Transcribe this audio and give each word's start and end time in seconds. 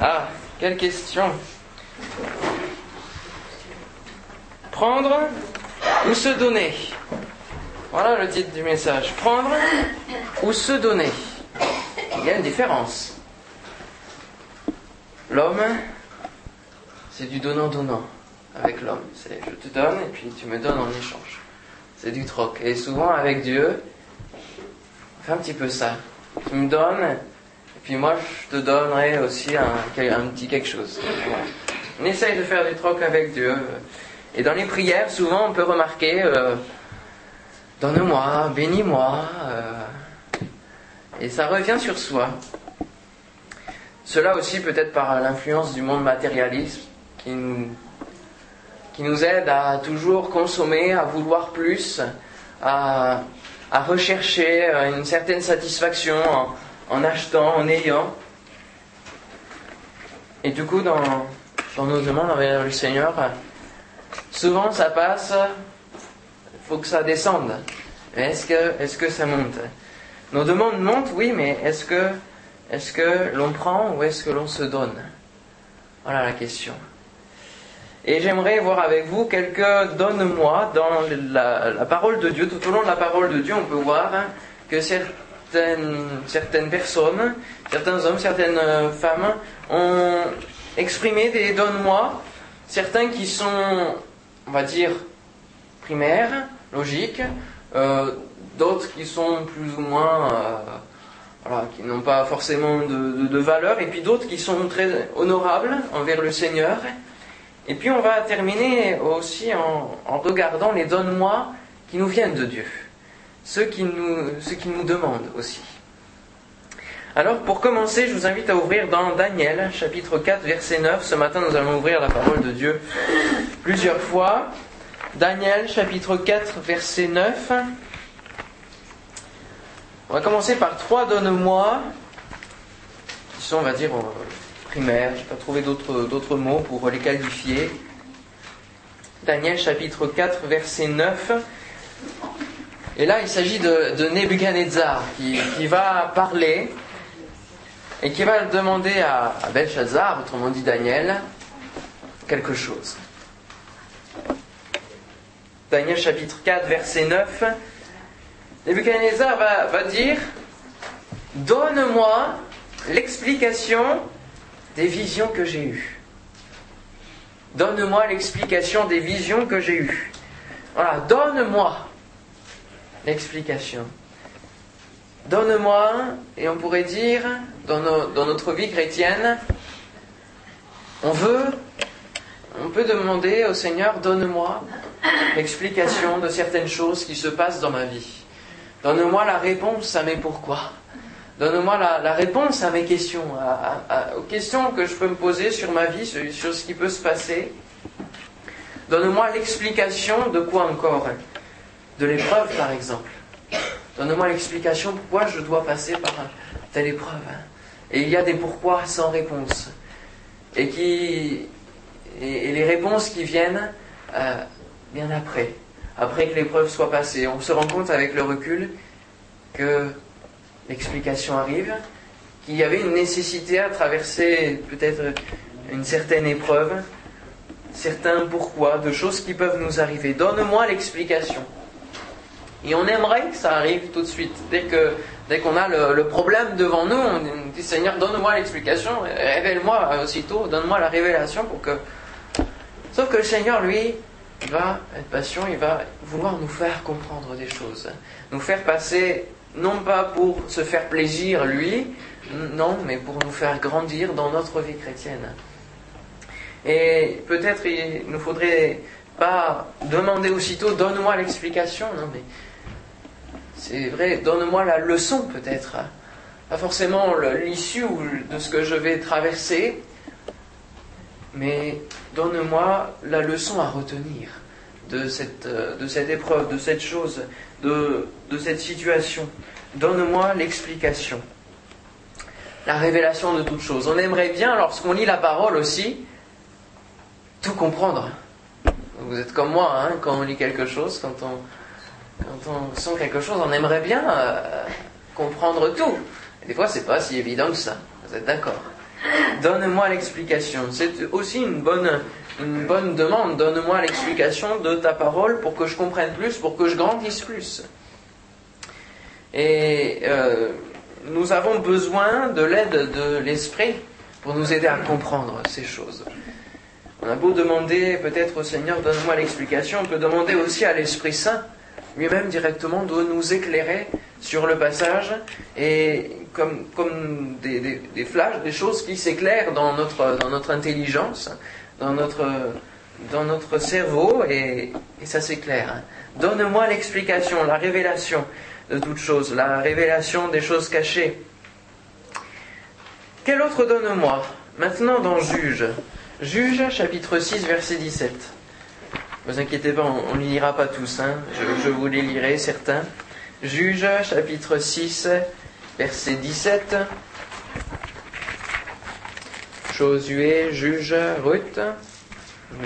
Ah, 0.00 0.28
quelle 0.58 0.76
question. 0.76 1.30
Prendre 4.72 5.28
ou 6.08 6.14
se 6.14 6.30
donner 6.30 6.74
Voilà 7.92 8.22
le 8.22 8.28
titre 8.28 8.50
du 8.52 8.62
message. 8.62 9.12
Prendre 9.16 9.50
ou 10.42 10.52
se 10.52 10.72
donner 10.72 11.10
Il 12.18 12.24
y 12.24 12.30
a 12.30 12.36
une 12.36 12.42
différence. 12.42 13.14
L'homme, 15.30 15.62
c'est 17.12 17.28
du 17.28 17.38
donnant-donnant 17.38 18.02
avec 18.56 18.80
l'homme. 18.80 19.02
C'est 19.14 19.40
je 19.44 19.68
te 19.68 19.72
donne 19.72 20.00
et 20.00 20.10
puis 20.12 20.28
tu 20.38 20.46
me 20.46 20.58
donnes 20.58 20.78
en 20.78 20.90
échange. 20.90 21.40
C'est 21.98 22.10
du 22.10 22.24
troc. 22.24 22.60
Et 22.62 22.74
souvent 22.74 23.10
avec 23.10 23.42
Dieu, 23.42 23.80
on 24.34 25.22
fait 25.22 25.32
un 25.32 25.36
petit 25.36 25.54
peu 25.54 25.68
ça. 25.68 25.96
Tu 26.48 26.56
me 26.56 26.68
donnes 26.68 27.16
puis 27.84 27.96
moi 27.96 28.14
je 28.50 28.56
te 28.56 28.62
donnerai 28.62 29.18
aussi 29.18 29.56
un, 29.56 30.26
petit 30.28 30.48
quelque 30.48 30.66
chose. 30.66 30.98
On 32.00 32.04
essaye 32.04 32.36
de 32.36 32.42
faire 32.42 32.66
du 32.66 32.74
troc 32.74 33.00
avec 33.02 33.32
Dieu. 33.32 33.54
Et 34.34 34.42
dans 34.42 34.54
les 34.54 34.64
prières, 34.64 35.10
souvent 35.10 35.48
on 35.50 35.52
peut 35.52 35.62
remarquer 35.62 36.22
euh, 36.22 36.56
Donne-moi, 37.80 38.50
bénis-moi. 38.56 39.24
Euh, 39.44 39.72
et 41.20 41.28
ça 41.28 41.48
revient 41.48 41.78
sur 41.78 41.98
soi. 41.98 42.28
Cela 44.04 44.36
aussi 44.36 44.60
peut-être 44.60 44.92
par 44.92 45.20
l'influence 45.20 45.74
du 45.74 45.82
monde 45.82 46.02
matérialiste 46.02 46.80
qui 47.18 47.30
nous, 47.30 49.24
aide 49.24 49.48
à 49.48 49.80
toujours 49.84 50.30
consommer, 50.30 50.92
à 50.92 51.04
vouloir 51.04 51.50
plus, 51.50 52.00
à, 52.62 53.22
à 53.70 53.82
rechercher 53.82 54.70
une 54.96 55.04
certaine 55.04 55.40
satisfaction 55.40 56.16
en, 56.90 57.04
achetant, 57.04 57.56
en 57.56 57.68
ayant. 57.68 58.14
Et 60.42 60.50
du 60.50 60.64
coup, 60.64 60.82
dans, 60.82 61.26
dans 61.76 61.84
nos 61.84 62.00
demandes 62.00 62.30
envers 62.30 62.64
le 62.64 62.70
Seigneur, 62.70 63.14
souvent 64.30 64.70
ça 64.72 64.90
passe, 64.90 65.32
faut 66.68 66.78
que 66.78 66.86
ça 66.86 67.02
descende. 67.02 67.52
Est-ce 68.16 68.46
que, 68.46 68.82
est 68.82 68.96
que 68.96 69.10
ça 69.10 69.26
monte? 69.26 69.58
Nos 70.32 70.44
demandes 70.44 70.80
montent, 70.80 71.10
oui, 71.14 71.32
mais 71.34 71.58
est-ce 71.64 71.84
que 71.84 72.10
est-ce 72.70 72.92
que 72.92 73.34
l'on 73.34 73.52
prend 73.52 73.94
ou 73.94 74.02
est-ce 74.02 74.24
que 74.24 74.30
l'on 74.30 74.46
se 74.46 74.62
donne? 74.62 74.94
Voilà 76.04 76.24
la 76.24 76.32
question. 76.32 76.74
Et 78.04 78.20
j'aimerais 78.20 78.58
voir 78.58 78.80
avec 78.80 79.06
vous 79.06 79.26
quelques 79.26 79.96
donne-moi 79.96 80.72
dans 80.74 81.02
la, 81.30 81.84
parole 81.86 82.20
de 82.20 82.30
Dieu. 82.30 82.48
Tout 82.48 82.66
au 82.68 82.72
long 82.72 82.82
de 82.82 82.86
la 82.86 82.96
parole 82.96 83.32
de 83.32 83.38
Dieu, 83.38 83.54
on 83.54 83.64
peut 83.64 83.76
voir 83.76 84.10
que 84.68 84.80
certaines, 86.26 86.70
personnes, 86.70 87.34
certains 87.70 88.04
hommes, 88.04 88.18
certaines 88.18 88.58
femmes 88.92 89.34
ont 89.70 90.18
exprimé 90.76 91.30
des 91.30 91.52
donne-moi, 91.52 92.22
certains 92.66 93.08
qui 93.08 93.26
sont, 93.26 93.94
on 94.46 94.50
va 94.50 94.62
dire, 94.62 94.90
primaires, 95.82 96.48
logiques, 96.72 97.22
euh, 97.74 98.12
d'autres 98.58 98.92
qui 98.94 99.06
sont 99.06 99.44
plus 99.46 99.74
ou 99.76 99.80
moins... 99.80 100.28
Euh, 100.28 100.58
qui 101.76 101.82
n'ont 101.82 102.00
pas 102.00 102.24
forcément 102.24 102.78
de, 102.78 103.38
valeur, 103.38 103.80
et 103.80 103.86
puis 103.86 104.00
d'autres 104.00 104.26
qui 104.26 104.38
sont 104.38 104.66
très 104.68 105.10
honorables 105.14 105.76
envers 105.92 106.22
le 106.22 106.32
Seigneur. 106.32 106.78
Et 107.68 107.74
puis 107.74 107.90
on 107.90 108.00
va 108.00 108.22
terminer 108.22 108.98
aussi 108.98 109.52
en, 109.54 110.18
regardant 110.18 110.72
les 110.72 110.86
donne-moi 110.86 111.48
qui 111.90 111.98
nous 111.98 112.06
viennent 112.06 112.34
de 112.34 112.46
Dieu, 112.46 112.64
ceux 113.44 113.66
qui 113.66 113.84
nous, 113.84 114.30
qui 114.58 114.68
nous 114.68 114.84
demandent 114.84 115.30
aussi. 115.36 115.60
Alors 117.16 117.38
pour 117.42 117.60
commencer, 117.60 118.08
je 118.08 118.14
vous 118.14 118.26
invite 118.26 118.50
à 118.50 118.56
ouvrir 118.56 118.88
dans 118.88 119.14
Daniel, 119.14 119.70
chapitre 119.72 120.18
4, 120.18 120.42
verset 120.42 120.80
9. 120.80 121.04
Ce 121.04 121.14
matin, 121.14 121.42
nous 121.48 121.54
allons 121.54 121.78
ouvrir 121.78 122.00
la 122.00 122.08
parole 122.08 122.40
de 122.40 122.50
Dieu 122.50 122.80
plusieurs 123.62 124.00
fois. 124.00 124.48
Daniel, 125.14 125.68
chapitre 125.68 126.16
4, 126.16 126.58
verset 126.60 127.06
9. 127.06 127.52
On 130.10 130.14
va 130.14 130.20
commencer 130.20 130.56
par 130.56 130.76
trois 130.76 131.06
donne-moi, 131.06 131.82
qui 133.38 133.46
sont, 133.46 133.58
on 133.58 133.62
va 133.62 133.74
dire, 133.74 133.94
euh, 133.94 134.00
primaires. 134.70 135.12
Je 135.14 135.20
n'ai 135.20 135.24
pas 135.24 135.36
trouvé 135.36 135.62
d'autres 135.62 136.36
mots 136.36 136.60
pour 136.60 136.90
les 136.90 136.98
qualifier. 136.98 137.70
Daniel 139.22 139.56
chapitre 139.56 140.08
4, 140.08 140.46
verset 140.46 140.88
9. 140.88 141.32
Et 142.96 143.06
là, 143.06 143.20
il 143.20 143.28
s'agit 143.28 143.58
de, 143.58 144.08
Nebuchadnezzar 144.10 145.02
qui, 145.16 145.66
va 145.66 146.12
parler 146.14 146.72
et 148.02 148.12
qui 148.12 148.22
va 148.22 148.44
demander 148.44 149.00
à, 149.00 149.34
Belshazzar, 149.52 150.20
autrement 150.20 150.50
dit 150.50 150.62
Daniel, 150.62 151.20
quelque 152.28 152.54
chose. 152.54 152.96
Daniel 155.72 155.96
chapitre 155.96 156.40
4, 156.44 156.68
verset 156.68 157.06
9. 157.06 157.44
Nebuchadnezzar 158.66 159.38
va, 159.38 159.66
va 159.66 159.82
dire 159.84 160.18
Donne-moi 161.34 162.38
l'explication 162.90 164.02
des 164.76 164.86
visions 164.86 165.28
que 165.28 165.44
j'ai 165.44 165.64
eues. 165.64 166.00
Donne-moi 167.56 168.06
l'explication 168.06 168.84
des 168.86 169.00
visions 169.00 169.46
que 169.46 169.58
j'ai 169.58 169.78
eues. 169.78 170.12
Voilà, 170.74 171.00
donne-moi 171.08 171.88
l'explication. 173.06 173.84
Donne-moi, 175.26 175.92
et 176.36 176.48
on 176.48 176.56
pourrait 176.56 176.84
dire, 176.84 177.22
dans, 177.66 177.80
notre 178.26 178.52
vie 178.52 178.70
chrétienne, 178.70 179.38
on 181.02 181.12
veut, 181.12 181.44
on 182.62 182.68
peut 182.68 182.84
demander 182.84 183.44
au 183.48 183.54
Seigneur, 183.54 184.00
donne-moi 184.00 184.62
l'explication 185.36 186.18
de 186.18 186.28
certaines 186.28 186.68
choses 186.68 187.04
qui 187.04 187.16
se 187.16 187.28
passent 187.28 187.60
dans 187.60 187.70
ma 187.70 187.84
vie. 187.84 188.24
Donne-moi 188.82 189.24
la 189.24 189.38
réponse 189.38 189.96
à 189.96 190.02
mes 190.02 190.16
pourquoi. 190.16 190.72
Donne-moi 191.38 191.78
la, 191.78 192.12
réponse 192.12 192.62
à 192.62 192.70
mes 192.70 192.84
questions, 192.84 193.24
aux 194.16 194.22
questions 194.22 194.70
que 194.72 194.86
je 194.86 194.94
peux 194.94 195.08
me 195.08 195.16
poser 195.16 195.50
sur 195.50 195.72
ma 195.72 195.86
vie, 195.86 196.06
sur, 196.06 196.54
ce 196.54 196.64
qui 196.64 196.74
peut 196.74 196.90
se 196.90 197.02
passer. 197.02 197.52
Donne-moi 198.90 199.30
l'explication 199.30 200.28
de 200.30 200.40
quoi 200.40 200.70
encore 200.70 201.08
De 201.98 202.06
l'épreuve, 202.06 202.56
par 202.56 202.72
exemple. 202.72 203.08
Donne-moi 203.96 204.28
l'explication 204.28 204.92
pourquoi 204.92 205.26
je 205.28 205.40
dois 205.40 205.64
passer 205.64 205.92
par 205.92 206.12
telle 206.72 206.88
épreuve. 206.88 207.20
Et 207.92 208.02
il 208.02 208.08
y 208.08 208.16
a 208.16 208.22
des 208.22 208.34
pourquoi 208.34 208.84
sans 208.86 209.10
réponse. 209.10 209.70
Et, 210.56 210.68
qui, 210.68 211.46
et, 212.20 212.52
les 212.52 212.64
réponses 212.64 213.10
qui 213.10 213.22
viennent 213.22 213.72
euh, 214.14 214.42
bien 214.92 215.10
après 215.10 215.54
après 215.96 216.28
que 216.28 216.34
l'épreuve 216.34 216.68
soit 216.68 216.90
passée. 216.90 217.26
On 217.26 217.40
se 217.40 217.52
rend 217.52 217.66
compte 217.66 217.90
avec 217.90 218.14
le 218.14 218.22
recul 218.22 218.70
que 219.52 219.90
l'explication 220.68 221.38
arrive, 221.38 221.72
qu'il 222.44 222.56
y 222.56 222.62
avait 222.62 222.80
une 222.80 222.94
nécessité 222.94 223.58
à 223.58 223.68
traverser 223.70 224.62
peut-être 224.68 225.02
une 225.72 225.84
certaine 225.84 226.26
épreuve, 226.26 226.82
certains 227.72 228.26
pourquoi, 228.26 228.78
de 228.78 228.92
choses 228.92 229.20
qui 229.20 229.34
peuvent 229.34 229.60
nous 229.60 229.80
arriver. 229.80 230.14
Donne-moi 230.14 230.66
l'explication. 230.66 231.44
Et 232.64 232.74
on 232.74 232.86
aimerait 232.86 233.28
que 233.30 233.36
ça 233.36 233.56
arrive 233.56 233.90
tout 233.90 234.00
de 234.00 234.06
suite. 234.06 234.34
Dès 234.50 234.62
que 234.62 234.92
dès 235.28 235.38
qu'on 235.40 235.56
a 235.56 235.68
le, 235.68 236.06
problème 236.08 236.56
devant 236.56 236.86
nous, 236.86 236.96
on 236.96 237.20
dit 237.54 237.62
Seigneur, 237.62 237.98
donne-moi 237.98 238.36
l'explication, 238.36 238.90
révèle-moi 239.02 239.90
aussitôt, 240.02 240.46
donne-moi 240.46 240.78
la 240.78 240.88
révélation 240.88 241.44
pour 241.44 241.60
que. 241.60 241.78
Sauf 242.92 243.08
que 243.08 243.16
le 243.18 243.22
Seigneur, 243.22 243.60
lui, 243.62 243.94
va 244.50 244.80
être 244.96 245.08
patient, 245.10 245.42
il 245.50 245.56
va 245.56 245.82
vouloir 246.04 246.38
nous 246.38 246.48
faire 246.48 246.82
comprendre 246.82 247.34
des 247.34 247.48
choses, 247.48 247.90
nous 248.30 248.40
faire 248.40 248.62
passer, 248.62 249.26
non 249.56 249.78
pas 249.80 250.04
pour 250.04 250.42
se 250.48 250.62
faire 250.62 250.88
plaisir 250.88 251.44
lui, 251.44 251.86
non, 252.54 252.78
mais 252.84 252.96
pour 252.96 253.18
nous 253.24 253.30
faire 253.30 253.58
grandir 253.58 254.12
dans 254.14 254.30
notre 254.30 254.60
vie 254.60 254.76
chrétienne. 254.76 255.32
Et 256.64 257.22
peut-être 257.26 257.66
il 257.66 258.10
ne 258.10 258.18
faudrait 258.18 258.80
pas 259.18 259.68
demander 259.84 260.30
aussitôt 260.30 260.72
donne-moi 260.72 261.16
l'explication, 261.16 261.86
non 261.96 262.08
mais 262.12 262.22
c'est 263.56 263.88
vrai, 263.88 264.18
donne-moi 264.18 264.64
la 264.64 264.78
leçon 264.78 265.28
peut-être, 265.28 265.76
pas 266.48 266.58
forcément 266.58 267.14
l'issue 267.44 267.86
de 268.30 268.38
ce 268.38 268.50
que 268.50 268.62
je 268.62 268.74
vais 268.74 268.98
traverser, 268.98 269.82
mais 271.34 271.80
donne-moi 272.14 272.96
la 273.04 273.20
leçon 273.20 273.60
à 273.60 273.68
retenir 273.68 274.28
de 274.90 275.08
cette, 275.08 275.46
euh, 275.46 275.76
de 275.76 275.86
cette 275.86 276.10
épreuve, 276.10 276.52
de 276.52 276.58
cette 276.58 276.80
chose, 276.80 277.22
de, 277.62 278.06
de 278.30 278.38
cette 278.38 278.60
situation. 278.60 279.28
Donne-moi 279.74 280.34
l'explication. 280.34 281.20
La 282.66 282.78
révélation 282.78 283.34
de 283.34 283.42
toute 283.42 283.60
chose. 283.60 283.88
On 283.88 283.98
aimerait 283.98 284.30
bien, 284.30 284.56
lorsqu'on 284.56 284.92
lit 284.92 285.06
la 285.06 285.16
parole 285.16 285.56
aussi, 285.56 286.04
tout 287.42 287.54
comprendre. 287.54 288.10
Vous 289.00 289.18
êtes 289.18 289.32
comme 289.32 289.50
moi, 289.50 289.74
hein, 289.82 289.96
quand 290.00 290.18
on 290.18 290.22
lit 290.22 290.36
quelque 290.36 290.66
chose, 290.66 290.98
quand 290.98 291.14
on, 291.22 291.38
quand 292.18 292.50
on 292.50 292.78
sent 292.78 292.98
quelque 292.98 293.20
chose, 293.20 293.40
on 293.44 293.52
aimerait 293.52 293.80
bien 293.80 294.02
euh, 294.08 294.64
comprendre 295.14 295.74
tout. 295.74 295.98
Des 296.46 296.54
fois, 296.54 296.68
c'est 296.68 296.86
pas 296.86 297.00
si 297.00 297.18
évident 297.18 297.48
que 297.48 297.56
ça. 297.56 297.76
Vous 298.06 298.14
êtes 298.14 298.24
d'accord? 298.24 298.60
Donne-moi 299.42 299.88
l'explication. 299.88 300.66
C'est 300.70 300.92
aussi 301.12 301.42
une 301.42 301.60
bonne, 301.60 302.00
une 302.40 302.66
bonne 302.66 302.94
demande. 302.94 303.36
Donne-moi 303.36 303.80
l'explication 303.80 304.60
de 304.60 304.76
ta 304.76 304.92
parole 304.92 305.40
pour 305.40 305.54
que 305.54 305.66
je 305.66 305.76
comprenne 305.76 306.12
plus, 306.14 306.36
pour 306.38 306.56
que 306.56 306.68
je 306.68 306.76
grandisse 306.76 307.20
plus. 307.20 307.64
Et 309.32 310.02
euh, 310.04 310.50
nous 311.06 311.32
avons 311.32 311.58
besoin 311.58 312.28
de 312.28 312.42
l'aide 312.42 312.90
de 312.92 313.18
l'Esprit 313.18 313.74
pour 314.22 314.34
nous 314.34 314.52
aider 314.52 314.68
à 314.68 314.76
comprendre 314.76 315.42
ces 315.48 315.64
choses. 315.64 316.04
On 317.02 317.08
a 317.10 317.16
beau 317.16 317.32
demander 317.32 317.98
peut-être 317.98 318.36
au 318.38 318.42
Seigneur, 318.42 318.80
donne-moi 318.80 319.16
l'explication, 319.16 319.80
on 319.82 319.84
peut 319.84 319.98
demander 319.98 320.34
aussi 320.34 320.64
à 320.64 320.72
l'Esprit 320.72 321.12
Saint 321.12 321.42
lui-même 321.96 322.28
directement 322.28 322.82
de 322.84 323.02
nous 323.02 323.32
éclairer 323.32 323.86
sur 324.20 324.46
le 324.46 324.58
passage 324.58 325.14
et 325.56 326.10
comme, 326.32 327.36
des, 327.42 327.80
des, 327.94 328.04
flashs, 328.04 328.42
des 328.42 328.52
choses 328.52 328.84
qui 328.84 328.96
s'éclairent 328.96 329.52
dans 329.52 329.76
notre, 329.76 330.50
intelligence, 330.50 331.30
dans 331.78 331.92
notre, 331.92 332.24
dans 333.12 333.24
notre 333.24 333.58
cerveau 333.58 334.24
et, 334.28 334.72
et 335.00 335.06
ça 335.06 335.20
s'éclaire. 335.20 335.82
Donne-moi 336.16 336.66
l'explication, 336.66 337.44
la 337.44 337.56
révélation 337.56 338.24
de 338.70 338.78
toutes 338.78 338.98
choses, 338.98 339.34
la 339.34 339.58
révélation 339.58 340.28
des 340.28 340.40
choses 340.40 340.68
cachées. 340.68 341.18
Quel 343.24 343.40
autre 343.42 343.64
donne-moi? 343.64 344.22
Maintenant 344.58 345.00
dans 345.00 345.20
Juge. 345.20 345.66
Juge 346.20 346.68
chapitre 346.70 347.18
6 347.18 347.46
verset 347.46 347.76
17. 347.76 348.12
Vous 349.26 349.40
inquiétez 349.40 349.72
pas, 349.72 349.84
on 349.84 350.16
ne 350.16 350.20
les 350.20 350.28
lira 350.28 350.54
pas 350.54 350.66
tous, 350.66 351.00
hein. 351.00 351.14
je, 351.64 351.70
vous 351.70 351.86
les 351.86 352.02
lirai 352.02 352.36
certains. 352.36 352.82
Juge, 353.42 353.86
chapitre 354.02 354.58
6, 354.58 355.08
verset 355.78 356.16
17. 356.16 356.76
Josué, 359.74 360.52
Juge, 360.52 360.94
Ruth. 361.24 361.58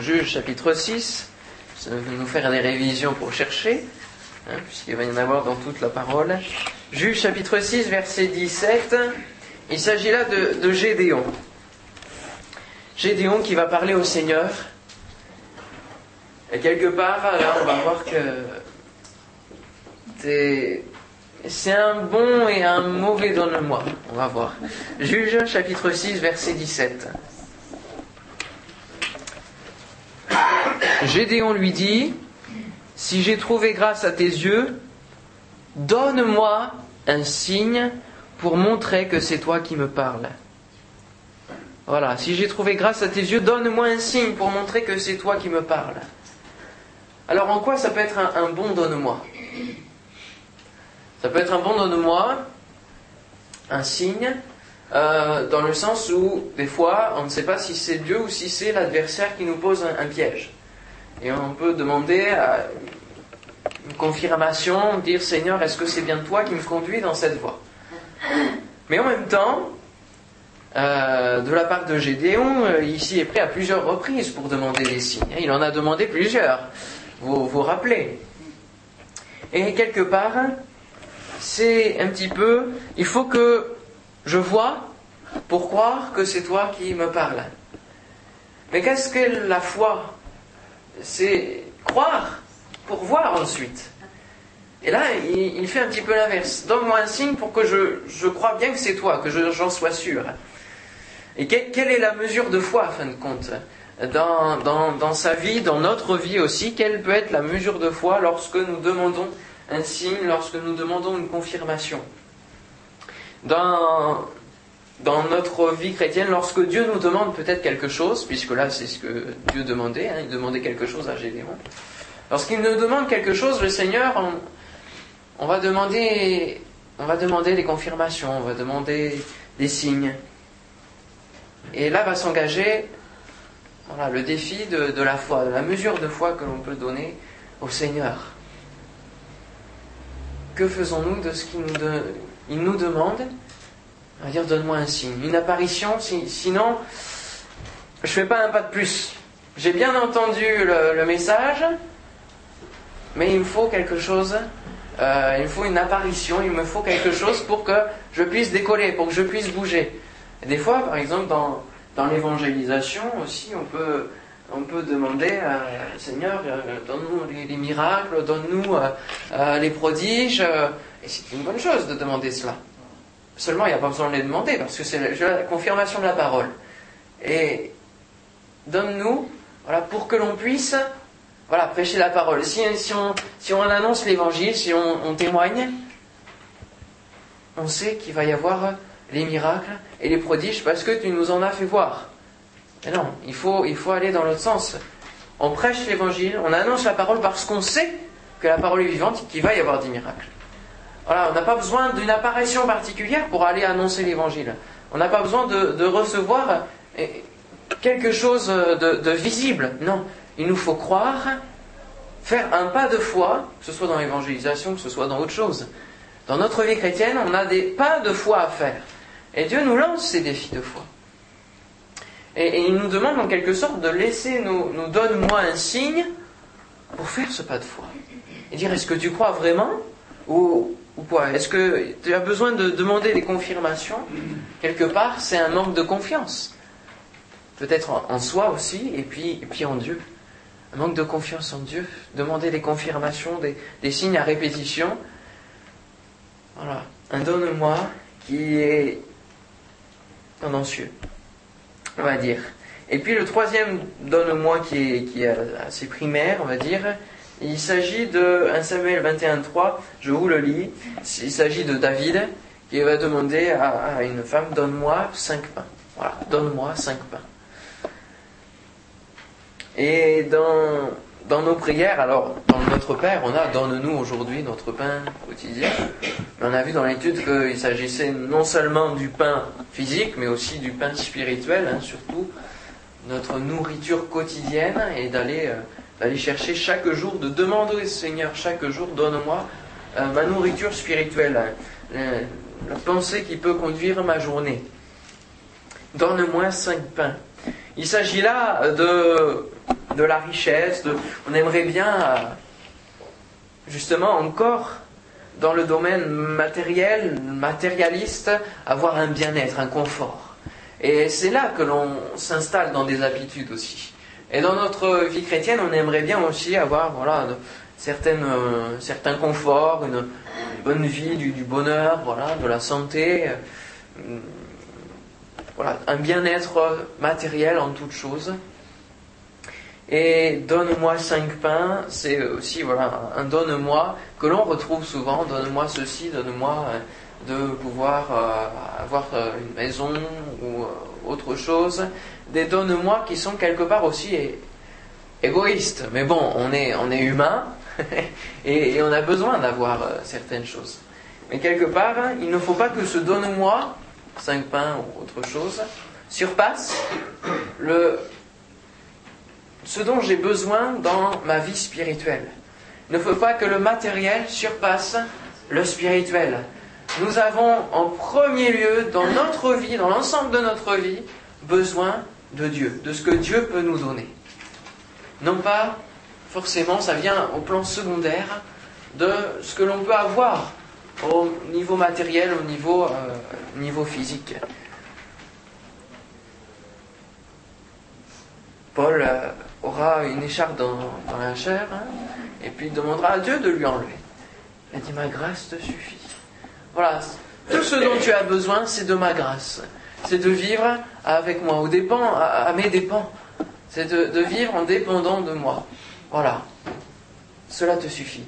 Juge, 0.00 0.30
chapitre 0.30 0.72
6. 0.72 1.30
Ça 1.76 1.90
va 1.90 1.96
nous 2.18 2.26
faire 2.26 2.50
des 2.50 2.58
révisions 2.58 3.14
pour 3.14 3.32
chercher, 3.32 3.84
hein, 4.50 4.56
puisqu'il 4.66 4.96
va 4.96 5.04
y 5.04 5.10
en 5.12 5.16
avoir 5.16 5.44
dans 5.44 5.54
toute 5.54 5.80
la 5.80 5.90
parole. 5.90 6.40
Juge, 6.90 7.20
chapitre 7.20 7.60
6, 7.60 7.88
verset 7.88 8.26
17. 8.26 8.96
Il 9.70 9.78
s'agit 9.78 10.10
là 10.10 10.24
de 10.24 10.72
Gédéon. 10.72 11.22
Gédéon 12.96 13.42
qui 13.42 13.54
va 13.54 13.66
parler 13.66 13.94
au 13.94 14.02
Seigneur 14.02 14.50
et 16.52 16.58
quelque 16.58 16.86
part, 16.86 17.22
là, 17.38 17.56
on 17.60 17.64
va 17.64 17.74
voir 17.74 18.04
que 18.04 18.18
c'est 21.46 21.72
un 21.72 22.02
bon 22.02 22.48
et 22.48 22.64
un 22.64 22.80
mauvais 22.80 23.30
donne-moi. 23.30 23.84
On 24.12 24.16
va 24.16 24.28
voir. 24.28 24.54
Juge 24.98 25.46
chapitre 25.46 25.90
6, 25.90 26.20
verset 26.20 26.54
17. 26.54 27.08
Gédéon 31.04 31.52
lui 31.52 31.72
dit, 31.72 32.14
si 32.96 33.22
j'ai 33.22 33.36
trouvé 33.36 33.72
grâce 33.72 34.04
à 34.04 34.10
tes 34.10 34.24
yeux, 34.24 34.80
donne-moi 35.76 36.72
un 37.06 37.24
signe 37.24 37.90
pour 38.38 38.56
montrer 38.56 39.06
que 39.06 39.20
c'est 39.20 39.38
toi 39.38 39.60
qui 39.60 39.76
me 39.76 39.88
parles. 39.88 40.28
Voilà, 41.86 42.16
si 42.16 42.34
j'ai 42.34 42.48
trouvé 42.48 42.74
grâce 42.74 43.02
à 43.02 43.08
tes 43.08 43.20
yeux, 43.20 43.40
donne-moi 43.40 43.86
un 43.86 43.98
signe 43.98 44.32
pour 44.32 44.50
montrer 44.50 44.82
que 44.82 44.98
c'est 44.98 45.16
toi 45.16 45.36
qui 45.36 45.48
me 45.48 45.62
parles. 45.62 46.00
Alors 47.28 47.50
en 47.50 47.60
quoi 47.60 47.76
ça 47.76 47.90
peut 47.90 48.00
être 48.00 48.18
un, 48.18 48.48
bon 48.50 48.70
donne-moi? 48.70 49.22
Ça 51.20 51.28
peut 51.28 51.38
être 51.38 51.52
un 51.52 51.58
bon 51.58 51.76
donne-moi, 51.76 52.38
un 53.70 53.82
signe, 53.82 54.34
euh, 54.94 55.46
dans 55.48 55.60
le 55.60 55.74
sens 55.74 56.10
où 56.10 56.50
des 56.56 56.66
fois 56.66 57.14
on 57.18 57.24
ne 57.24 57.28
sait 57.28 57.42
pas 57.42 57.58
si 57.58 57.76
c'est 57.76 57.98
Dieu 57.98 58.22
ou 58.22 58.28
si 58.28 58.48
c'est 58.48 58.72
l'adversaire 58.72 59.36
qui 59.36 59.44
nous 59.44 59.56
pose 59.56 59.84
un, 59.84 60.06
piège. 60.06 60.50
Et 61.22 61.30
on 61.30 61.52
peut 61.52 61.74
demander 61.74 62.32
une 63.86 63.96
confirmation, 63.96 64.98
dire 64.98 65.20
Seigneur, 65.20 65.62
est-ce 65.62 65.76
que 65.76 65.86
c'est 65.86 66.02
bien 66.02 66.18
toi 66.18 66.44
qui 66.44 66.54
me 66.54 66.62
conduis 66.62 67.02
dans 67.02 67.14
cette 67.14 67.38
voie? 67.40 67.60
Mais 68.88 68.98
en 68.98 69.04
même 69.04 69.26
temps, 69.26 69.68
euh, 70.76 71.40
de 71.40 71.52
la 71.52 71.64
part 71.64 71.84
de 71.84 71.98
Gédéon, 71.98 72.64
euh, 72.64 72.82
ici 72.82 73.20
est 73.20 73.24
prêt 73.24 73.40
à 73.40 73.46
plusieurs 73.46 73.84
reprises 73.84 74.30
pour 74.30 74.48
demander 74.48 74.84
des 74.84 75.00
signes. 75.00 75.24
Il 75.40 75.50
en 75.50 75.60
a 75.60 75.70
demandé 75.70 76.06
plusieurs 76.06 76.60
vous 77.20 77.48
vous 77.48 77.62
rappelez. 77.62 78.18
Et 79.52 79.74
quelque 79.74 80.00
part, 80.00 80.34
c'est 81.40 82.00
un 82.00 82.08
petit 82.08 82.28
peu, 82.28 82.72
il 82.96 83.04
faut 83.04 83.24
que 83.24 83.74
je 84.24 84.38
vois 84.38 84.88
pour 85.48 85.68
croire 85.68 86.12
que 86.12 86.24
c'est 86.24 86.42
toi 86.42 86.72
qui 86.78 86.94
me 86.94 87.10
parles. 87.10 87.44
Mais 88.72 88.82
qu'est-ce 88.82 89.08
que 89.08 89.46
la 89.48 89.60
foi 89.60 90.14
C'est 91.02 91.64
croire 91.84 92.42
pour 92.86 93.04
voir 93.04 93.40
ensuite. 93.40 93.90
Et 94.82 94.90
là, 94.90 95.02
il, 95.34 95.66
fait 95.66 95.80
un 95.80 95.88
petit 95.88 96.02
peu 96.02 96.14
l'inverse. 96.14 96.64
Donne-moi 96.66 97.00
un 97.00 97.06
signe 97.06 97.34
pour 97.34 97.52
que 97.52 97.66
je, 97.66 98.00
je 98.08 98.28
bien 98.58 98.72
que 98.72 98.78
c'est 98.78 98.94
toi, 98.94 99.18
que 99.18 99.30
j'en 99.30 99.70
sois 99.70 99.90
sûr. 99.90 100.24
Et 101.36 101.46
quelle 101.46 101.88
est 101.88 101.98
la 101.98 102.14
mesure 102.14 102.50
de 102.50 102.60
foi, 102.60 102.88
en 102.88 102.92
fin 102.92 103.06
de 103.06 103.14
compte? 103.14 103.50
Dans, 104.06 104.58
dans, 104.58 105.12
sa 105.12 105.34
vie, 105.34 105.60
dans 105.60 105.80
notre 105.80 106.16
vie 106.16 106.38
aussi, 106.38 106.74
quelle 106.74 107.02
peut 107.02 107.10
être 107.10 107.32
la 107.32 107.42
mesure 107.42 107.80
de 107.80 107.90
foi 107.90 108.20
lorsque 108.20 108.54
nous 108.54 108.76
demandons 108.76 109.26
un 109.70 109.82
signe, 109.82 110.18
lorsque 110.24 110.54
nous 110.54 110.74
demandons 110.74 111.18
une 111.18 111.28
confirmation? 111.28 112.00
Dans, 113.42 114.26
dans 115.00 115.24
notre 115.24 115.74
vie 115.74 115.94
chrétienne, 115.94 116.28
lorsque 116.30 116.64
Dieu 116.64 116.88
nous 116.92 117.00
demande 117.00 117.34
peut-être 117.34 117.60
quelque 117.60 117.88
chose, 117.88 118.24
puisque 118.24 118.52
là 118.52 118.70
c'est 118.70 118.86
ce 118.86 119.00
que 119.00 119.26
Dieu 119.52 119.64
demandait, 119.64 120.08
hein, 120.08 120.20
il 120.20 120.28
demandait 120.28 120.60
quelque 120.60 120.86
chose 120.86 121.08
à 121.08 121.16
Gédéon. 121.16 121.46
Lorsqu'il 122.30 122.60
nous 122.60 122.76
demande 122.76 123.08
quelque 123.08 123.34
chose, 123.34 123.60
le 123.60 123.68
Seigneur, 123.68 124.22
on, 125.40 125.46
va 125.46 125.58
demander, 125.58 126.60
on 127.00 127.06
va 127.06 127.16
demander 127.16 127.54
des 127.54 127.64
confirmations, 127.64 128.36
on 128.36 128.40
va 128.40 128.54
demander 128.54 129.20
des 129.58 129.68
signes. 129.68 130.14
Et 131.74 131.90
là 131.90 132.04
va 132.04 132.14
s'engager 132.14 132.86
voilà, 133.88 134.10
le 134.10 134.22
défi 134.22 134.66
de, 134.66 135.02
la 135.02 135.16
foi, 135.16 135.44
de 135.44 135.50
la 135.50 135.62
mesure 135.62 135.98
de 135.98 136.08
foi 136.08 136.32
que 136.32 136.44
l'on 136.44 136.58
peut 136.58 136.74
donner 136.74 137.16
au 137.60 137.68
Seigneur. 137.68 138.16
Que 140.54 140.68
faisons-nous 140.68 141.22
de 141.22 141.32
ce 141.32 141.44
qu'il 141.46 142.58
nous, 142.58 142.76
demande? 142.76 143.20
On 144.20 144.26
va 144.26 144.30
dire 144.30 144.44
donne-moi 144.44 144.76
un 144.76 144.86
signe, 144.86 145.24
une 145.24 145.36
apparition, 145.36 145.98
sinon 146.00 146.76
je 148.02 148.08
ne 148.08 148.12
fais 148.12 148.24
pas 148.26 148.46
un 148.46 148.50
pas 148.50 148.62
de 148.62 148.70
plus. 148.70 149.12
J'ai 149.56 149.72
bien 149.72 149.94
entendu 150.00 150.44
le, 150.94 151.04
message, 151.04 151.64
mais 153.16 153.32
il 153.32 153.40
me 153.40 153.44
faut 153.44 153.66
quelque 153.66 153.98
chose, 153.98 154.36
euh, 155.00 155.36
il 155.38 155.44
me 155.44 155.48
faut 155.48 155.64
une 155.64 155.78
apparition, 155.78 156.42
il 156.42 156.52
me 156.52 156.64
faut 156.64 156.82
quelque 156.82 157.10
chose 157.10 157.42
pour 157.42 157.64
que 157.64 157.76
je 158.12 158.22
puisse 158.22 158.52
décoller, 158.52 158.92
pour 158.92 159.08
que 159.08 159.14
je 159.14 159.22
puisse 159.22 159.48
bouger. 159.48 160.00
des 160.46 160.58
fois, 160.58 160.84
par 160.84 160.96
exemple, 160.96 161.26
dans, 161.26 161.62
dans 161.98 162.06
l'évangélisation 162.06 163.02
aussi, 163.20 163.50
on 163.56 163.64
peut, 163.64 164.08
on 164.54 164.60
peut 164.60 164.84
demander 164.84 165.38
à 165.38 165.66
Seigneur, 165.98 166.44
euh, 166.46 166.78
donne-nous 166.86 167.24
les, 167.28 167.56
miracles, 167.56 168.24
donne-nous 168.24 168.76
euh, 168.76 168.90
euh, 169.32 169.58
les 169.58 169.70
prodiges. 169.70 170.40
et 170.40 171.08
c'est 171.08 171.32
une 171.32 171.42
bonne 171.42 171.58
chose 171.58 171.88
de 171.88 171.94
demander 171.94 172.30
cela. 172.30 172.54
Seulement, 173.36 173.66
il 173.66 173.70
n'y 173.70 173.74
a 173.74 173.78
pas 173.78 173.88
besoin 173.88 174.10
de 174.10 174.14
les 174.14 174.22
demander 174.22 174.58
parce 174.58 174.76
que 174.76 174.84
c'est 174.84 175.18
la, 175.18 175.42
confirmation 175.42 175.98
de 175.98 176.04
la 176.04 176.12
parole. 176.12 176.50
Et 177.24 177.72
donne-nous, 178.68 179.28
voilà, 179.64 179.80
pour 179.80 180.06
que 180.06 180.14
l'on 180.14 180.36
puisse, 180.36 180.76
voilà, 181.48 181.66
prêcher 181.66 181.98
la 181.98 182.10
parole. 182.10 182.44
Si, 182.44 182.60
si, 182.76 182.94
on, 182.94 183.12
si 183.40 183.52
on 183.52 183.62
annonce 183.62 184.04
l'évangile, 184.06 184.54
si 184.54 184.72
on 184.72 185.14
témoigne, 185.16 185.72
on 187.56 187.66
sait 187.66 187.96
qu'il 187.96 188.14
va 188.14 188.22
y 188.22 188.32
avoir 188.32 188.74
les 189.12 189.24
miracles 189.24 189.70
et 190.00 190.08
les 190.08 190.18
prodiges 190.18 190.64
parce 190.64 190.82
que 190.82 190.90
tu 190.90 191.08
nous 191.08 191.30
en 191.30 191.42
as 191.42 191.50
fait 191.50 191.64
voir. 191.64 192.08
Mais 192.84 192.92
non, 192.92 193.06
il 193.26 193.34
faut, 193.34 193.90
aller 193.90 194.12
dans 194.12 194.24
l'autre 194.24 194.40
sens. 194.40 194.76
On 195.40 195.50
prêche 195.50 195.86
l'évangile, 195.86 196.38
on 196.44 196.52
annonce 196.52 196.84
la 196.84 196.92
parole 196.92 197.20
parce 197.20 197.44
qu'on 197.44 197.60
sait 197.60 197.92
que 198.40 198.46
la 198.48 198.58
parole 198.58 198.82
est 198.82 198.88
vivante 198.88 199.22
et 199.22 199.32
qu'il 199.32 199.42
va 199.42 199.54
y 199.54 199.60
avoir 199.60 199.80
des 199.80 199.88
miracles. 199.88 200.26
Voilà, 201.06 201.28
on 201.30 201.34
n'a 201.34 201.42
pas 201.42 201.56
besoin 201.56 201.90
d'une 201.90 202.10
apparition 202.10 202.66
particulière 202.66 203.26
pour 203.26 203.44
aller 203.44 203.64
annoncer 203.64 204.04
l'évangile. 204.04 204.54
On 204.92 204.98
n'a 204.98 205.08
pas 205.08 205.22
besoin 205.22 205.46
de, 205.46 205.84
recevoir 205.84 206.66
eh, 206.96 207.24
quelque 207.80 208.12
chose 208.12 208.48
de, 208.48 208.96
de, 208.96 209.10
visible. 209.10 209.72
Non, 209.80 210.04
il 210.38 210.46
nous 210.46 210.56
faut 210.56 210.74
croire, 210.74 211.26
faire 212.22 212.52
un 212.52 212.66
pas 212.66 212.88
de 212.88 212.98
foi, 212.98 213.48
que 213.60 213.66
ce 213.66 213.72
soit 213.72 213.86
dans 213.86 213.98
l'évangélisation, 213.98 214.74
que 214.74 214.80
ce 214.80 214.90
soit 214.90 215.06
dans 215.06 215.18
autre 215.18 215.32
chose. 215.32 215.66
Dans 216.26 216.36
notre 216.36 216.62
vie 216.62 216.76
chrétienne, 216.76 217.18
on 217.26 217.32
a 217.32 217.46
des 217.46 217.62
pas 217.62 218.00
de 218.00 218.12
foi 218.12 218.40
à 218.40 218.46
faire. 218.48 218.82
Et 219.34 219.44
Dieu 219.44 219.62
nous 219.64 219.76
lance 219.76 220.08
ces 220.08 220.20
défis 220.20 220.54
de 220.54 220.60
foi. 220.60 220.84
Et, 222.36 222.66
il 222.68 222.74
nous 222.74 222.88
demande 222.88 223.18
en 223.18 223.28
quelque 223.28 223.52
sorte 223.52 223.80
de 223.80 223.88
laisser 223.88 224.40
nous, 224.40 224.72
donne-moi 224.88 225.40
un 225.40 225.56
signe 225.56 226.06
pour 226.96 227.08
faire 227.08 227.30
ce 227.30 227.42
pas 227.42 227.58
de 227.58 227.64
foi. 227.64 227.84
Et 228.52 228.56
dire 228.56 228.72
est-ce 228.72 228.86
que 228.86 228.94
tu 228.94 229.10
crois 229.10 229.32
vraiment 229.32 229.70
ou, 230.26 230.76
Ou 230.96 231.02
quoi? 231.02 231.30
Est-ce 231.32 231.48
que 231.48 231.94
tu 232.02 232.12
as 232.12 232.20
besoin 232.20 232.52
de 232.52 232.70
demander 232.70 233.12
des 233.12 233.22
confirmations? 233.22 233.98
Quelque 234.60 234.84
part, 234.84 235.20
c'est 235.20 235.38
un 235.38 235.48
manque 235.48 235.74
de 235.74 235.82
confiance. 235.82 236.54
Peut-être 237.56 238.04
en, 238.08 238.18
soi 238.18 238.50
aussi, 238.50 238.92
et 238.96 239.02
puis, 239.02 239.38
et 239.42 239.46
puis 239.46 239.64
en 239.64 239.76
Dieu. 239.76 240.00
Un 240.74 240.78
manque 240.78 240.94
de 240.94 241.02
confiance 241.02 241.52
en 241.52 241.58
Dieu. 241.58 241.86
Demander 242.14 242.50
des 242.50 242.60
confirmations, 242.60 243.38
des, 243.38 243.56
des 243.82 243.90
signes 243.90 244.16
à 244.16 244.24
répétition. 244.24 244.96
Voilà. 246.56 246.84
Un 247.10 247.20
donne-moi 247.20 247.76
qui 248.26 248.56
est 248.56 249.00
tendancieux, 250.40 250.90
on 251.98 252.02
va 252.02 252.16
dire. 252.16 252.40
Et 252.90 252.98
puis 252.98 253.14
le 253.14 253.24
troisième 253.24 253.80
donne-moi 254.00 254.60
qui 254.60 254.94
est, 254.94 255.02
qui 255.04 255.22
est 255.22 255.36
assez 255.66 255.86
primaire, 255.86 256.38
on 256.42 256.46
va 256.46 256.56
dire, 256.56 256.96
il 257.40 257.58
s'agit 257.58 258.06
de 258.06 258.50
1 258.54 258.62
Samuel 258.62 259.02
21.3, 259.02 259.74
je 260.00 260.10
vous 260.10 260.28
le 260.28 260.38
lis, 260.38 260.70
il 261.22 261.30
s'agit 261.30 261.64
de 261.64 261.74
David 261.74 262.28
qui 262.70 262.80
va 262.80 262.96
demander 262.96 263.50
à, 263.50 264.02
une 264.02 264.22
femme, 264.22 264.46
donne-moi 264.54 265.10
cinq 265.14 265.42
pains. 265.48 265.64
Voilà, 265.96 266.14
donne-moi 266.30 266.74
cinq 266.76 266.98
pains. 267.10 267.20
Et 269.76 270.24
dans, 270.24 270.90
dans 271.28 271.42
nos 271.42 271.54
prières, 271.54 272.00
alors 272.00 272.36
dans 272.46 272.60
notre 272.70 272.94
Père, 272.94 273.22
on 273.24 273.34
a 273.34 273.46
donne-nous 273.48 273.96
aujourd'hui 273.98 274.42
notre 274.42 274.72
pain 274.72 275.02
quotidien. 275.26 275.68
On 276.40 276.52
a 276.52 276.62
vu 276.62 276.72
dans 276.72 276.84
l'étude 276.84 277.22
qu'il 277.22 277.58
s'agissait 277.58 278.12
non 278.12 278.44
seulement 278.44 278.94
du 278.94 279.08
pain 279.08 279.44
physique, 279.72 280.14
mais 280.16 280.26
aussi 280.26 280.58
du 280.58 280.70
pain 280.70 280.94
spirituel, 280.94 281.68
hein, 281.70 281.80
surtout 281.80 282.30
notre 283.08 283.38
nourriture 283.38 284.08
quotidienne 284.08 284.80
et 284.96 285.08
d'aller 285.08 285.50
euh, 286.02 286.16
chercher 286.16 286.54
chaque 286.54 286.88
jour, 286.92 287.16
de 287.16 287.28
demander 287.28 287.76
au 287.76 287.86
Seigneur 287.86 288.34
chaque 288.34 288.64
jour, 288.66 288.88
donne-moi 288.88 289.46
euh, 289.98 290.06
ma 290.12 290.24
nourriture 290.24 290.72
spirituelle, 290.72 291.54
euh, 291.94 292.20
la 292.68 292.76
pensée 292.76 293.22
qui 293.22 293.36
peut 293.36 293.54
conduire 293.54 294.02
ma 294.02 294.18
journée. 294.18 294.62
Donne-moi 295.94 296.50
cinq 296.50 296.80
pains. 296.94 297.16
Il 297.78 297.86
s'agit 297.86 298.20
là 298.22 298.60
de, 298.72 300.02
la 300.02 300.18
richesse, 300.18 300.82
on 301.30 301.34
aimerait 301.34 301.62
bien, 301.62 301.86
euh, 301.86 302.16
justement 303.68 304.18
encore, 304.18 304.72
dans 305.40 305.52
le 305.52 305.62
domaine 305.62 306.08
matériel, 306.08 307.20
matérialiste, 307.22 308.32
avoir 308.66 308.96
un 308.96 309.06
bien-être, 309.06 309.60
un 309.60 309.68
confort. 309.68 310.34
Et 310.80 311.08
c'est 311.08 311.30
là 311.30 311.52
que 311.56 311.62
l'on 311.62 311.96
s'installe 312.16 312.72
dans 312.72 312.82
des 312.82 313.00
habitudes 313.00 313.52
aussi. 313.52 313.92
Et 314.32 314.40
dans 314.40 314.54
notre 314.54 315.04
vie 315.04 315.22
chrétienne, 315.22 315.60
on 315.60 315.72
aimerait 315.72 316.02
bien 316.02 316.20
aussi 316.20 316.56
avoir 316.56 316.92
voilà, 316.92 317.28
euh, 317.28 318.76
certains 318.80 319.14
conforts, 319.14 319.84
une, 319.84 320.04
bonne 320.64 320.84
vie, 320.84 321.16
du, 321.16 321.44
bonheur, 321.44 322.00
voilà, 322.04 322.34
de 322.42 322.48
la 322.48 322.58
santé, 322.58 323.28
euh, 323.28 324.18
voilà, 325.58 325.78
un 325.86 325.96
bien-être 325.96 326.86
matériel 327.00 327.58
en 327.58 327.72
toute 327.72 327.92
chose. 327.92 328.32
Et 329.90 330.44
donne-moi 330.48 330.96
cinq 330.98 331.36
pains, 331.40 331.84
c'est 331.88 332.22
aussi 332.22 332.62
voilà, 332.62 333.10
un 333.14 333.24
donne-moi 333.24 333.96
que 334.18 334.26
l'on 334.26 334.44
retrouve 334.44 334.84
souvent, 334.84 335.24
donne-moi 335.24 335.68
ceci, 335.68 336.08
donne-moi 336.08 336.66
euh, 336.70 336.78
de 337.26 337.52
pouvoir 337.54 338.06
avoir 338.78 339.06
une 339.40 339.54
maison 339.54 339.92
ou 340.42 340.64
autre 341.10 341.34
chose 341.34 341.84
des 342.32 342.44
donne-moi 342.44 343.04
qui 343.06 343.16
sont 343.16 343.32
quelque 343.32 343.62
part 343.62 343.84
aussi 343.84 344.16
égoïstes. 345.22 345.86
Mais 345.92 346.04
bon, 346.04 346.20
on 346.36 346.52
est, 346.52 346.74
on 346.74 346.90
est 346.90 347.00
humain 347.00 347.44
et, 348.44 348.82
on 348.82 348.92
a 348.92 349.00
besoin 349.00 349.38
d'avoir 349.38 349.82
euh, 349.82 349.86
certaines 350.04 350.44
choses. 350.44 350.78
Mais 351.30 351.38
quelque 351.38 351.66
part, 351.66 351.96
il 352.20 352.30
ne 352.30 352.38
faut 352.38 352.54
pas 352.54 352.68
que 352.68 352.84
ce 352.84 352.98
donne-moi, 352.98 353.76
cinq 354.18 354.46
pains 354.46 354.76
ou 354.78 355.02
autre 355.02 355.26
chose, 355.28 355.60
surpasse 356.08 356.74
le, 357.58 357.98
ce 359.64 359.80
dont 359.80 360.00
j'ai 360.00 360.16
besoin 360.16 360.72
dans 360.72 361.20
ma 361.24 361.38
vie 361.38 361.56
spirituelle. 361.56 362.28
Il 362.90 362.96
ne 362.96 363.02
faut 363.02 363.16
pas 363.16 363.34
que 363.34 363.44
le 363.44 363.58
matériel 363.58 364.28
surpasse 364.28 364.96
le 365.50 365.64
spirituel. 365.64 366.44
Nous 367.00 367.18
avons 367.18 367.56
en 367.72 367.90
premier 367.90 368.50
lieu 368.50 368.90
dans 368.92 369.06
notre 369.06 369.54
vie, 369.54 369.76
dans 369.76 369.90
l'ensemble 369.90 370.30
de 370.30 370.38
notre 370.38 370.76
vie, 370.76 371.02
besoin 371.42 371.96
de 372.32 372.48
Dieu, 372.48 372.80
de 372.82 372.92
ce 372.92 373.02
que 373.02 373.10
Dieu 373.10 373.48
peut 373.52 373.60
nous 373.60 373.78
donner. 373.78 374.08
Non 375.20 375.36
pas 375.36 375.76
forcément, 376.30 376.80
ça 376.80 376.94
vient 376.94 377.30
au 377.36 377.40
plan 377.40 377.64
secondaire 377.64 378.42
de 378.94 379.10
ce 379.42 379.54
que 379.54 379.62
l'on 379.62 379.80
peut 379.80 379.94
avoir 379.94 380.52
au 381.04 381.28
niveau 381.52 381.76
matériel, 381.76 382.32
au 382.32 382.44
niveau, 382.44 382.84
euh, 382.84 383.84
physique. 383.84 384.34
Paul 388.74 389.02
euh, 389.02 389.30
aura 389.62 390.04
une 390.04 390.22
écharpe 390.22 390.56
dans, 390.56 390.78
la 391.18 391.34
chair 391.34 391.66
hein, 391.72 391.82
et 392.44 392.50
puis 392.50 392.70
demandera 392.70 393.12
à 393.12 393.18
Dieu 393.18 393.38
de 393.40 393.50
lui 393.50 393.66
enlever. 393.66 393.96
Il 394.74 394.80
dit 394.80 394.92
Ma 394.92 395.08
grâce 395.08 395.48
te 395.48 395.56
suffit. 395.56 395.96
Voilà, 396.74 397.00
tout 397.50 397.62
ce 397.62 397.76
dont 397.76 397.98
tu 398.00 398.12
as 398.12 398.22
besoin, 398.22 398.66
c'est 398.66 398.84
de 398.84 398.94
ma 398.94 399.14
grâce 399.14 399.62
c'est 400.04 400.18
de 400.18 400.30
vivre 400.30 400.78
avec 401.04 401.42
moi, 401.42 401.60
au 401.60 401.68
dépens, 401.68 402.14
à, 402.14 402.52
mes 402.52 402.68
dépens. 402.68 403.10
C'est 403.68 403.86
de, 403.86 404.20
vivre 404.22 404.54
en 404.54 404.64
dépendant 404.64 405.20
de 405.20 405.32
moi. 405.32 405.66
Voilà. 406.10 406.42
Cela 407.48 407.76
te 407.76 407.88
suffit. 407.88 408.24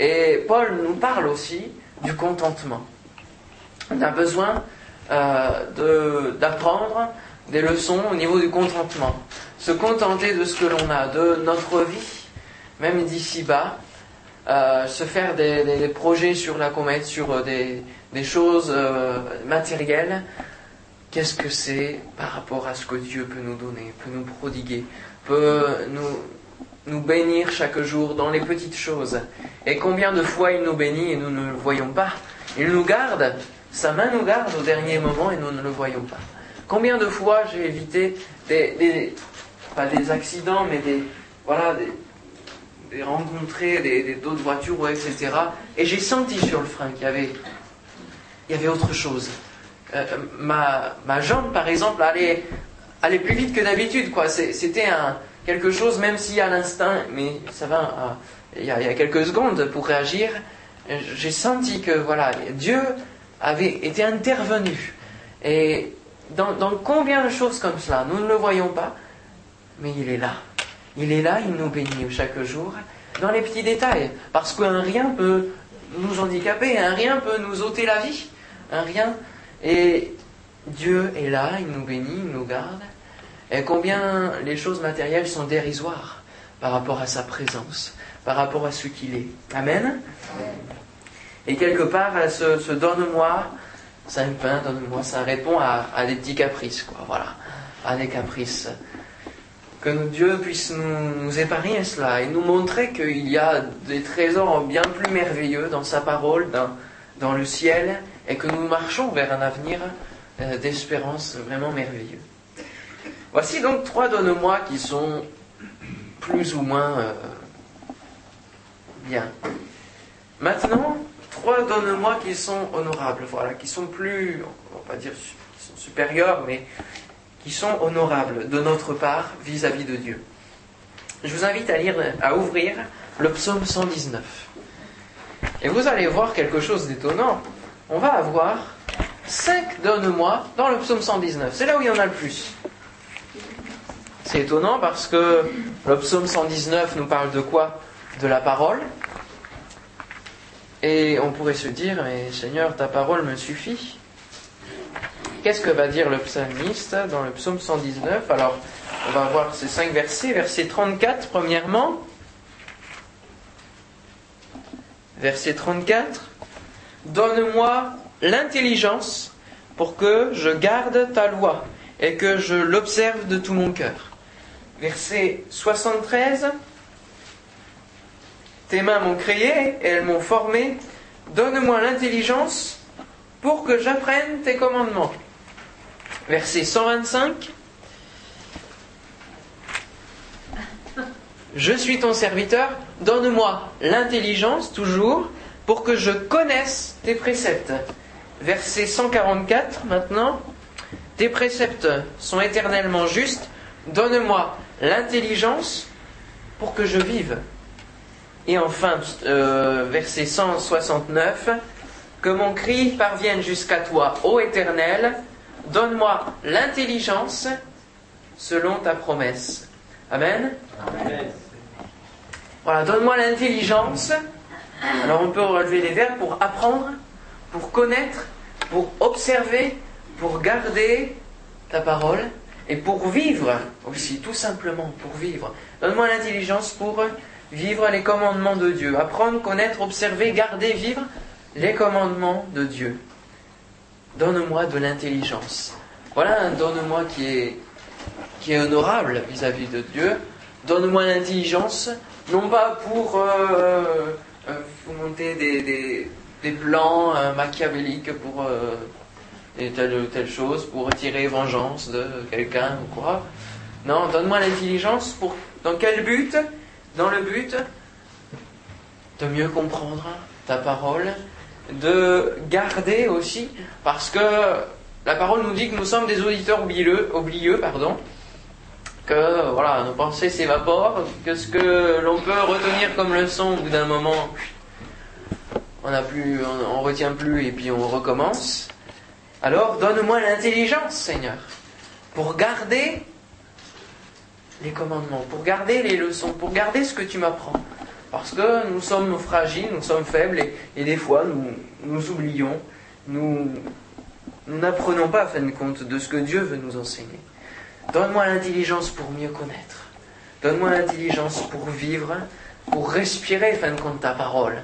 Et 0.00 0.42
Paul 0.48 0.78
nous 0.82 0.94
parle 0.94 1.28
aussi 1.28 1.62
du 2.02 2.14
contentement. 2.14 2.80
On 3.90 4.00
a 4.00 4.08
besoin 4.10 4.64
euh, 5.10 6.32
d'apprendre 6.40 7.12
des 7.48 7.60
leçons 7.60 8.00
au 8.10 8.14
niveau 8.14 8.40
du 8.40 8.48
contentement. 8.48 9.14
Se 9.58 9.72
contenter 9.72 10.32
de 10.32 10.44
ce 10.44 10.58
que 10.58 10.64
l'on 10.64 10.88
a, 10.90 11.08
de 11.08 11.42
notre 11.44 11.82
vie, 11.82 12.26
même 12.80 13.04
d'ici 13.04 13.42
bas. 13.42 13.76
Euh, 14.48 14.86
se 14.86 15.04
faire 15.04 15.36
des, 15.36 15.92
projets 15.94 16.34
sur 16.34 16.56
la 16.56 16.70
comète, 16.70 17.04
sur 17.04 17.30
euh, 17.30 17.42
des, 17.42 18.24
choses 18.24 18.74
matérielles, 19.46 20.24
Qu'est-ce 21.10 21.34
que 21.34 21.48
c'est 21.48 21.98
par 22.16 22.30
rapport 22.30 22.68
à 22.68 22.74
ce 22.74 22.86
que 22.86 22.94
Dieu 22.94 23.24
peut 23.24 23.40
nous 23.42 23.56
donner, 23.56 23.92
peut 24.04 24.10
nous 24.14 24.22
prodiguer, 24.22 24.84
peut 25.24 25.66
nous, 25.88 26.06
nous 26.90 27.00
bénir 27.00 27.50
chaque 27.50 27.80
jour 27.80 28.14
dans 28.14 28.30
les 28.30 28.40
petites 28.40 28.76
choses 28.76 29.20
Et 29.66 29.76
combien 29.76 30.12
de 30.12 30.22
fois 30.22 30.52
il 30.52 30.62
nous 30.62 30.74
bénit 30.74 31.12
et 31.12 31.16
nous 31.16 31.30
ne 31.30 31.46
le 31.50 31.56
voyons 31.56 31.88
pas 31.88 32.12
Il 32.58 32.68
nous 32.68 32.84
garde, 32.84 33.34
sa 33.70 33.92
main 33.92 34.10
nous 34.12 34.24
garde 34.24 34.52
au 34.58 34.62
dernier 34.62 34.98
moment 34.98 35.30
et 35.30 35.36
nous 35.36 35.52
ne 35.52 35.62
le 35.62 35.70
voyons 35.70 36.02
pas. 36.02 36.18
Combien 36.66 36.98
de 36.98 37.06
fois 37.06 37.42
j'ai 37.52 37.66
évité 37.66 38.16
des, 38.48 39.14
pas 39.74 39.86
des 39.86 40.10
accidents, 40.10 40.66
mais 40.68 40.78
des, 40.78 41.02
voilà, 41.46 41.74
des, 41.74 41.92
des 42.96 43.02
rencontrer 43.02 43.78
des, 43.78 44.14
d'autres 44.14 44.42
voitures, 44.42 44.88
etc. 44.88 45.30
Et 45.76 45.84
j'ai 45.84 46.00
senti 46.00 46.38
sur 46.38 46.60
le 46.60 46.66
frein 46.66 46.90
qu'il 46.90 47.02
y 47.02 47.06
avait, 47.06 47.30
il 48.48 48.56
y 48.56 48.58
avait 48.58 48.68
autre 48.68 48.92
chose. 48.92 49.30
Euh, 49.94 50.04
ma, 50.38 50.96
ma, 51.06 51.20
jambe, 51.20 51.52
par 51.52 51.68
exemple, 51.68 52.02
allait, 52.02 52.44
allait 53.02 53.18
plus 53.18 53.34
vite 53.34 53.54
que 53.54 53.60
d'habitude. 53.60 54.10
Quoi. 54.10 54.28
C'était 54.28 54.86
un, 54.86 55.16
quelque 55.50 55.72
chose, 55.72 55.98
même 55.98 56.16
si 56.16 56.40
à 56.40 56.48
l'instinct, 56.48 57.06
mais 57.12 57.32
ça 57.50 57.66
va, 57.66 58.18
il 58.56 58.64
y, 58.64 58.70
a, 58.70 58.80
il 58.80 58.86
y 58.86 58.88
a 58.88 58.94
quelques 58.94 59.26
secondes 59.26 59.64
pour 59.72 59.86
réagir, 59.86 60.30
j'ai 61.16 61.32
senti 61.32 61.80
que 61.80 61.90
voilà, 61.90 62.30
Dieu 62.52 62.80
avait 63.40 63.80
été 63.82 64.04
intervenu. 64.04 64.94
Et 65.44 65.92
dans, 66.36 66.54
combien 66.84 67.24
de 67.24 67.30
choses 67.30 67.58
comme 67.58 67.80
cela, 67.80 68.06
nous 68.08 68.20
ne 68.20 68.28
le 68.28 68.34
voyons 68.34 68.68
pas, 68.68 68.94
mais 69.80 69.92
il 69.96 70.08
est 70.08 70.18
là. 70.18 70.34
Il 70.96 71.10
est 71.10 71.22
là, 71.22 71.40
il 71.44 71.54
nous 71.54 71.68
bénit 71.68 72.06
chaque 72.10 72.40
jour, 72.44 72.72
dans 73.20 73.32
les 73.32 73.40
petits 73.40 73.64
détails. 73.64 74.12
Parce 74.32 74.52
qu'un 74.52 74.82
rien 74.82 75.06
peut 75.16 75.48
nous 75.98 76.20
handicaper, 76.20 76.78
un 76.78 76.94
rien 76.94 77.16
peut 77.16 77.38
nous 77.38 77.60
ôter 77.62 77.86
la 77.86 77.98
vie, 77.98 78.28
un 78.70 78.82
rien 78.82 79.16
et 79.64 80.14
Dieu 80.68 81.12
est 81.16 81.28
là, 81.28 81.52
il 81.58 81.66
nous 81.66 81.84
bénit, 81.84 82.20
il 82.24 82.30
nous 82.30 82.44
garde. 82.44 82.82
Et 83.50 83.62
combien 83.62 84.32
les 84.44 84.56
choses 84.56 84.80
matérielles 84.80 85.28
sont 85.28 85.44
dérisoires 85.44 86.22
par 86.60 86.72
rapport 86.72 87.00
à 87.00 87.06
sa 87.06 87.22
présence, 87.22 87.94
par 88.24 88.36
rapport 88.36 88.66
à 88.66 88.72
ce 88.72 88.88
qu'il 88.88 89.14
est. 89.14 89.26
Amen? 89.54 90.00
Et 91.46 91.56
quelque 91.56 91.82
part, 91.82 92.12
ce, 92.30 92.72
donne-moi 92.72 93.46
cinq 94.06 94.34
pains, 94.38 94.60
donne-moi, 94.64 95.02
ça 95.02 95.22
répond 95.22 95.58
à, 95.58 96.04
des 96.06 96.16
petits 96.16 96.34
caprices, 96.34 96.82
quoi, 96.82 96.98
voilà, 97.06 97.36
à 97.84 97.96
des 97.96 98.08
caprices. 98.08 98.68
Que 99.80 100.08
Dieu 100.08 100.38
puisse 100.38 100.72
nous, 100.72 101.24
nous 101.24 101.38
épargner 101.38 101.84
cela 101.84 102.20
et 102.20 102.26
nous 102.26 102.42
montrer 102.42 102.92
qu'il 102.92 103.28
y 103.28 103.38
a 103.38 103.62
des 103.86 104.02
trésors 104.02 104.66
bien 104.66 104.82
plus 104.82 105.10
merveilleux 105.12 105.68
dans 105.68 105.84
sa 105.84 106.00
parole, 106.00 106.50
dans, 106.50 106.70
dans 107.18 107.32
le 107.32 107.44
ciel, 107.44 108.00
et 108.28 108.36
que 108.36 108.48
nous 108.48 108.68
marchons 108.68 109.08
vers 109.12 109.32
un 109.32 109.40
avenir 109.40 109.80
euh, 110.40 110.58
d'espérance 110.58 111.36
vraiment 111.36 111.70
merveilleux. 111.70 112.20
Voici 113.32 113.60
donc 113.60 113.84
trois 113.84 114.08
donne-moi 114.08 114.60
qui 114.68 114.78
sont 114.78 115.24
plus 116.20 116.54
ou 116.54 116.62
moins 116.62 116.98
euh, 116.98 117.12
bien. 119.04 119.30
Maintenant, 120.40 120.96
trois, 121.30 121.62
donne-moi 121.62 122.18
qui 122.24 122.34
sont 122.34 122.68
honorables, 122.72 123.24
voilà, 123.30 123.54
qui 123.54 123.68
sont 123.68 123.86
plus, 123.86 124.42
on 124.72 124.78
va 124.78 124.84
pas 124.84 124.96
dire 124.96 125.12
qui 125.12 125.64
sont 125.64 125.76
supérieurs, 125.76 126.42
mais 126.46 126.66
qui 127.44 127.50
sont 127.50 127.78
honorables 127.80 128.48
de 128.48 128.60
notre 128.60 128.94
part 128.94 129.32
vis-à-vis 129.44 129.84
de 129.84 129.96
Dieu. 129.96 130.22
Je 131.22 131.34
vous 131.34 131.44
invite 131.44 131.70
à 131.70 131.78
lire, 131.78 131.94
à 132.22 132.34
ouvrir 132.36 132.76
le 133.18 133.30
psaume 133.30 133.64
119. 133.64 134.22
Et 135.62 135.68
vous 135.68 135.86
allez 135.86 136.06
voir 136.06 136.32
quelque 136.32 136.60
chose 136.60 136.88
d'étonnant. 136.88 137.40
On 137.88 137.98
va 137.98 138.14
avoir 138.14 138.74
cinq 139.26 139.82
donne-moi 139.82 140.46
dans 140.56 140.68
le 140.68 140.78
psaume 140.78 141.02
119. 141.02 141.54
C'est 141.54 141.66
là 141.66 141.78
où 141.78 141.80
il 141.80 141.86
y 141.86 141.90
en 141.90 141.98
a 141.98 142.06
le 142.06 142.12
plus. 142.12 142.54
C'est 144.30 144.42
étonnant 144.42 144.78
parce 144.78 145.08
que 145.08 145.42
le 145.88 145.98
psaume 145.98 146.28
119 146.28 146.94
nous 146.94 147.06
parle 147.06 147.32
de 147.32 147.40
quoi? 147.40 147.80
De 148.20 148.28
la 148.28 148.40
parole. 148.40 148.78
Et 150.84 151.18
on 151.18 151.32
pourrait 151.32 151.54
se 151.54 151.66
dire, 151.66 152.00
mais 152.04 152.30
Seigneur, 152.30 152.76
ta 152.76 152.86
parole 152.86 153.24
me 153.24 153.34
suffit. 153.34 153.98
Qu'est-ce 155.42 155.60
que 155.60 155.70
va 155.70 155.88
dire 155.88 156.08
le 156.08 156.18
psalmiste 156.18 156.94
dans 157.10 157.24
le 157.24 157.32
psaume 157.32 157.58
119 157.58 158.30
Alors, 158.30 158.56
on 159.08 159.10
va 159.10 159.24
voir 159.30 159.52
ces 159.52 159.66
cinq 159.66 159.90
versets. 159.90 160.32
Verset 160.32 160.68
34, 160.68 161.26
premièrement. 161.30 162.00
Verset 165.18 165.54
34. 165.54 166.30
Donne-moi 167.06 167.94
l'intelligence 168.22 169.34
pour 169.76 169.96
que 169.96 170.30
je 170.34 170.50
garde 170.50 171.08
ta 171.12 171.26
loi 171.26 171.64
et 171.98 172.14
que 172.14 172.36
je 172.36 172.54
l'observe 172.54 173.26
de 173.26 173.36
tout 173.36 173.54
mon 173.54 173.72
cœur. 173.72 174.09
Verset 174.80 175.44
73. 175.50 176.52
Tes 178.68 178.82
mains 178.82 179.00
m'ont 179.00 179.16
créé 179.16 179.76
et 179.82 179.86
elles 179.86 180.04
m'ont 180.04 180.20
formé. 180.20 180.78
Donne-moi 181.34 181.80
l'intelligence 181.82 182.78
pour 183.42 183.64
que 183.64 183.78
j'apprenne 183.78 184.40
tes 184.42 184.56
commandements. 184.56 185.12
Verset 186.28 186.64
125. 186.64 187.50
Je 191.56 191.72
suis 191.72 191.98
ton 191.98 192.14
serviteur, 192.14 192.70
donne-moi 193.00 193.68
l'intelligence 193.80 194.72
toujours 194.72 195.28
pour 195.66 195.82
que 195.82 195.96
je 195.96 196.12
connaisse 196.12 196.96
tes 197.02 197.14
préceptes. 197.14 197.72
Verset 198.40 198.86
144 198.86 199.84
maintenant. 199.84 200.40
Tes 201.16 201.28
préceptes 201.28 201.88
sont 202.18 202.40
éternellement 202.40 203.06
justes, 203.06 203.50
donne-moi 203.88 204.56
l'intelligence 204.80 205.88
pour 206.58 206.74
que 206.74 206.84
je 206.84 206.98
vive. 206.98 207.38
Et 208.46 208.58
enfin, 208.58 209.00
euh, 209.26 209.86
verset 209.90 210.26
169, 210.26 211.50
que 212.22 212.30
mon 212.30 212.54
cri 212.54 212.90
parvienne 212.90 213.42
jusqu'à 213.42 213.80
toi, 213.80 214.14
ô 214.24 214.40
Éternel, 214.40 215.14
donne-moi 215.68 216.26
l'intelligence 216.44 217.48
selon 218.36 218.76
ta 218.76 218.94
promesse. 218.94 219.68
Amen. 220.10 220.52
Voilà, 222.64 222.84
donne-moi 222.84 223.16
l'intelligence. 223.16 224.12
Alors 225.04 225.22
on 225.22 225.30
peut 225.30 225.42
relever 225.42 225.82
les 225.82 225.92
verbes 225.92 226.18
pour 226.18 226.38
apprendre, 226.40 226.90
pour 227.52 227.70
connaître, 227.70 228.26
pour 228.70 228.90
observer, 229.00 229.76
pour 230.18 230.40
garder 230.40 231.16
ta 231.68 231.80
parole 231.80 232.30
et 232.70 232.76
pour 232.76 233.08
vivre 233.08 233.52
aussi, 233.84 234.20
tout 234.20 234.32
simplement 234.32 234.94
pour 235.02 235.12
vivre. 235.14 235.52
Donne-moi 235.82 236.06
l'intelligence 236.06 236.70
pour 236.70 237.04
vivre 237.50 237.88
les 237.90 238.02
commandements 238.02 238.54
de 238.54 238.70
Dieu. 238.70 238.96
Apprendre, 238.96 239.42
connaître, 239.42 239.80
observer, 239.80 240.30
garder, 240.30 240.72
vivre 240.74 241.02
les 241.56 241.74
commandements 241.74 242.46
de 242.54 242.62
Dieu. 242.62 242.96
Donne-moi 244.18 244.66
de 244.66 244.78
l'intelligence. 244.78 245.74
Voilà 246.14 246.42
un 246.42 246.50
donne-moi 246.52 247.04
qui 247.12 247.26
est, 247.26 247.56
qui 248.40 248.52
est 248.52 248.60
honorable 248.60 249.20
vis-à-vis 249.28 249.66
de 249.66 249.80
Dieu. 249.80 250.12
Donne-moi 250.68 251.06
l'intelligence, 251.06 251.90
non 252.30 252.48
pas 252.48 252.78
pour 252.88 253.16
euh, 253.16 254.14
euh, 254.48 254.54
monter 255.02 255.34
des, 255.34 256.08
des, 256.42 256.50
plans 256.52 257.16
euh, 257.16 257.34
machiavéliques 257.34 258.12
pour 258.18 258.46
telle 259.68 259.94
ou 259.94 260.06
telle 260.06 260.28
chose, 260.28 260.64
pour 260.66 260.86
retirer 260.86 261.26
vengeance 261.26 261.90
de 261.90 262.04
quelqu'un 262.30 262.78
ou 262.82 262.94
quoi. 262.94 263.26
Non, 263.84 264.08
donne-moi 264.08 264.40
l'intelligence 264.40 265.10
pour. 265.12 265.36
Dans 265.62 265.76
quel 265.76 266.04
but 266.04 266.34
Dans 266.96 267.10
le 267.10 267.20
but 267.20 267.54
de 269.20 269.26
mieux 269.26 269.48
comprendre 269.48 270.04
ta 270.46 270.56
parole, 270.56 271.12
de 271.70 272.34
garder 272.48 273.06
aussi, 273.06 273.48
parce 273.84 274.10
que 274.10 274.18
la 275.06 275.14
parole 275.14 275.42
nous 275.42 275.52
dit 275.52 275.70
que 275.70 275.76
nous 275.76 275.84
sommes 275.84 276.06
des 276.06 276.20
auditeurs 276.22 276.62
oublieux, 276.62 277.10
oublieux 277.14 277.58
pardon, 277.58 277.96
que 279.06 279.50
voilà, 279.52 279.84
nos 279.84 279.92
pensées 279.92 280.30
s'évaporent, 280.30 281.04
que 281.24 281.34
ce 281.34 281.48
que 281.48 282.00
l'on 282.00 282.18
peut 282.18 282.32
retenir 282.32 282.94
comme 282.96 283.14
leçon 283.14 283.52
au 283.52 283.56
bout 283.56 283.68
d'un 283.68 283.84
moment, 283.84 284.30
on 285.82 285.90
on, 285.92 286.80
retient 286.82 287.12
plus 287.12 287.46
et 287.46 287.52
puis 287.52 287.70
on 287.70 287.88
recommence. 287.88 288.68
Alors 289.42 289.78
donne-moi 289.78 290.20
l'intelligence, 290.20 290.94
Seigneur, 290.94 291.38
pour 292.14 292.36
garder 292.36 293.02
les 294.62 294.70
commandements, 294.70 295.24
pour 295.30 295.42
garder 295.42 295.82
les 295.82 295.96
leçons, 295.96 296.32
pour 296.34 296.52
garder 296.52 296.84
ce 296.84 296.92
que 296.92 297.02
tu 297.02 297.16
m'apprends. 297.16 297.54
Parce 298.10 298.32
que 298.32 298.66
nous 298.68 298.80
sommes 298.82 299.18
fragiles, 299.18 299.68
nous 299.72 299.82
sommes 299.82 300.04
faibles 300.04 300.44
et, 300.76 300.84
des 300.84 300.96
fois 300.96 301.24
nous, 301.24 301.54
nous 301.84 302.10
oublions, 302.10 302.60
nous 303.06 303.50
n'apprenons 304.46 305.08
pas 305.08 305.22
à 305.22 305.26
fin 305.26 305.40
de 305.40 305.52
compte 305.52 305.84
de 305.84 305.98
ce 305.98 306.08
que 306.08 306.16
Dieu 306.18 306.40
veut 306.40 306.56
nous 306.56 306.76
enseigner. 306.76 307.20
Donne-moi 307.92 308.26
l'intelligence 308.26 308.90
pour 308.90 309.10
mieux 309.10 309.28
connaître. 309.28 309.86
Donne-moi 310.42 310.70
l'intelligence 310.70 311.48
pour 311.48 311.70
vivre, 311.70 312.16
pour 312.70 312.90
respirer, 312.90 313.54
fin 313.54 313.72
de 313.72 313.80
compte, 313.80 314.00
ta 314.00 314.12
parole. 314.12 314.60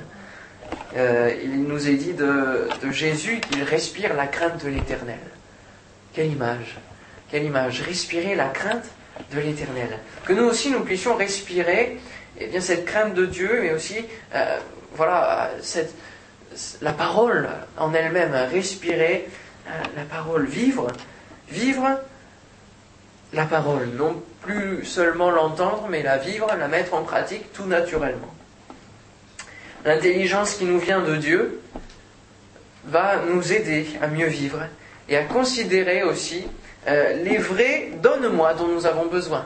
Euh, 0.97 1.31
il 1.43 1.65
nous 1.65 1.89
est 1.89 1.95
dit 1.95 2.15
de, 2.15 2.69
Jésus 2.91 3.41
qu'il 3.41 3.63
respire 3.63 4.15
la 4.15 4.27
crainte 4.27 4.65
de 4.65 4.71
l'éternel. 4.71 5.19
Quelle 6.15 6.33
image 6.33 6.77
Quelle 7.31 7.45
image 7.45 7.83
Respirer 7.83 8.35
la 8.35 8.49
crainte 8.49 8.87
de 9.33 9.41
l'éternel. 9.41 9.99
Que 10.25 10.33
nous 10.33 10.45
aussi, 10.45 10.71
nous 10.71 10.81
puissions 10.81 11.17
respirer 11.17 11.99
eh 12.39 12.47
bien, 12.47 12.61
cette 12.61 12.87
crainte 12.87 13.15
de 13.15 13.27
Dieu, 13.27 13.61
mais 13.63 13.73
aussi, 13.73 13.97
euh, 14.35 14.59
voilà, 14.95 15.51
la 16.81 16.93
parole 16.93 17.49
en 17.77 17.93
elle-même, 17.93 18.35
respirer 18.51 19.29
euh, 19.67 19.71
la 19.97 20.05
parole, 20.05 20.47
vivre, 20.47 20.89
vivre 21.51 22.01
la 23.33 23.45
parole, 23.45 23.89
non 23.97 24.23
plus 24.43 24.85
seulement 24.85 25.31
l'entendre, 25.31 25.89
mais 25.91 26.03
la 26.03 26.17
vivre, 26.17 26.49
la 26.59 26.69
mettre 26.69 26.95
en 26.95 27.03
pratique 27.03 27.53
tout 27.53 27.67
naturellement. 27.67 28.36
L'intelligence 29.85 30.55
qui 30.55 30.65
nous 30.65 30.79
vient 30.79 31.03
de 31.03 31.17
Dieu 31.17 31.61
va 32.87 33.21
nous 33.29 33.53
aider 33.53 33.87
à 34.01 34.09
mieux 34.09 34.27
vivre 34.27 34.61
et 35.09 35.17
à 35.17 35.25
considérer 35.25 36.03
aussi 36.03 36.45
euh, 36.89 37.23
les 37.23 37.39
vrais 37.39 37.91
donne-moi 38.03 38.55
dont 38.55 38.69
nous 38.69 38.87
avons 38.87 39.07
besoin. 39.07 39.45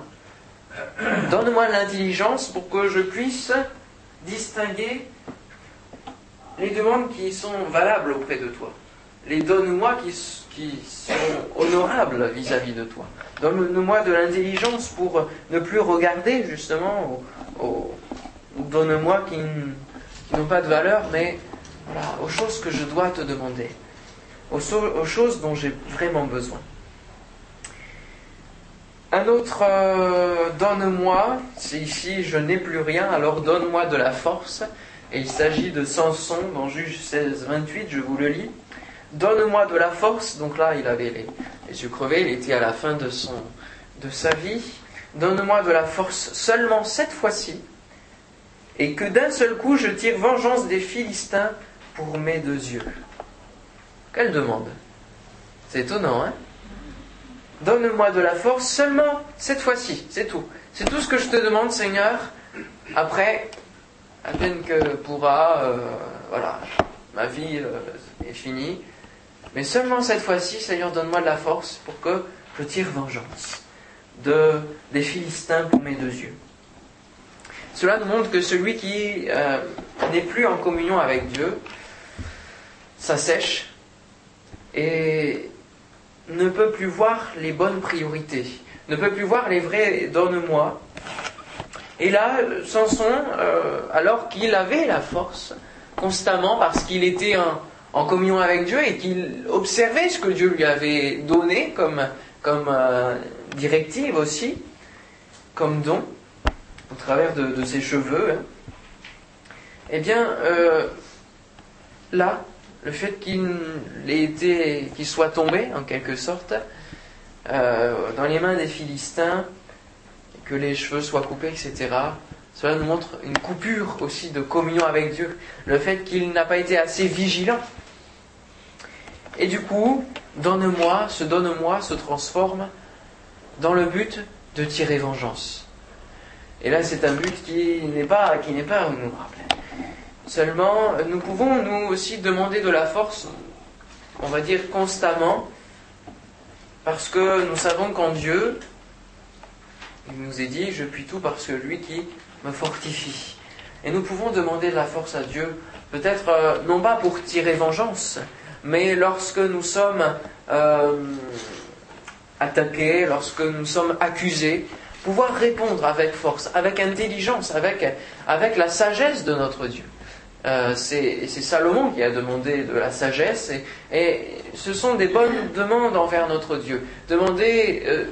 Donne-moi 1.31 1.69
l'intelligence 1.69 2.49
pour 2.49 2.69
que 2.69 2.88
je 2.88 3.01
puisse 3.01 3.53
distinguer 4.27 5.07
les 6.59 6.71
demandes 6.71 7.11
qui 7.11 7.33
sont 7.33 7.64
valables 7.71 8.12
auprès 8.12 8.37
de 8.37 8.49
toi. 8.49 8.73
Les 9.27 9.43
donne-moi 9.43 9.99
qui, 10.05 10.12
sont 10.12 11.12
honorables 11.57 12.31
vis-à-vis 12.35 12.73
de 12.73 12.85
toi. 12.85 13.07
Donne-moi 13.40 14.03
de 14.03 14.12
l'intelligence 14.12 14.88
pour 14.88 15.29
ne 15.51 15.59
plus 15.59 15.81
regarder 15.81 16.45
justement 16.45 17.23
aux, 17.59 17.95
donne-moi 18.57 19.25
qui, 19.29 19.37
n'ont 20.37 20.47
pas 20.47 20.62
de 20.62 20.69
valeur, 20.69 21.03
mais 21.12 21.38
aux 22.23 22.29
choses 22.29 22.61
que 22.61 22.71
je 22.71 22.85
dois 22.85 23.11
te 23.11 23.21
demander, 23.21 23.71
aux 24.51 24.61
choses 25.05 25.40
dont 25.40 25.55
j'ai 25.55 25.75
vraiment 25.90 26.25
besoin. 26.25 26.61
Un 29.12 29.27
autre 29.27 29.64
euh, 29.69 30.51
donne-moi, 30.57 31.38
c'est 31.57 31.79
ici 31.79 32.23
je 32.23 32.38
n'ai 32.38 32.59
plus 32.59 32.79
rien, 32.79 33.11
alors 33.11 33.40
donne-moi 33.40 33.87
de 33.87 33.97
la 33.97 34.12
force. 34.12 34.62
Et 35.12 35.19
il 35.19 35.29
s'agit 35.29 35.73
de 35.73 35.85
Samson 35.85 36.38
dans 36.55 36.69
Juge 36.69 37.01
16, 37.01 37.47
28, 37.49 37.87
je 37.90 37.99
vous 37.99 38.16
le 38.16 38.29
lis. 38.29 38.51
Donne-moi 39.11 39.66
de 39.66 39.75
la 39.75 39.88
force, 39.88 40.37
donc 40.38 40.57
là 40.57 40.77
il 40.77 40.87
avait 40.87 41.11
les, 41.69 41.83
yeux 41.83 41.88
crevés, 41.88 42.21
il 42.21 42.29
était 42.29 42.53
à 42.53 42.61
la 42.61 42.73
fin 42.73 42.95
de 42.95 43.11
sa 43.11 44.31
vie. 44.37 44.62
Donne-moi 45.16 45.62
de 45.64 45.73
la 45.73 45.83
force 45.83 46.33
seulement 46.33 46.85
cette 46.85 47.11
fois-ci, 47.11 47.61
et 48.81 48.95
que 48.95 49.05
d'un 49.05 49.31
seul 49.31 49.57
coup 49.59 49.77
je 49.77 49.88
tire 49.88 50.19
vengeance 50.19 50.66
des 50.66 50.81
Philistins 50.81 51.51
pour 51.95 52.19
mes 52.19 52.38
deux 52.38 52.55
yeux. 52.55 52.83
Quelle 54.12 54.33
demande 54.33 54.69
C'est 55.69 55.81
étonnant, 55.81 56.25
hein 56.25 56.33
Donne-moi 57.61 58.11
de 58.11 58.21
la 58.21 58.35
force 58.35 58.66
seulement 58.66 59.21
cette 59.37 59.61
fois-ci, 59.61 60.07
c'est 60.09 60.27
tout. 60.27 60.45
C'est 60.73 60.87
tout 60.87 61.01
ce 61.01 61.09
que 61.09 61.19
je 61.19 61.29
te 61.29 61.37
demande, 61.37 61.71
Seigneur. 61.71 62.19
Après, 62.97 63.51
à 64.25 64.33
peine 64.33 64.62
que 64.62 64.97
pourra, 64.97 65.62
euh, 65.62 65.77
voilà, 66.31 66.61
ma 67.14 67.27
vie 67.27 67.59
euh, 67.59 67.81
est 68.27 68.33
finie. 68.33 68.81
Mais 69.55 69.62
seulement 69.62 70.01
cette 70.01 70.23
fois-ci, 70.23 70.59
Seigneur, 70.59 70.90
donne-moi 70.90 71.21
de 71.21 71.27
la 71.27 71.37
force 71.37 71.81
pour 71.85 72.01
que 72.01 72.25
je 72.59 72.64
tire 72.64 72.88
vengeance 72.88 73.62
de, 74.25 74.61
des 74.90 75.03
Philistins 75.03 75.64
pour 75.64 75.83
mes 75.83 75.97
deux 75.97 76.14
yeux. 76.14 76.35
Cela 77.81 77.97
nous 77.97 78.05
montre 78.05 78.31
que 78.31 78.43
celui 78.43 78.77
qui 78.77 79.25
euh, 79.31 79.57
n'est 80.12 80.21
plus 80.21 80.45
en 80.47 80.59
communion 80.59 81.01
avec 81.01 81.29
Dieu 81.29 81.59
s'assèche 82.99 83.71
et 84.75 85.49
ne 86.29 86.51
peut 86.51 86.73
plus 86.73 86.88
voir 86.88 87.29
les 87.38 87.53
bonnes 87.53 87.81
priorités, 87.81 88.45
ne 88.90 88.97
peut 88.97 89.12
plus 89.12 89.23
voir 89.23 89.49
les 89.49 89.61
vrais 89.61 90.09
donne-moi. 90.12 90.79
Et 91.99 92.11
là, 92.11 92.40
Samson, 92.66 93.07
euh, 93.38 93.81
alors 93.95 94.29
qu'il 94.29 94.55
avait 94.55 94.85
la 94.85 95.01
force, 95.01 95.55
constamment, 95.97 96.59
parce 96.59 96.85
qu'il 96.85 97.03
était 97.03 97.37
en, 97.95 98.05
communion 98.05 98.40
avec 98.40 98.66
Dieu 98.66 98.87
et 98.87 98.99
qu'il 98.99 99.47
observait 99.49 100.11
ce 100.11 100.19
que 100.19 100.29
Dieu 100.29 100.49
lui 100.49 100.64
avait 100.64 101.16
donné 101.27 101.73
comme, 101.75 101.99
euh, 102.47 103.16
directive 103.57 104.16
aussi, 104.16 104.59
comme 105.55 105.81
don, 105.81 106.05
au 106.92 106.94
travers 106.96 107.35
de, 107.35 107.64
ses 107.64 107.81
cheveux, 107.81 108.33
hein. 108.33 108.42
eh 109.90 110.00
bien, 110.00 110.22
euh, 110.22 110.88
là, 112.12 112.44
le 112.83 112.92
fait 112.92 113.20
qu'il 113.20 115.07
soit 115.07 115.29
tombé, 115.29 115.68
en 115.76 115.83
quelque 115.83 116.16
sorte, 116.16 116.55
euh, 117.48 117.94
dans 118.16 118.24
les 118.24 118.40
mains 118.40 118.55
des 118.55 118.66
Philistins, 118.66 119.44
que 120.44 120.55
les 120.55 120.74
cheveux 120.74 121.03
soient 121.03 121.22
coupés, 121.22 121.48
etc., 121.48 121.88
cela 122.55 122.74
nous 122.74 122.85
montre 122.85 123.18
une 123.22 123.38
coupure 123.38 123.96
aussi 124.00 124.31
de 124.31 124.40
communion 124.40 124.85
avec 124.85 125.14
Dieu, 125.14 125.38
le 125.66 125.79
fait 125.79 126.05
qu'il 126.05 126.33
n'a 126.33 126.44
pas 126.44 126.59
été 126.59 126.76
assez 126.76 127.07
vigilant. 127.07 127.61
Et 129.38 129.46
du 129.46 129.61
coup, 129.61 130.05
donne-moi, 130.37 131.07
ce 131.09 131.24
donne-moi 131.24 131.81
se 131.81 131.94
transforme 131.94 132.68
dans 133.61 133.72
le 133.72 133.87
but 133.87 134.20
de 134.57 134.64
tirer 134.64 134.98
vengeance. 134.98 135.70
Et 136.62 136.70
là, 136.70 136.83
c'est 136.83 137.05
un 137.05 137.14
but 137.14 137.42
qui 137.44 137.81
n'est 137.83 138.05
pas, 138.05 138.37
qui 138.38 138.53
n'est 138.53 138.62
pas. 138.62 138.90
Seulement, 140.27 140.92
nous 141.09 141.18
pouvons 141.18 141.62
nous 141.62 141.88
aussi 141.88 142.18
demander 142.18 142.61
de 142.61 142.70
la 142.70 142.87
force, 142.87 143.29
on 144.23 144.29
va 144.29 144.40
dire 144.40 144.70
constamment, 144.70 145.49
parce 146.85 147.09
que 147.09 147.49
nous 147.49 147.57
savons 147.57 147.92
qu'en 147.92 148.11
Dieu, 148.11 148.61
il 150.12 150.23
nous 150.23 150.40
est 150.40 150.46
dit, 150.46 150.70
je 150.73 150.85
puis 150.85 151.05
tout 151.05 151.20
parce 151.20 151.46
que 151.46 151.53
lui 151.53 151.81
qui 151.81 152.03
me 152.44 152.53
fortifie. 152.53 153.37
Et 153.85 153.90
nous 153.90 154.03
pouvons 154.03 154.31
demander 154.31 154.70
de 154.70 154.77
la 154.77 154.85
force 154.85 155.14
à 155.14 155.23
Dieu, 155.23 155.57
peut-être 155.90 156.29
euh, 156.29 156.59
non 156.66 156.81
pas 156.81 156.96
pour 156.96 157.23
tirer 157.23 157.55
vengeance, 157.55 158.18
mais 158.62 158.94
lorsque 158.94 159.38
nous 159.38 159.62
sommes 159.62 160.05
euh, 160.51 160.92
attaqués, 162.38 163.07
lorsque 163.07 163.40
nous 163.40 163.66
sommes 163.66 163.96
accusés, 164.01 164.66
pouvoir 165.05 165.35
répondre 165.35 165.85
avec 165.85 166.13
force, 166.13 166.51
avec 166.55 166.81
intelligence, 166.81 167.55
avec, 167.55 167.97
avec 168.27 168.57
la 168.57 168.69
sagesse 168.69 169.25
de 169.25 169.35
notre 169.35 169.67
Dieu. 169.67 169.85
Euh, 170.47 170.75
c'est 170.75 171.27
Salomon 171.27 171.91
qui 171.91 172.03
a 172.03 172.11
demandé 172.11 172.65
de 172.65 172.73
la 172.73 172.91
sagesse 172.91 173.53
et, 173.93 174.21
ce 174.55 174.73
sont 174.73 174.95
des 174.95 175.07
bonnes 175.07 175.53
demandes 175.55 175.97
envers 175.97 176.29
notre 176.29 176.57
Dieu. 176.57 176.83
Demander 177.09 177.83
euh, 177.87 178.05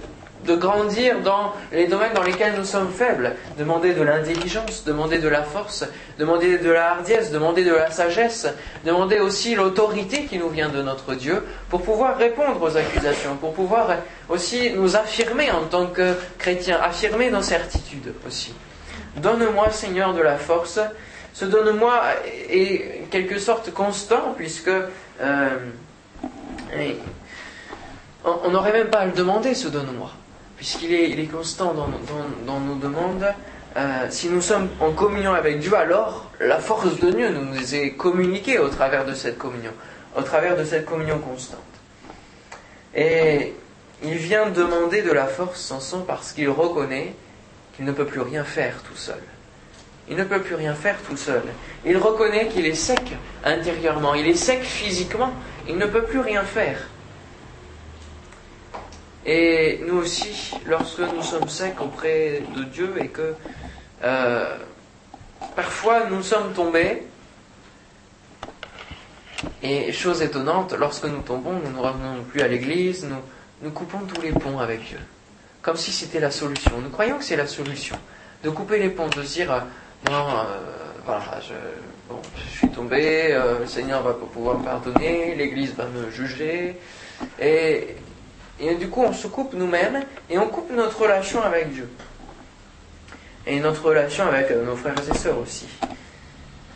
de 0.46 0.54
grandir 0.54 1.20
dans 1.20 1.52
les 1.72 1.86
domaines 1.86 2.14
dans 2.14 2.22
lesquels 2.22 2.54
nous 2.56 2.64
sommes 2.64 2.90
faibles, 2.90 3.34
demander 3.58 3.92
de 3.92 4.02
l'intelligence, 4.02 4.84
demander 4.84 5.18
de 5.18 5.28
la 5.28 5.42
force, 5.42 5.84
demander 6.18 6.58
de 6.58 6.70
la 6.70 6.92
hardiesse, 6.92 7.30
demander 7.30 7.64
de 7.64 7.74
la 7.74 7.90
sagesse, 7.90 8.46
demander 8.84 9.20
aussi 9.20 9.54
l'autorité 9.54 10.24
qui 10.24 10.38
nous 10.38 10.48
vient 10.48 10.68
de 10.68 10.82
notre 10.82 11.14
Dieu 11.14 11.44
pour 11.68 11.82
pouvoir 11.82 12.16
répondre 12.16 12.62
aux 12.62 12.76
accusations, 12.76 13.36
pour 13.36 13.52
pouvoir 13.52 13.88
aussi 14.28 14.70
nous 14.70 14.96
affirmer 14.96 15.50
en 15.50 15.64
tant 15.64 15.86
que 15.86 16.14
chrétiens, 16.38 16.78
affirmer 16.80 17.30
nos 17.30 17.42
certitudes 17.42 18.14
aussi. 18.26 18.54
Donne-moi 19.16 19.70
Seigneur 19.70 20.14
de 20.14 20.20
la 20.20 20.36
force. 20.36 20.78
Ce 21.32 21.44
donne-moi 21.44 22.00
est 22.50 23.04
quelque 23.10 23.38
sorte 23.38 23.72
constant, 23.72 24.34
puisque 24.36 24.68
euh, 24.68 25.48
on 28.24 28.50
n'aurait 28.50 28.72
même 28.72 28.88
pas 28.88 29.00
à 29.00 29.06
le 29.06 29.12
demander, 29.12 29.54
ce 29.54 29.68
donne-moi, 29.68 30.10
puisqu'il 30.58 30.92
est, 30.92 31.26
constant 31.26 31.72
dans, 31.72 32.60
nos 32.60 32.74
demandes. 32.74 33.32
Euh, 33.76 34.06
si 34.10 34.28
nous 34.28 34.42
sommes 34.42 34.68
en 34.80 34.90
communion 34.90 35.32
avec 35.32 35.60
Dieu, 35.60 35.74
alors 35.74 36.30
la 36.40 36.58
force 36.58 36.98
de 36.98 37.10
Dieu 37.12 37.30
nous 37.30 37.74
est 37.74 37.92
communiquée 37.92 38.58
au 38.58 38.68
travers 38.68 39.06
de 39.06 39.14
cette 39.14 39.38
communion, 39.38 39.70
au 40.16 40.22
travers 40.22 40.56
de 40.56 40.64
cette 40.64 40.84
communion 40.84 41.20
constante. 41.20 41.60
Et 42.94 43.54
il 44.02 44.14
vient 44.14 44.50
demander 44.50 45.02
de 45.02 45.12
la 45.12 45.26
force 45.26 45.60
sans 45.60 45.80
son 45.80 46.00
parce 46.00 46.32
qu'il 46.32 46.50
reconnaît 46.50 47.14
qu'il 47.76 47.84
ne 47.84 47.92
peut 47.92 48.06
plus 48.06 48.20
rien 48.20 48.42
faire 48.42 48.82
tout 48.82 48.96
seul. 48.96 49.22
Il 50.10 50.16
ne 50.16 50.24
peut 50.24 50.40
plus 50.40 50.56
rien 50.56 50.74
faire 50.74 50.96
tout 51.08 51.16
seul. 51.16 51.42
Il 51.84 51.98
reconnaît 51.98 52.48
qu'il 52.48 52.66
est 52.66 52.74
sec 52.74 53.02
intérieurement, 53.44 54.14
il 54.14 54.26
est 54.26 54.34
sec 54.34 54.62
physiquement, 54.62 55.32
il 55.68 55.76
ne 55.76 55.86
peut 55.86 56.02
plus 56.02 56.18
rien 56.18 56.42
faire. 56.42 56.88
Et 59.30 59.80
nous 59.86 59.98
aussi, 59.98 60.54
lorsque 60.64 61.00
nous 61.00 61.22
sommes 61.22 61.50
secs 61.50 61.78
auprès 61.82 62.42
de 62.56 62.64
Dieu 62.64 62.94
et 62.98 63.08
que 63.08 63.34
euh, 64.02 64.56
parfois 65.54 66.06
nous 66.06 66.22
sommes 66.22 66.54
tombés, 66.54 67.02
et 69.62 69.92
chose 69.92 70.22
étonnante, 70.22 70.72
lorsque 70.72 71.04
nous 71.04 71.20
tombons, 71.20 71.60
nous 71.62 71.70
ne 71.70 71.78
revenons 71.78 72.22
plus 72.24 72.40
à 72.40 72.48
l'église, 72.48 73.04
nous, 73.04 73.16
nous 73.60 73.70
coupons 73.70 73.98
tous 74.06 74.22
les 74.22 74.32
ponts 74.32 74.60
avec 74.60 74.82
Dieu. 74.88 74.98
Comme 75.60 75.76
si 75.76 75.92
c'était 75.92 76.20
la 76.20 76.30
solution. 76.30 76.80
Nous 76.82 76.88
croyons 76.88 77.18
que 77.18 77.24
c'est 77.24 77.36
la 77.36 77.46
solution. 77.46 77.98
De 78.42 78.48
couper 78.48 78.78
les 78.78 78.88
ponts, 78.88 79.08
de 79.08 79.22
se 79.22 79.34
dire 79.34 79.62
non, 80.08 80.26
euh, 80.30 80.58
voilà, 81.04 81.38
je, 81.42 82.56
suis 82.56 82.70
tombé, 82.70 83.28
euh, 83.32 83.58
le 83.58 83.66
Seigneur 83.66 84.02
va 84.02 84.14
pouvoir 84.14 84.58
me 84.58 84.64
pardonner, 84.64 85.34
l'Église 85.34 85.74
va 85.74 85.84
me 85.84 86.10
juger. 86.10 86.76
Et, 87.38 87.94
et 88.60 88.74
du 88.74 88.88
coup, 88.88 89.02
on 89.02 89.12
se 89.12 89.26
coupe 89.26 89.54
nous-mêmes 89.54 90.04
et 90.28 90.38
on 90.38 90.48
coupe 90.48 90.70
notre 90.70 91.00
relation 91.00 91.42
avec 91.42 91.72
Dieu. 91.72 91.88
Et 93.46 93.60
notre 93.60 93.84
relation 93.84 94.26
avec 94.26 94.50
euh, 94.50 94.64
nos 94.64 94.76
frères 94.76 94.94
et 94.98 95.16
sœurs 95.16 95.38
aussi. 95.38 95.66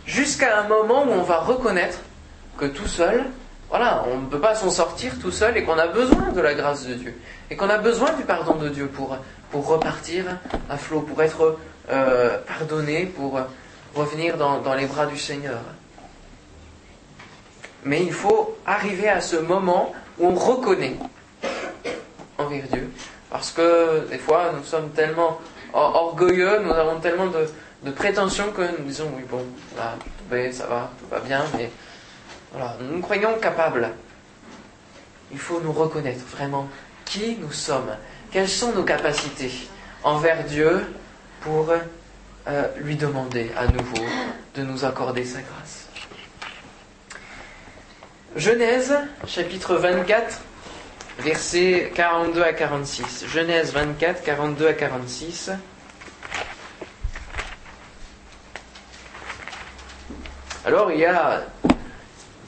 Jusqu'à 0.07 0.61
un 0.61 0.69
moment 0.69 1.05
où 1.05 1.11
on 1.11 1.23
va 1.23 1.39
reconnaître 1.41 1.99
que 2.57 2.67
tout 2.67 2.87
seul, 2.87 3.25
voilà, 3.69 4.05
on 4.13 4.19
ne 4.19 4.27
peut 4.27 4.41
pas 4.41 4.55
s'en 4.55 4.71
sortir 4.71 5.19
tout 5.21 5.31
seul 5.31 5.57
et 5.57 5.65
qu'on 5.65 5.79
a 5.79 5.87
besoin 5.87 6.31
de 6.31 6.41
la 6.41 6.55
grâce 6.55 6.87
de 6.87 6.95
Dieu. 6.95 7.15
Et 7.51 7.57
qu'on 7.57 7.69
a 7.69 7.79
besoin 7.79 8.13
du 8.13 8.23
pardon 8.23 8.55
de 8.55 8.69
Dieu 8.69 8.87
pour, 8.87 9.17
pour 9.51 9.67
repartir 9.67 10.25
à 10.69 10.77
flot, 10.77 11.01
pour 11.01 11.23
être 11.23 11.59
euh, 11.91 12.39
pardonner, 12.47 13.07
pour 13.07 13.41
revenir 13.95 14.37
dans, 14.37 14.75
les 14.75 14.87
bras 14.87 15.07
du 15.07 15.19
Seigneur. 15.19 15.61
Mais 17.85 18.03
il 18.03 18.13
faut 18.13 18.57
arriver 18.67 19.09
à 19.09 19.21
ce 19.21 19.37
moment 19.37 19.93
où 20.19 20.29
on 20.29 20.35
reconnaît 20.35 20.97
envers 22.45 22.65
Dieu. 22.65 22.91
Parce 23.31 23.51
que 23.51 24.07
des 24.11 24.19
fois, 24.19 24.53
nous 24.57 24.65
sommes 24.65 24.91
tellement 24.91 25.41
orgueilleux, 25.73 26.61
nous 26.61 26.73
avons 26.73 27.01
tellement 27.01 27.27
de, 27.27 27.91
prétentions 27.91 28.53
que 28.53 28.63
nous 28.79 28.85
disons, 28.85 29.11
oui, 29.17 29.23
bon, 29.29 29.45
là, 29.77 29.97
ça 30.53 30.67
va, 30.67 30.91
tout 30.99 31.07
va 31.11 31.21
bien, 31.21 31.45
mais 31.57 31.71
voilà, 32.53 32.77
nous 32.81 32.97
nous 32.97 33.03
croyons 33.03 33.39
capables. 33.39 33.91
Il 35.31 35.39
faut 35.39 35.61
nous 35.61 35.73
reconnaître 35.73 36.25
vraiment 36.27 36.69
qui 37.05 37.39
nous 37.41 37.53
sommes, 37.53 37.97
quelles 38.31 38.49
sont 38.49 38.73
nos 38.73 38.85
capacités 38.85 39.51
envers 40.05 40.45
Dieu 40.45 40.85
pour 41.41 41.71
euh, 42.49 42.67
lui 42.79 42.97
demander 42.97 43.51
à 43.57 43.67
nouveau 43.67 44.05
de 44.55 44.63
nous 44.63 44.85
accorder 44.85 45.25
sa 45.25 45.41
grâce. 45.41 45.89
Genèse, 48.37 48.95
chapitre 49.27 49.77
24, 49.77 50.41
versets 51.19 51.93
42 51.95 52.43
à 52.43 52.53
46. 52.53 53.27
Genèse 53.27 53.73
24, 53.73 54.23
42 54.23 54.67
à 54.69 54.73
46. 54.73 55.51
Alors 60.65 60.93
il 60.93 61.01
y 61.01 61.07
a 61.07 61.43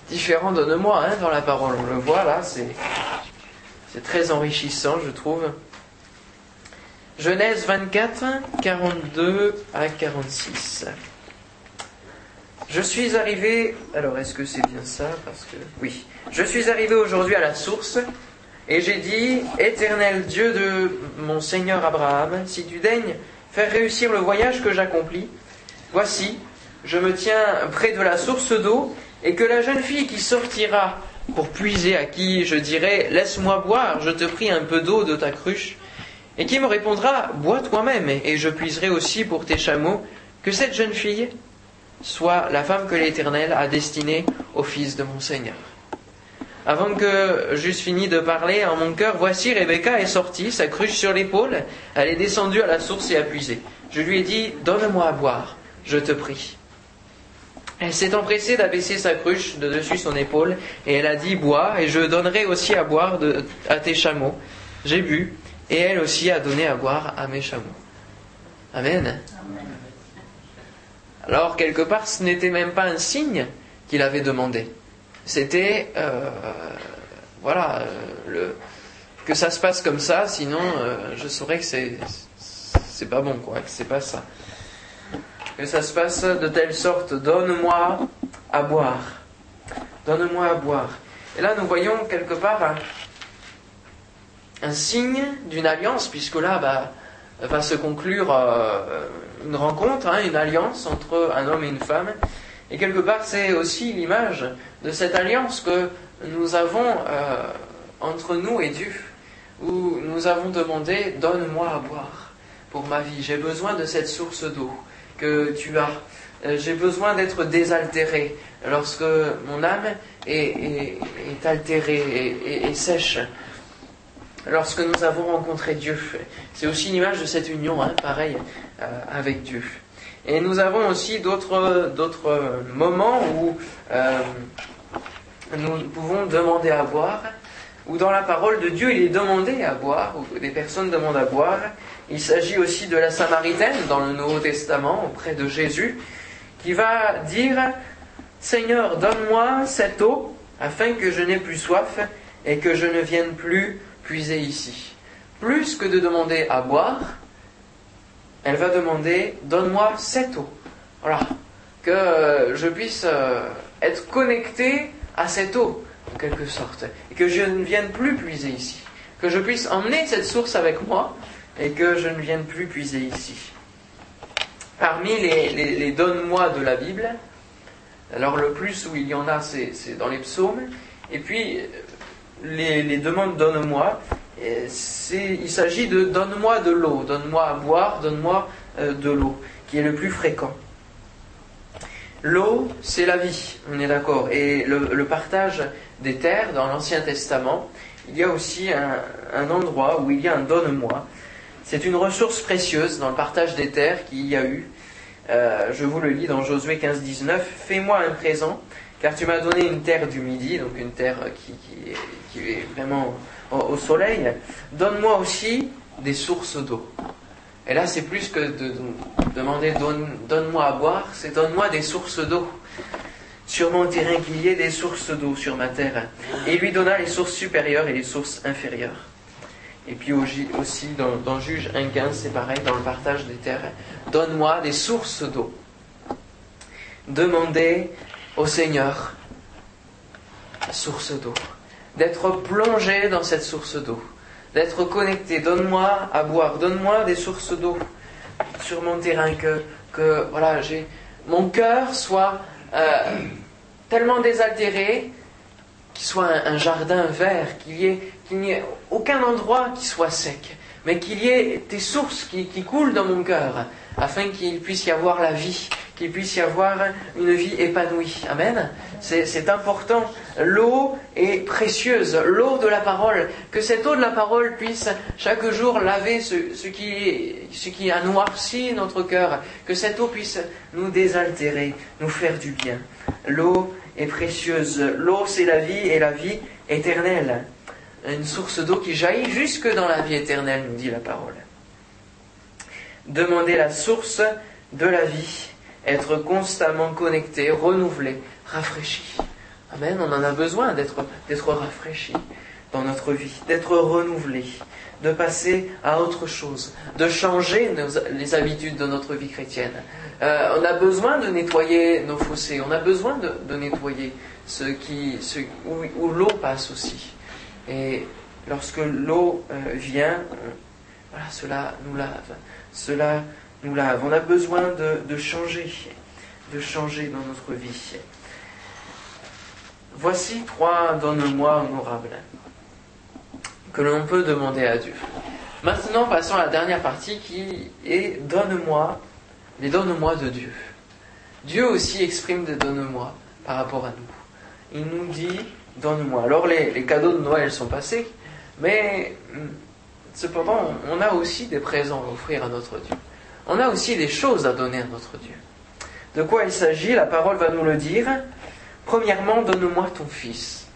différents 0.09 0.53
donne-moi 0.53 1.05
hein, 1.05 1.16
dans 1.20 1.31
la 1.31 1.42
parole. 1.42 1.77
On 1.79 1.94
le 1.94 2.00
voit 2.00 2.24
là, 2.24 2.42
c'est, 2.42 2.68
très 4.03 4.31
enrichissant, 4.31 4.96
je 5.05 5.11
trouve. 5.11 5.50
Genèse 7.18 7.66
24, 7.66 8.24
42 8.62 9.55
à 9.72 9.88
46. 9.88 10.87
Je 12.68 12.81
suis 12.81 13.16
arrivé. 13.16 13.77
Alors, 13.94 14.18
est-ce 14.18 14.35
que 14.35 14.44
c'est 14.44 14.66
bien 14.66 14.85
ça? 14.85 15.11
Parce 15.24 15.44
que. 15.44 15.57
Oui. 15.81 16.07
Je 16.33 16.42
suis 16.42 16.68
arrivé 16.70 16.94
aujourd'hui 16.94 17.37
à 17.37 17.40
la 17.40 17.55
source, 17.55 17.98
et 18.68 18.81
j'ai 18.81 18.96
dit 18.96 19.42
Éternel 19.59 20.24
Dieu 20.27 20.53
de 20.53 20.98
mon 21.18 21.40
Seigneur 21.40 21.85
Abraham, 21.85 22.44
si 22.46 22.64
tu 22.64 22.79
daignes 22.79 23.14
faire 23.53 23.70
réussir 23.70 24.11
le 24.12 24.18
voyage 24.18 24.62
que 24.62 24.72
j'accomplis, 24.72 25.29
voici, 25.92 26.38
je 26.85 26.98
me 26.98 27.14
tiens 27.14 27.68
près 27.70 27.92
de 27.92 28.00
la 28.00 28.16
source 28.16 28.53
d'eau, 28.53 28.94
et 29.22 29.35
que 29.35 29.44
la 29.44 29.62
jeune 29.62 29.83
fille 29.83 30.07
qui 30.07 30.20
sortira 30.20 30.98
pour 31.35 31.48
puiser, 31.48 31.96
à 31.96 32.05
qui 32.05 32.44
je 32.44 32.57
dirai 32.57 33.09
Laisse-moi 33.11 33.64
boire, 33.66 34.00
je 34.00 34.11
te 34.11 34.24
prie 34.24 34.50
un 34.50 34.64
peu 34.64 34.81
d'eau 34.81 35.05
de 35.05 35.16
ta 35.16 35.31
cruche, 35.31 35.77
et 36.37 36.46
qui 36.46 36.59
me 36.59 36.66
répondra 36.66 37.31
Bois 37.35 37.61
toi-même, 37.61 38.09
et 38.09 38.37
je 38.37 38.48
puiserai 38.48 38.88
aussi 38.88 39.24
pour 39.24 39.44
tes 39.44 39.59
chameaux, 39.59 40.03
que 40.42 40.53
cette 40.53 40.74
jeune 40.74 40.92
fille 40.92 41.29
soit 42.03 42.48
la 42.50 42.64
femme 42.64 42.87
que 42.87 42.94
l'Éternel 42.94 43.53
a 43.53 43.66
destinée 43.66 44.27
au 44.55 44.62
fils 44.62 44.96
de 44.96 45.05
mon 45.05 45.20
Seigneur. 45.20 45.55
Avant 46.66 46.94
que 46.94 47.50
j'eusse 47.53 47.81
fini 47.81 48.09
de 48.09 48.20
parler 48.20 48.64
en 48.64 48.77
mon 48.77 48.94
cœur, 48.94 49.16
voici 49.18 49.53
Rebecca 49.53 50.00
est 50.00 50.07
sortie, 50.07 50.50
sa 50.50 50.66
cruche 50.66 50.92
sur 50.92 51.12
l'épaule, 51.12 51.62
elle 51.94 52.09
est 52.09 52.16
descendue 52.16 52.62
à 52.62 52.66
la 52.66 52.81
source 52.81 53.11
et 53.11 53.16
a 53.16 53.22
puisé. 53.22 53.61
Je 53.90 54.00
lui 54.00 54.20
ai 54.20 54.22
dit, 54.22 54.53
donne-moi 54.64 55.07
à 55.07 55.12
boire, 55.12 55.57
je 55.85 55.98
te 55.98 56.12
prie. 56.12 56.57
Elle 57.81 57.92
s'est 57.92 58.14
empressée 58.14 58.57
d'abaisser 58.57 58.96
sa 58.96 59.14
cruche 59.14 59.59
de 59.59 59.68
dessus 59.68 59.98
son 59.98 60.16
épaule, 60.16 60.57
et 60.87 60.94
elle 60.94 61.07
a 61.07 61.16
dit, 61.16 61.37
bois, 61.37 61.83
et 61.83 61.88
je 61.88 62.00
donnerai 62.00 62.46
aussi 62.46 62.74
à 62.74 62.85
boire 62.85 63.18
à 63.68 63.77
tes 63.77 63.94
chameaux. 63.94 64.35
J'ai 64.87 65.03
bu, 65.03 65.35
et 65.68 65.79
elle 65.79 65.98
aussi 65.98 66.31
a 66.31 66.40
donné 66.40 66.66
à 66.66 66.77
boire 66.77 67.12
à 67.18 67.27
mes 67.27 67.42
chameaux. 67.42 67.64
Amen. 68.72 69.20
Alors, 71.27 71.57
quelque 71.57 71.83
part, 71.83 72.07
ce 72.07 72.22
n'était 72.22 72.50
même 72.50 72.72
pas 72.72 72.85
un 72.85 72.98
signe 72.98 73.46
qu'il 73.88 74.00
avait 74.00 74.22
demandé. 74.22 74.66
C'était, 75.26 75.90
euh, 75.96 76.28
voilà, 77.40 77.82
euh, 78.28 78.52
que 79.24 79.34
ça 79.34 79.50
se 79.50 79.58
passe 79.58 79.80
comme 79.80 79.98
ça, 79.98 80.28
sinon 80.28 80.58
euh, 80.60 81.14
je 81.16 81.28
saurais 81.28 81.58
que 81.58 81.64
c'est, 81.64 81.98
c'est 82.37 83.08
pas 83.08 83.22
bon, 83.22 83.38
quoi, 83.38 83.60
que 83.60 83.68
c'est 83.68 83.84
pas 83.88 84.02
ça. 84.02 84.22
Que 85.56 85.64
ça 85.64 85.80
se 85.80 85.94
passe 85.94 86.24
de 86.24 86.48
telle 86.48 86.74
sorte, 86.74 87.14
donne-moi 87.14 88.00
à 88.52 88.62
boire. 88.62 89.00
Donne-moi 90.04 90.46
à 90.46 90.54
boire. 90.54 90.90
Et 91.38 91.40
là, 91.40 91.54
nous 91.58 91.66
voyons 91.66 92.04
quelque 92.04 92.34
part 92.34 92.74
un, 94.62 94.72
signe 94.72 95.24
d'une 95.48 95.66
alliance, 95.66 96.08
puisque 96.08 96.37
là, 96.37 96.58
bah, 96.58 96.92
va 97.40 97.62
se 97.62 97.76
conclure 97.76 98.30
une 99.44 99.56
rencontre, 99.56 100.06
hein, 100.08 100.20
une 100.24 100.37
alliance 100.37 100.87
entre 100.87 101.32
un 101.34 101.46
homme 101.48 101.64
et 101.64 101.68
une 101.68 101.80
femme. 101.80 102.12
Et 102.70 102.79
quelque 102.79 103.00
part, 103.00 103.24
c'est 103.24 103.53
aussi 103.53 103.92
l'image 103.92 104.44
de 104.83 104.90
cette 104.90 105.14
alliance 105.14 105.61
que 105.61 105.90
nous 106.27 106.55
avons 106.55 106.85
euh, 107.09 107.50
entre 108.00 108.37
nous 108.37 108.61
et 108.61 108.70
Dieu, 108.70 108.92
où 109.62 109.98
nous 110.03 110.27
avons 110.27 110.50
demandé 110.50 111.14
Donne-moi 111.20 111.68
à 111.68 111.79
boire 111.79 112.33
pour 112.70 112.87
ma 112.87 113.00
vie. 113.00 113.22
J'ai 113.22 113.37
besoin 113.37 113.74
de 113.74 113.85
cette 113.85 114.09
source 114.09 114.44
d'eau 114.44 114.72
que 115.18 115.53
tu 115.53 115.77
as. 115.79 115.90
Euh, 116.44 116.57
j'ai 116.59 116.74
besoin 116.74 117.14
d'être 117.14 117.44
désaltéré 117.44 118.37
lorsque 118.68 119.05
mon 119.46 119.62
âme 119.62 119.94
est, 120.27 120.98
altérée 121.44 122.37
et, 122.64 122.74
sèche. 122.74 123.18
Lorsque 124.46 124.81
nous 124.81 125.05
avons 125.05 125.24
rencontré 125.24 125.74
Dieu, 125.74 125.98
c'est 126.53 126.66
aussi 126.66 126.90
une 126.90 126.96
image 126.96 127.20
de 127.20 127.27
cette 127.27 127.48
union, 127.48 127.81
hein, 127.83 127.94
pareil, 128.03 128.37
euh, 128.83 129.00
avec 129.11 129.42
Dieu. 129.42 129.62
Et 130.26 130.40
nous 130.40 130.58
avons 130.58 130.88
aussi 130.88 131.20
d'autres, 131.20 132.62
moments 132.72 133.20
où 133.37 133.58
euh, 133.90 134.20
nous 135.58 135.78
pouvons 135.88 136.26
demander 136.26 136.70
à 136.70 136.82
boire, 136.82 137.22
où 137.87 137.98
dans 137.98 138.10
la 138.10 138.22
parole 138.22 138.60
de 138.60 138.70
Dieu 138.70 138.92
il 138.92 139.02
est 139.02 139.08
demandé 139.08 139.62
à 139.62 139.74
boire, 139.74 140.14
où 140.16 140.38
des 140.38 140.50
personnes 140.50 140.90
demandent 140.90 141.16
à 141.16 141.26
boire. 141.26 141.58
Il 142.10 142.20
s'agit 142.20 142.56
aussi 142.56 142.87
de 142.87 142.96
la 142.96 143.10
Samaritaine 143.10 143.76
dans 143.88 144.00
le 144.00 144.12
Nouveau 144.12 144.38
Testament 144.38 145.04
auprès 145.06 145.34
de 145.34 145.46
Jésus, 145.46 145.98
qui 146.62 146.72
va 146.72 147.18
dire 147.28 147.58
Seigneur, 148.40 148.96
donne-moi 148.96 149.66
cette 149.66 150.00
eau 150.00 150.34
afin 150.60 150.94
que 150.94 151.10
je 151.10 151.22
n'ai 151.22 151.38
plus 151.38 151.58
soif 151.58 151.98
et 152.46 152.58
que 152.58 152.74
je 152.74 152.87
ne 152.87 153.00
vienne 153.00 153.34
plus 153.34 153.80
puiser 154.02 154.38
ici. 154.38 154.94
Plus 155.40 155.76
que 155.76 155.87
de 155.87 155.98
demander 155.98 156.46
à 156.48 156.62
boire, 156.62 157.00
elle 158.44 158.57
va 158.57 158.68
demander 158.68 159.35
Donne-moi 159.42 159.94
cette 159.96 160.37
eau. 160.37 160.48
Voilà. 161.02 161.20
Que 161.83 161.90
euh, 161.90 162.57
je 162.57 162.68
puisse 162.68 163.04
euh, 163.04 163.48
être 163.83 164.07
connecté 164.09 164.90
à 165.16 165.28
cette 165.28 165.57
eau, 165.57 165.85
en 166.14 166.18
quelque 166.18 166.46
sorte. 166.46 166.85
Et 167.11 167.14
que 167.14 167.28
je 167.28 167.42
ne 167.42 167.64
vienne 167.64 167.90
plus 167.90 168.16
puiser 168.16 168.50
ici. 168.50 168.80
Que 169.20 169.28
je 169.28 169.38
puisse 169.38 169.66
emmener 169.70 170.07
cette 170.07 170.24
source 170.24 170.54
avec 170.57 170.87
moi 170.87 171.16
et 171.59 171.70
que 171.70 171.96
je 171.96 172.09
ne 172.09 172.20
vienne 172.20 172.44
plus 172.44 172.66
puiser 172.66 172.98
ici. 172.98 173.35
Parmi 174.78 175.11
les, 175.20 175.92
donne-moi 175.92 176.50
de 176.50 176.62
la 176.62 176.76
Bible, 176.76 177.09
alors 178.14 178.37
le 178.37 178.52
plus 178.52 178.87
où 178.87 178.96
il 178.96 179.07
y 179.07 179.14
en 179.14 179.28
a, 179.28 179.40
c'est 179.40 179.96
dans 179.96 180.09
les 180.09 180.18
psaumes. 180.18 180.68
Et 181.12 181.20
puis, 181.20 181.61
les, 182.42 182.83
les 182.83 182.98
demandes 182.98 183.37
donne-moi, 183.37 184.00
il 184.42 185.51
s'agit 185.51 185.87
de 185.88 186.05
donne-moi 186.05 186.61
de 186.61 186.70
l'eau, 186.70 187.05
donne-moi 187.07 187.47
à 187.47 187.55
boire, 187.55 188.01
donne-moi 188.01 188.49
euh, 188.79 188.92
de 188.92 189.11
l'eau, 189.11 189.37
qui 189.68 189.79
est 189.79 189.83
le 189.83 189.94
plus 189.94 190.11
fréquent. 190.11 190.53
L'eau, 192.23 192.68
c'est 192.81 193.07
la 193.07 193.18
vie, 193.18 193.59
on 193.70 193.79
est 193.79 193.87
d'accord. 193.87 194.29
Et 194.31 194.64
le, 194.64 195.05
partage 195.05 195.62
des 196.01 196.16
terres 196.16 196.55
dans 196.55 196.66
l'Ancien 196.66 197.03
Testament, 197.03 197.68
il 198.09 198.16
y 198.16 198.23
a 198.23 198.29
aussi 198.29 198.70
un, 198.73 199.51
endroit 199.51 200.01
où 200.01 200.11
il 200.11 200.20
y 200.20 200.29
a 200.29 200.37
un 200.37 200.40
donne-moi. 200.40 201.07
C'est 201.64 201.85
une 201.85 201.97
ressource 201.97 202.40
précieuse 202.40 202.99
dans 202.99 203.11
le 203.11 203.14
partage 203.14 203.55
des 203.57 203.70
terres 203.70 204.05
qu'il 204.07 204.27
y 204.27 204.37
a 204.37 204.44
eu. 204.44 204.68
Euh, 205.31 205.70
je 205.73 205.85
vous 205.85 206.01
le 206.01 206.11
lis 206.11 206.27
dans 206.27 206.42
Josué 206.42 206.79
15, 206.79 207.03
19. 207.03 207.47
Fais-moi 207.66 207.99
un 207.99 208.12
présent, 208.12 208.61
car 209.01 209.14
tu 209.14 209.27
m'as 209.27 209.40
donné 209.40 209.66
une 209.66 209.83
terre 209.83 210.09
du 210.09 210.20
midi, 210.20 210.59
donc 210.59 210.79
une 210.79 210.92
terre 210.92 211.18
qui 211.35 211.90
est 212.51 212.66
vraiment 212.75 213.14
au, 213.54 213.76
soleil, 213.76 214.32
donne-moi 214.72 215.18
aussi 215.18 215.68
des 216.00 216.14
sources 216.14 216.56
d'eau. 216.56 216.90
Et 217.66 217.74
là, 217.74 217.86
c'est 217.86 218.02
plus 218.02 218.28
que 218.28 218.40
de, 218.40 218.74
demander 219.34 219.72
donne, 219.72 220.50
moi 220.50 220.66
à 220.66 220.72
boire, 220.72 221.08
c'est 221.12 221.34
donne-moi 221.34 221.68
des 221.68 221.82
sources 221.82 222.18
d'eau. 222.18 222.48
Sur 223.46 223.70
mon 223.70 223.86
terrain 223.86 224.20
qu'il 224.22 224.40
y 224.40 224.48
ait 224.48 224.54
des 224.54 224.70
sources 224.70 225.10
d'eau 225.10 225.36
sur 225.36 225.56
ma 225.56 225.68
terre. 225.68 226.08
Et 226.46 226.56
lui 226.56 226.72
donna 226.72 226.98
les 226.98 227.06
sources 227.06 227.32
supérieures 227.32 227.86
et 227.88 227.92
les 227.92 228.02
sources 228.02 228.40
inférieures. 228.44 229.04
Et 229.86 229.94
puis 229.94 230.14
aussi 230.14 230.88
dans, 230.96 231.16
dans 231.16 231.40
Juge 231.40 231.68
1.15, 231.74 232.12
c'est 232.12 232.32
pareil, 232.32 232.58
dans 232.64 232.74
le 232.74 232.80
partage 232.80 233.26
des 233.26 233.34
terres. 233.34 233.70
Donne-moi 234.10 234.60
des 234.62 234.72
sources 234.72 235.22
d'eau. 235.22 235.52
Demandez 237.06 237.90
au 238.36 238.46
Seigneur 238.46 239.12
source 240.72 241.12
d'eau 241.12 241.34
d'être 241.96 242.30
plongé 242.42 243.09
dans 243.09 243.22
cette 243.22 243.42
source 243.42 243.76
d'eau, 243.76 244.02
d'être 244.54 244.85
connecté. 244.85 245.40
Donne-moi 245.40 246.09
à 246.12 246.22
boire, 246.22 246.59
donne-moi 246.59 247.04
des 247.04 247.14
sources 247.14 247.52
d'eau 247.52 247.78
sur 248.62 248.83
mon 248.83 248.98
terrain, 248.98 249.33
que, 249.35 250.26
voilà, 250.30 250.61
j'ai 250.61 250.87
mon 251.26 251.48
cœur 251.48 251.94
soit 251.94 252.40
euh, 252.74 252.87
tellement 253.88 254.20
désaltéré 254.20 255.12
qu'il 255.94 256.07
soit 256.07 256.28
un, 256.44 256.59
jardin 256.59 257.04
vert, 257.04 257.46
qu'il 257.59 257.98
n'y 258.33 258.50
ait, 258.50 258.64
aucun 258.90 259.22
endroit 259.22 259.70
qui 259.76 259.87
soit 259.87 260.11
sec, 260.11 260.57
mais 260.85 260.98
qu'il 260.98 261.22
y 261.22 261.28
ait 261.28 261.62
des 261.70 261.78
sources 261.78 262.24
qui 262.24 262.62
coulent 262.64 262.92
dans 262.92 263.04
mon 263.04 263.22
cœur, 263.22 263.66
afin 263.96 264.28
qu'il 264.30 264.61
puisse 264.61 264.87
y 264.87 264.90
avoir 264.90 265.22
la 265.22 265.33
vie, 265.33 265.68
qu'il 265.96 266.11
puisse 266.11 266.37
y 266.37 266.40
avoir 266.40 266.76
une 267.18 267.33
vie 267.33 267.54
épanouie. 267.59 268.22
Amen. 268.28 268.70
C'est 269.00 269.48
important. 269.48 270.11
L'eau 270.40 270.96
est 271.14 271.44
précieuse, 271.44 272.18
l'eau 272.24 272.59
de 272.59 272.66
la 272.66 272.80
parole. 272.80 273.28
Que 273.50 273.61
cette 273.61 273.87
eau 273.87 273.94
de 273.94 274.00
la 274.00 274.11
parole 274.11 274.57
puisse 274.57 274.88
chaque 275.16 275.48
jour 275.50 275.78
laver 275.78 276.20
ce, 276.20 276.66
qui, 276.68 277.35
ce 277.52 277.68
qui 277.68 277.90
a 277.90 278.02
noirci 278.02 278.72
notre 278.72 279.02
cœur. 279.02 279.42
Que 279.66 279.74
cette 279.74 280.00
eau 280.00 280.09
puisse 280.09 280.40
nous 280.72 280.90
désaltérer, 280.90 281.74
nous 282.00 282.09
faire 282.09 282.38
du 282.38 282.50
bien. 282.50 282.78
L'eau 283.26 283.74
est 283.96 284.07
précieuse. 284.07 284.80
L'eau, 284.96 285.24
c'est 285.26 285.44
la 285.44 285.59
vie 285.59 285.88
et 285.88 285.98
la 285.98 286.11
vie 286.11 286.38
éternelle. 286.68 287.44
Une 288.09 288.24
source 288.24 288.59
d'eau 288.59 288.76
qui 288.76 288.94
jaillit 288.94 289.30
jusque 289.30 289.72
dans 289.74 289.88
la 289.88 290.02
vie 290.02 290.16
éternelle, 290.16 290.64
nous 290.68 290.76
dit 290.76 290.90
la 290.90 290.98
parole. 290.98 291.35
Demandez 293.07 293.57
la 293.57 293.70
source 293.70 294.22
de 294.72 294.87
la 294.87 295.04
vie 295.04 295.53
être 295.87 296.16
constamment 296.16 296.92
connecté, 296.92 297.51
renouvelé, 297.51 298.20
rafraîchi. 298.47 299.16
Amen, 299.73 299.99
on 300.01 300.12
en 300.12 300.23
a 300.23 300.33
besoin 300.33 300.73
d'être, 300.73 301.05
d'être 301.29 301.49
rafraîchi 301.53 302.12
dans 302.73 302.83
notre 302.83 303.12
vie, 303.12 303.40
d'être 303.47 303.77
renouvelé, 303.77 304.44
de 305.03 305.12
passer 305.12 305.70
à 305.83 306.01
autre 306.01 306.27
chose, 306.27 306.75
de 306.99 307.09
changer 307.09 307.70
les 308.12 308.35
habitudes 308.35 308.77
de 308.77 308.87
notre 308.87 309.14
vie 309.14 309.29
chrétienne. 309.29 309.73
Euh, 310.23 310.59
on 310.59 310.64
a 310.64 310.75
besoin 310.75 311.18
de 311.18 311.29
nettoyer 311.29 312.01
nos 312.01 312.16
fossés, 312.16 312.61
on 312.61 312.70
a 312.70 312.79
besoin 312.79 313.18
de, 313.18 313.57
nettoyer 313.57 314.12
ce 314.47 314.64
qui, 314.64 315.18
où, 315.66 316.09
l'eau 316.09 316.27
passe 316.27 316.70
aussi. 316.70 317.12
Et 317.68 318.07
lorsque 318.49 318.79
l'eau 318.79 319.44
euh, 319.51 319.55
vient, 319.75 320.20
euh, 320.33 320.51
voilà, 321.11 321.31
cela 321.31 321.75
nous 321.87 321.97
lave, 321.97 322.35
cela 322.73 323.23
nous 323.64 323.74
On 324.05 324.12
a 324.12 324.20
besoin 324.20 324.62
de, 325.09 325.16
changer, 325.16 325.72
de 326.53 326.61
changer 326.61 327.09
dans 327.09 327.27
notre 327.27 327.53
vie. 327.59 327.96
Voici 329.96 330.42
trois 330.46 330.94
donne-moi 330.94 331.64
honorables 331.68 332.18
que 333.72 333.83
l'on 333.83 334.07
peut 334.07 334.22
demander 334.22 334.66
à 334.66 334.77
Dieu. 334.77 334.92
Maintenant, 335.62 336.05
passons 336.05 336.35
à 336.35 336.44
la 336.44 336.48
dernière 336.48 336.81
partie 336.81 337.18
qui 337.18 337.70
est 337.87 338.20
donne-moi, 338.29 339.00
les 339.61 339.70
donne-moi 339.70 340.16
de 340.16 340.29
Dieu. 340.29 340.53
Dieu 341.44 341.66
aussi 341.68 342.05
exprime 342.05 342.44
des 342.44 342.57
donne-moi 342.57 343.14
par 343.44 343.57
rapport 343.57 343.87
à 343.87 343.90
nous. 343.90 344.79
Il 344.79 344.87
nous 344.87 345.07
dit 345.07 345.40
donne-moi. 345.79 346.24
Alors 346.24 346.46
les, 346.46 346.85
cadeaux 346.85 347.12
de 347.12 347.22
Noël 347.22 347.50
sont 347.50 347.66
passés, 347.66 348.07
mais 348.61 349.16
hum, 349.33 349.48
cependant, 350.12 350.74
on 350.90 351.00
a 351.00 351.12
aussi 351.14 351.46
des 351.46 351.61
présents 351.61 352.05
à 352.07 352.12
offrir 352.12 352.44
à 352.44 352.48
notre 352.48 352.79
Dieu. 352.79 352.94
On 353.46 353.59
a 353.59 353.68
aussi 353.68 353.96
des 353.96 354.09
choses 354.09 354.46
à 354.46 354.52
donner 354.52 354.78
à 354.78 354.85
notre 354.85 355.18
Dieu. 355.18 355.35
De 356.16 356.22
quoi 356.22 356.44
il 356.44 356.52
s'agit 356.52 356.94
La 356.94 357.07
parole 357.07 357.37
va 357.37 357.50
nous 357.50 357.64
le 357.64 357.76
dire. 357.76 358.07
Premièrement, 358.87 359.42
donne-moi 359.42 359.88
ton 359.96 360.07
fils. 360.07 360.66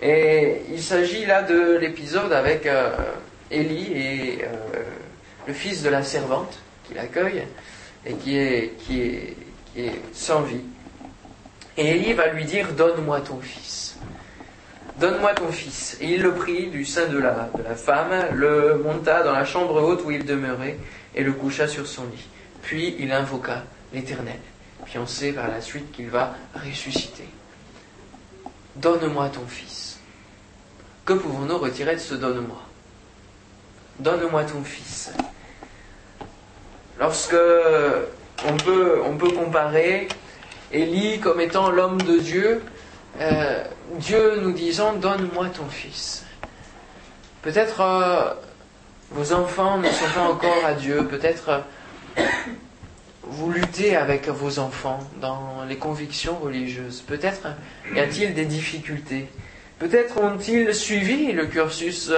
Et 0.00 0.62
il 0.72 0.82
s'agit 0.82 1.26
là 1.26 1.42
de 1.42 1.76
l'épisode 1.76 2.32
avec 2.32 2.66
euh, 2.66 2.90
Élie 3.50 3.92
et 3.92 4.44
euh, 4.44 4.48
le 5.46 5.52
fils 5.52 5.82
de 5.82 5.88
la 5.88 6.02
servante 6.02 6.58
qui 6.84 6.94
l'accueille 6.94 7.44
et 8.06 8.14
qui 8.14 8.38
est, 8.38 8.74
qui, 8.78 9.00
est, 9.02 9.36
qui 9.72 9.86
est 9.86 10.00
sans 10.12 10.42
vie. 10.42 10.62
Et 11.76 11.90
Élie 11.90 12.12
va 12.12 12.28
lui 12.28 12.44
dire 12.44 12.72
Donne-moi 12.72 13.20
ton 13.20 13.40
fils. 13.40 13.87
Donne-moi 14.98 15.32
ton 15.34 15.52
fils. 15.52 15.96
Et 16.00 16.14
il 16.14 16.22
le 16.22 16.34
prit 16.34 16.68
du 16.68 16.84
sein 16.84 17.06
de 17.06 17.18
la, 17.18 17.48
femme, 17.76 18.12
le 18.34 18.78
monta 18.78 19.22
dans 19.22 19.32
la 19.32 19.44
chambre 19.44 19.80
haute 19.80 20.02
où 20.04 20.10
il 20.10 20.24
demeurait 20.24 20.78
et 21.14 21.22
le 21.22 21.32
coucha 21.32 21.68
sur 21.68 21.86
son 21.86 22.04
lit. 22.04 22.26
Puis 22.62 22.96
il 22.98 23.12
invoqua 23.12 23.62
l'Éternel. 23.92 24.38
Puis 24.84 24.98
on 24.98 25.06
sait 25.06 25.32
par 25.32 25.48
la 25.48 25.60
suite 25.60 25.92
qu'il 25.92 26.08
va 26.08 26.34
ressusciter. 26.54 27.28
Donne-moi 28.76 29.28
ton 29.28 29.46
fils. 29.46 30.00
Que 31.04 31.12
pouvons-nous 31.12 31.58
retirer 31.58 31.94
de 31.94 32.00
ce 32.00 32.14
donne-moi? 32.14 32.62
Donne-moi 34.00 34.44
ton 34.44 34.62
fils. 34.64 35.12
Lorsque 36.98 37.36
on 38.46 38.56
peut 38.56 39.30
comparer 39.30 40.08
Élie 40.72 41.18
comme 41.20 41.40
étant 41.40 41.70
l'homme 41.70 42.00
de 42.02 42.18
Dieu, 42.18 42.62
euh, 43.20 43.64
Dieu 43.94 44.40
nous 44.40 44.52
disant 44.52 44.94
Donne-moi 44.94 45.48
ton 45.48 45.66
fils. 45.68 46.24
Peut-être 47.42 47.80
euh, 47.80 48.34
vos 49.10 49.32
enfants 49.32 49.78
ne 49.78 49.88
sont 49.88 50.10
pas 50.14 50.28
encore 50.28 50.64
à 50.64 50.74
Dieu, 50.74 51.06
peut-être 51.06 51.64
euh, 52.18 52.22
vous 53.22 53.50
luttez 53.50 53.96
avec 53.96 54.28
vos 54.28 54.58
enfants 54.58 55.00
dans 55.20 55.64
les 55.68 55.76
convictions 55.76 56.38
religieuses. 56.38 57.02
Peut-être 57.02 57.48
y 57.94 58.00
a-t-il 58.00 58.34
des 58.34 58.44
difficultés. 58.44 59.28
Peut-être 59.78 60.20
ont-ils 60.20 60.74
suivi 60.74 61.32
le 61.32 61.46
cursus 61.46 62.12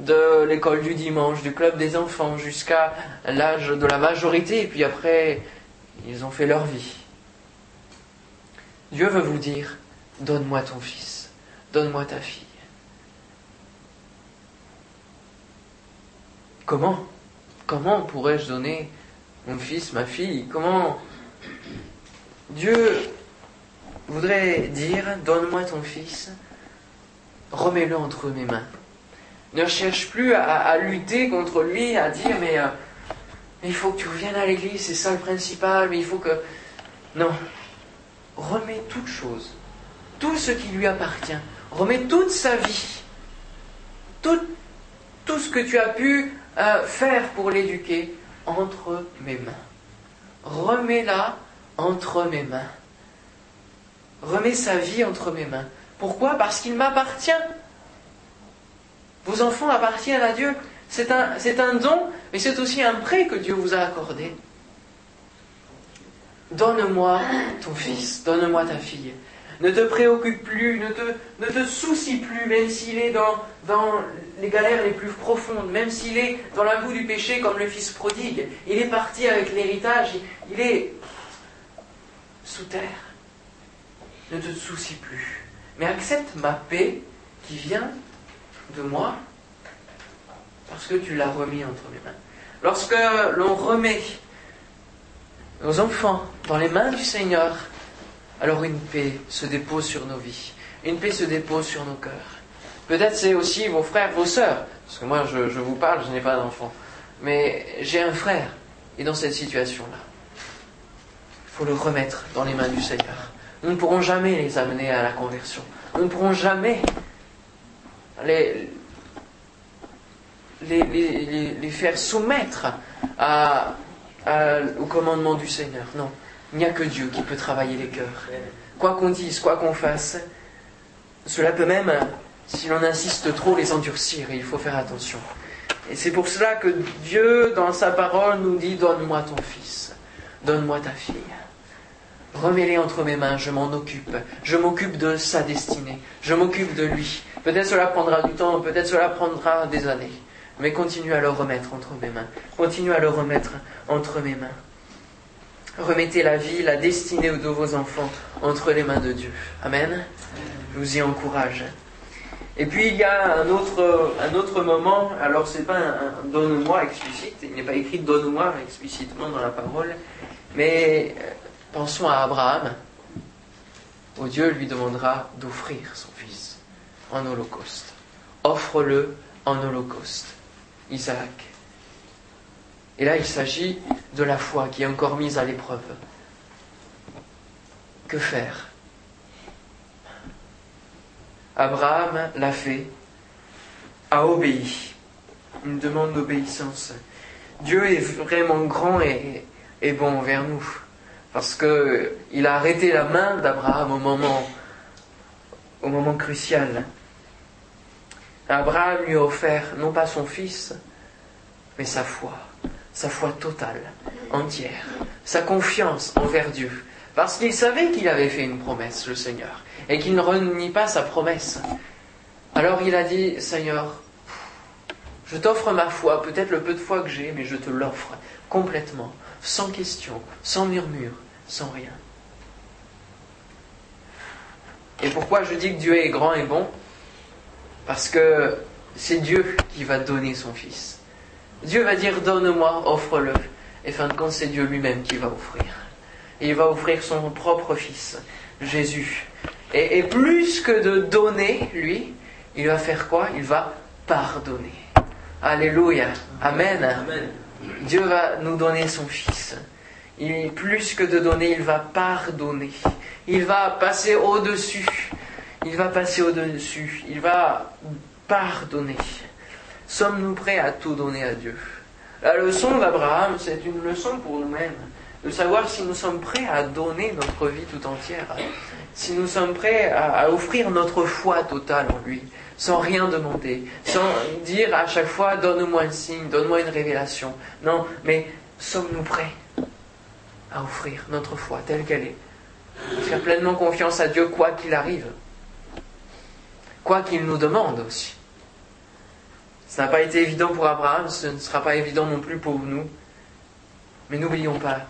de 0.00 0.44
l'école 0.44 0.82
du 0.82 0.94
dimanche, 0.94 1.42
du 1.42 1.52
club 1.52 1.78
des 1.78 1.96
enfants, 1.96 2.36
jusqu'à 2.36 2.92
l'âge 3.24 3.68
de 3.68 3.86
la 3.86 3.96
majorité, 3.96 4.62
et 4.62 4.66
puis 4.66 4.84
après, 4.84 5.40
ils 6.06 6.24
ont 6.24 6.30
fait 6.30 6.46
leur 6.46 6.66
vie. 6.66 6.96
Dieu 8.92 9.08
veut 9.08 9.20
vous 9.20 9.38
dire, 9.38 9.78
donne-moi 10.20 10.62
ton 10.62 10.80
fils, 10.80 11.30
donne-moi 11.72 12.04
ta 12.04 12.20
fille. 12.20 12.44
Comment? 16.64 17.06
Comment 17.66 18.02
pourrais-je 18.02 18.48
donner 18.48 18.90
mon 19.46 19.58
fils, 19.58 19.92
ma 19.92 20.04
fille? 20.04 20.46
Comment 20.48 20.98
Dieu 22.50 22.96
voudrait 24.08 24.68
dire, 24.68 25.04
donne-moi 25.24 25.64
ton 25.64 25.82
fils, 25.82 26.30
remets-le 27.52 27.96
entre 27.96 28.28
mes 28.28 28.44
mains. 28.44 28.62
Ne 29.54 29.66
cherche 29.66 30.10
plus 30.10 30.34
à, 30.34 30.76
lutter 30.78 31.28
contre 31.28 31.62
lui, 31.62 31.96
à 31.96 32.10
dire, 32.10 32.36
mais, 32.40 32.58
euh, 32.58 32.66
mais 33.62 33.68
il 33.68 33.74
faut 33.74 33.92
que 33.92 33.98
tu 33.98 34.08
reviennes 34.08 34.34
à 34.34 34.46
l'église, 34.46 34.82
c'est 34.82 34.94
ça 34.94 35.12
le 35.12 35.18
principal, 35.18 35.88
mais 35.88 35.98
il 35.98 36.04
faut 36.04 36.18
que... 36.18 36.40
Non, 37.14 37.30
remets 38.36 38.82
toute 38.88 39.08
chose, 39.08 39.55
tout 40.18 40.36
ce 40.36 40.50
qui 40.52 40.68
lui 40.68 40.86
appartient, 40.86 41.36
remets 41.70 42.02
toute 42.02 42.30
sa 42.30 42.56
vie, 42.56 43.02
tout, 44.22 44.38
ce 45.26 45.50
que 45.50 45.60
tu 45.60 45.78
as 45.78 45.90
pu 45.90 46.32
euh, 46.58 46.84
faire 46.86 47.28
pour 47.30 47.50
l'éduquer 47.50 48.14
entre 48.46 49.04
mes 49.20 49.38
mains. 49.38 49.52
Remets-la 50.44 51.36
entre 51.76 52.24
mes 52.24 52.42
mains. 52.42 52.70
Remets 54.22 54.54
sa 54.54 54.78
vie 54.78 55.04
entre 55.04 55.30
mes 55.30 55.44
mains. 55.44 55.66
Pourquoi? 55.98 56.36
Parce 56.36 56.60
qu'il 56.60 56.74
m'appartient. 56.74 57.30
Vos 59.24 59.42
enfants 59.42 59.68
appartiennent 59.68 60.22
à 60.22 60.32
Dieu. 60.32 60.54
C'est 60.88 61.10
un 61.10 61.74
don, 61.74 62.10
mais 62.32 62.38
c'est 62.38 62.58
aussi 62.58 62.82
un 62.82 62.94
prêt 62.94 63.26
que 63.26 63.34
Dieu 63.34 63.54
vous 63.54 63.74
a 63.74 63.78
accordé. 63.78 64.34
Donne-moi 66.52 67.20
ton 67.62 67.74
fils, 67.74 68.22
donne-moi 68.22 68.64
ta 68.64 68.78
fille. 68.78 69.12
Ne 69.60 69.70
te 69.70 69.80
préoccupe 69.80 70.44
plus, 70.44 70.80
ne 70.80 71.46
te, 71.46 71.64
soucie 71.64 72.18
plus, 72.18 72.46
même 72.46 72.68
s'il 72.68 72.98
est 72.98 73.10
dans, 73.10 73.42
dans 73.66 74.00
les 74.40 74.50
galères 74.50 74.84
les 74.84 74.90
plus 74.90 75.08
profondes, 75.08 75.70
même 75.70 75.90
s'il 75.90 76.18
est 76.18 76.38
dans 76.54 76.64
la 76.64 76.76
boue 76.76 76.92
du 76.92 77.06
péché 77.06 77.40
comme 77.40 77.58
le 77.58 77.66
fils 77.66 77.90
prodigue. 77.90 78.48
Il 78.66 78.78
est 78.78 78.88
parti 78.88 79.26
avec 79.26 79.52
l'héritage, 79.54 80.10
il 80.50 80.60
est 80.60 80.92
sous 82.44 82.64
terre. 82.64 82.82
Ne 84.30 84.38
te 84.38 84.52
soucie 84.52 84.94
plus. 84.94 85.46
Mais 85.78 85.86
accepte 85.86 86.34
ma 86.36 86.52
paix 86.52 87.00
qui 87.46 87.56
vient 87.56 87.90
de 88.76 88.82
moi 88.82 89.14
parce 90.68 90.86
que 90.86 90.94
tu 90.94 91.14
l'as 91.14 91.30
remis 91.30 91.64
entre 91.64 91.82
mes 91.92 92.00
mains. 92.04 92.16
Lorsque 92.62 92.96
l'on 93.36 93.54
remet 93.54 94.00
nos 95.62 95.80
enfants 95.80 96.24
dans 96.48 96.58
les 96.58 96.68
mains 96.68 96.90
du 96.90 97.02
Seigneur, 97.02 97.56
alors 98.40 98.64
une 98.64 98.78
paix 98.78 99.12
se 99.28 99.46
dépose 99.46 99.86
sur 99.86 100.06
nos 100.06 100.18
vies, 100.18 100.52
une 100.84 100.98
paix 100.98 101.10
se 101.10 101.24
dépose 101.24 101.66
sur 101.66 101.84
nos 101.84 101.94
cœurs. 101.94 102.12
Peut-être 102.88 103.16
c'est 103.16 103.34
aussi 103.34 103.66
vos 103.68 103.82
frères, 103.82 104.12
vos 104.12 104.26
sœurs, 104.26 104.66
parce 104.86 104.98
que 104.98 105.04
moi 105.04 105.24
je, 105.30 105.38
vous 105.58 105.74
parle, 105.74 106.04
je 106.06 106.12
n'ai 106.12 106.20
pas 106.20 106.36
d'enfant, 106.36 106.72
mais 107.22 107.66
j'ai 107.80 108.02
un 108.02 108.12
frère, 108.12 108.48
et 108.98 109.04
dans 109.04 109.14
cette 109.14 109.34
situation-là, 109.34 109.98
il 110.36 111.50
faut 111.52 111.64
le 111.64 111.74
remettre 111.74 112.24
dans 112.34 112.44
les 112.44 112.54
mains 112.54 112.68
du 112.68 112.82
Seigneur. 112.82 113.30
Nous 113.62 113.70
ne 113.70 113.76
pourrons 113.76 114.02
jamais 114.02 114.36
les 114.36 114.58
amener 114.58 114.90
à 114.90 115.02
la 115.02 115.12
conversion. 115.12 115.62
Nous 115.96 116.04
ne 116.04 116.08
pourrons 116.08 116.34
jamais 116.34 116.80
les, 118.24 118.68
faire 121.70 121.98
soumettre 121.98 122.66
au 124.78 124.84
commandement 124.84 125.34
du 125.34 125.48
Seigneur. 125.48 125.86
Non. 125.96 126.10
Il 126.56 126.60
n'y 126.60 126.64
a 126.64 126.72
que 126.72 126.84
Dieu 126.84 127.10
qui 127.12 127.20
peut 127.20 127.36
travailler 127.36 127.76
les 127.76 127.88
cœurs. 127.88 128.30
Quoi 128.78 128.94
qu'on 128.94 129.10
dise, 129.10 129.40
quoi 129.40 129.58
qu'on 129.58 129.74
fasse, 129.74 130.16
cela 131.26 131.52
peut 131.52 131.66
même, 131.66 131.92
si 132.46 132.68
l'on 132.68 132.82
insiste 132.82 133.34
trop, 133.34 133.54
les 133.54 133.72
endurcir 133.72 134.28
il 134.30 134.42
faut 134.42 134.56
faire 134.56 134.74
attention. 134.74 135.18
Et 135.90 135.96
c'est 135.96 136.12
pour 136.12 136.28
cela 136.28 136.54
que 136.54 136.74
Dieu, 137.04 137.52
dans 137.54 137.74
sa 137.74 137.90
parole, 137.90 138.38
nous 138.38 138.56
dit 138.56 138.76
Donne-moi 138.76 139.20
ton 139.20 139.36
fils, 139.42 139.94
donne-moi 140.44 140.80
ta 140.80 140.92
fille. 140.92 141.14
Remets-les 142.32 142.78
entre 142.78 143.04
mes 143.04 143.16
mains, 143.16 143.36
je 143.36 143.50
m'en 143.50 143.70
occupe. 143.74 144.16
Je 144.42 144.56
m'occupe 144.56 144.96
de 144.96 145.18
sa 145.18 145.42
destinée. 145.42 145.98
Je 146.22 146.32
m'occupe 146.32 146.74
de 146.74 146.84
lui. 146.84 147.22
Peut-être 147.44 147.66
cela 147.66 147.86
prendra 147.88 148.22
du 148.22 148.32
temps, 148.32 148.62
peut-être 148.62 148.86
cela 148.86 149.10
prendra 149.10 149.66
des 149.66 149.88
années. 149.88 150.12
Mais 150.58 150.72
continue 150.72 151.12
à 151.12 151.20
le 151.20 151.28
remettre 151.28 151.74
entre 151.74 151.90
mes 152.00 152.08
mains. 152.08 152.28
Continue 152.56 152.94
à 152.94 152.98
le 152.98 153.10
remettre 153.10 153.50
entre 153.88 154.20
mes 154.20 154.36
mains. 154.36 154.48
Remettez 155.78 156.22
la 156.22 156.38
vie, 156.38 156.62
la 156.62 156.76
destinée 156.76 157.30
de 157.30 157.48
vos 157.48 157.74
enfants 157.74 158.10
entre 158.42 158.72
les 158.72 158.82
mains 158.82 159.00
de 159.00 159.12
Dieu. 159.12 159.30
Amen. 159.62 160.04
Je 160.72 160.78
vous 160.78 160.96
y 160.96 161.02
encourage. 161.02 161.64
Et 162.56 162.64
puis 162.64 162.88
il 162.88 162.96
y 162.96 163.04
a 163.04 163.42
un 163.42 163.48
autre, 163.50 164.62
moment, 164.62 165.12
alors 165.20 165.46
c'est 165.46 165.66
pas 165.66 165.76
un, 165.76 166.12
donne-moi 166.24 166.84
explicite, 166.84 167.36
il 167.42 167.54
n'est 167.54 167.62
pas 167.62 167.74
écrit 167.74 167.98
donne-moi 167.98 168.54
explicitement 168.62 169.28
dans 169.28 169.40
la 169.40 169.50
parole, 169.50 169.94
mais 170.54 171.14
euh, 171.18 171.30
pensons 171.72 172.08
à 172.08 172.16
Abraham, 172.20 172.72
où 174.16 174.26
Dieu 174.28 174.52
lui 174.52 174.66
demandera 174.66 175.28
d'offrir 175.36 175.94
son 175.94 176.08
fils 176.16 176.56
en 177.12 177.26
holocauste. 177.26 177.92
Offre-le 178.44 179.14
en 179.44 179.58
holocauste, 179.62 180.28
Isaac. 180.90 181.55
Et 182.98 183.04
là, 183.04 183.16
il 183.16 183.24
s'agit 183.24 183.78
de 184.14 184.22
la 184.22 184.38
foi 184.38 184.68
qui 184.68 184.82
est 184.82 184.86
encore 184.86 185.16
mise 185.16 185.38
à 185.38 185.44
l'épreuve. 185.44 185.82
Que 188.08 188.18
faire? 188.18 188.68
Abraham 191.56 192.30
l'a 192.36 192.52
fait, 192.52 192.86
a 194.10 194.26
obéi. 194.26 194.94
Une 195.64 195.78
demande 195.78 196.12
d'obéissance. 196.12 196.92
Dieu 197.62 197.90
est 197.90 198.00
vraiment 198.00 198.64
grand 198.64 199.00
et, 199.00 199.44
bon 199.92 200.18
envers 200.18 200.44
nous. 200.44 200.64
Parce 201.32 201.54
qu'il 201.54 202.46
a 202.46 202.54
arrêté 202.54 202.92
la 202.92 203.04
main 203.04 203.36
d'Abraham 203.38 203.92
au 205.82 205.88
moment 205.88 206.14
crucial. 206.14 206.84
Abraham 208.48 209.04
lui 209.06 209.16
a 209.16 209.22
offert 209.22 209.74
non 209.76 209.92
pas 209.92 210.06
son 210.06 210.24
fils, 210.24 210.72
mais 211.78 211.84
sa 211.84 212.04
foi, 212.04 212.32
sa 212.96 213.10
foi 213.10 213.30
totale, 213.38 213.92
entière, 214.32 214.86
sa 215.22 215.42
confiance 215.42 216.14
envers 216.16 216.50
Dieu, 216.50 216.70
parce 217.14 217.36
qu'il 217.36 217.52
savait 217.52 217.90
qu'il 217.90 218.08
avait 218.08 218.30
fait 218.30 218.42
une 218.42 218.58
promesse, 218.58 219.06
le 219.06 219.14
Seigneur, 219.14 219.62
et 219.90 219.98
qu'il 219.98 220.14
ne 220.14 220.22
renie 220.22 220.70
pas 220.70 220.88
sa 220.88 221.02
promesse. 221.02 221.60
Alors 222.54 222.80
il 222.80 222.94
a 222.94 223.04
dit, 223.04 223.38
Seigneur, 223.38 224.00
je 225.26 225.36
t'offre 225.36 225.72
ma 225.72 225.90
foi, 225.90 226.22
peut-être 226.22 226.48
le 226.48 226.62
peu 226.62 226.72
de 226.72 226.78
foi 226.78 227.02
que 227.02 227.10
j'ai, 227.10 227.32
mais 227.32 227.44
je 227.44 227.56
te 227.56 227.68
l'offre 227.68 228.16
complètement, 228.48 229.12
sans 229.42 229.70
question, 229.70 230.22
sans 230.42 230.64
murmure, 230.64 231.12
sans 231.48 231.68
rien. 231.68 231.92
Et 235.02 235.10
pourquoi 235.10 235.42
je 235.42 235.54
dis 235.54 235.74
que 235.74 235.80
Dieu 235.80 235.98
est 235.98 236.08
grand 236.08 236.32
et 236.32 236.44
bon? 236.44 236.66
Parce 237.86 238.08
que 238.08 238.56
c'est 238.96 239.18
Dieu 239.18 239.54
qui 239.74 239.84
va 239.84 239.98
donner 239.98 240.34
son 240.34 240.54
Fils. 240.54 240.95
Dieu 241.62 241.84
va 241.84 241.96
dire 241.96 242.20
donne-moi, 242.20 242.82
offre-le. 242.86 243.32
Et 243.84 243.92
fin 243.92 244.08
de 244.08 244.12
compte, 244.14 244.32
c'est 244.32 244.48
Dieu 244.48 244.64
lui-même 244.64 245.02
qui 245.02 245.16
va 245.16 245.28
offrir. 245.28 245.64
Et 246.40 246.48
il 246.48 246.54
va 246.54 246.68
offrir 246.68 247.02
son 247.02 247.30
propre 247.30 247.74
Fils, 247.74 248.18
Jésus. 248.60 249.26
Et, 249.72 249.98
et, 249.98 250.02
plus 250.02 250.60
que 250.60 250.82
de 250.82 251.00
donner, 251.00 251.70
lui, 251.72 252.14
il 252.56 252.66
va 252.66 252.78
faire 252.78 253.08
quoi? 253.08 253.28
Il 253.36 253.42
va 253.42 253.74
pardonner. 254.06 254.74
Alléluia. 255.42 256.08
Amen. 256.42 256.82
Amen. 256.82 257.28
Dieu 257.82 258.02
va 258.02 258.36
nous 258.42 258.56
donner 258.56 258.88
son 258.88 259.06
Fils. 259.06 259.56
Il, 260.18 260.50
plus 260.52 260.94
que 260.94 261.04
de 261.04 261.18
donner, 261.18 261.52
il 261.52 261.62
va 261.62 261.78
pardonner. 261.78 262.70
Il 263.28 263.44
va 263.44 263.76
passer 263.78 264.14
au-dessus. 264.14 264.86
Il 265.64 265.76
va 265.76 265.88
passer 265.88 266.22
au-dessus. 266.22 267.04
Il 267.08 267.20
va 267.20 267.72
pardonner. 268.26 268.96
Sommes-nous 269.88 270.34
prêts 270.34 270.58
à 270.58 270.72
tout 270.72 270.94
donner 270.94 271.22
à 271.22 271.34
Dieu? 271.34 271.56
La 272.22 272.36
leçon 272.36 272.78
d'Abraham, 272.78 273.36
c'est 273.38 273.62
une 273.64 273.82
leçon 273.84 274.18
pour 274.18 274.40
nous-mêmes. 274.40 274.74
De 275.24 275.30
savoir 275.30 275.68
si 275.68 275.82
nous 275.82 275.94
sommes 275.94 276.20
prêts 276.20 276.46
à 276.50 276.64
donner 276.64 277.12
notre 277.12 277.48
vie 277.48 277.64
tout 277.64 277.86
entière. 277.86 278.26
Si 278.94 279.12
nous 279.12 279.26
sommes 279.26 279.54
prêts 279.54 279.90
à, 279.90 280.30
offrir 280.30 280.70
notre 280.70 281.04
foi 281.04 281.44
totale 281.44 281.86
en 281.90 282.06
lui. 282.06 282.22
Sans 282.56 282.78
rien 282.78 283.08
demander. 283.08 283.64
Sans 283.84 284.08
dire 284.44 284.74
à 284.74 284.86
chaque 284.86 285.06
fois, 285.06 285.36
donne-moi 285.36 285.82
un 285.82 285.90
signe, 285.90 286.28
donne-moi 286.28 286.62
une 286.62 286.68
révélation. 286.68 287.34
Non, 287.62 287.86
mais 288.04 288.26
sommes-nous 288.58 289.02
prêts 289.02 289.32
à 290.52 290.62
offrir 290.62 291.04
notre 291.10 291.36
foi 291.36 291.60
telle 291.66 291.84
qu'elle 291.84 292.04
est? 292.04 292.16
Faire 293.02 293.20
pleinement 293.20 293.54
confiance 293.54 294.00
à 294.00 294.08
Dieu 294.08 294.28
quoi 294.28 294.52
qu'il 294.52 294.74
arrive. 294.74 295.06
Quoi 296.82 297.02
qu'il 297.02 297.24
nous 297.24 297.38
demande 297.38 297.80
aussi. 297.86 298.15
Ça 299.66 299.82
n'a 299.82 299.88
pas 299.88 300.00
été 300.02 300.22
évident 300.22 300.48
pour 300.48 300.66
Abraham, 300.66 301.08
ce 301.08 301.26
ne 301.26 301.38
sera 301.38 301.62
pas 301.62 301.74
évident 301.74 302.06
non 302.06 302.20
plus 302.20 302.38
pour 302.38 302.58
nous. 302.58 302.88
Mais 304.10 304.18
n'oublions 304.18 304.58
pas 304.58 304.82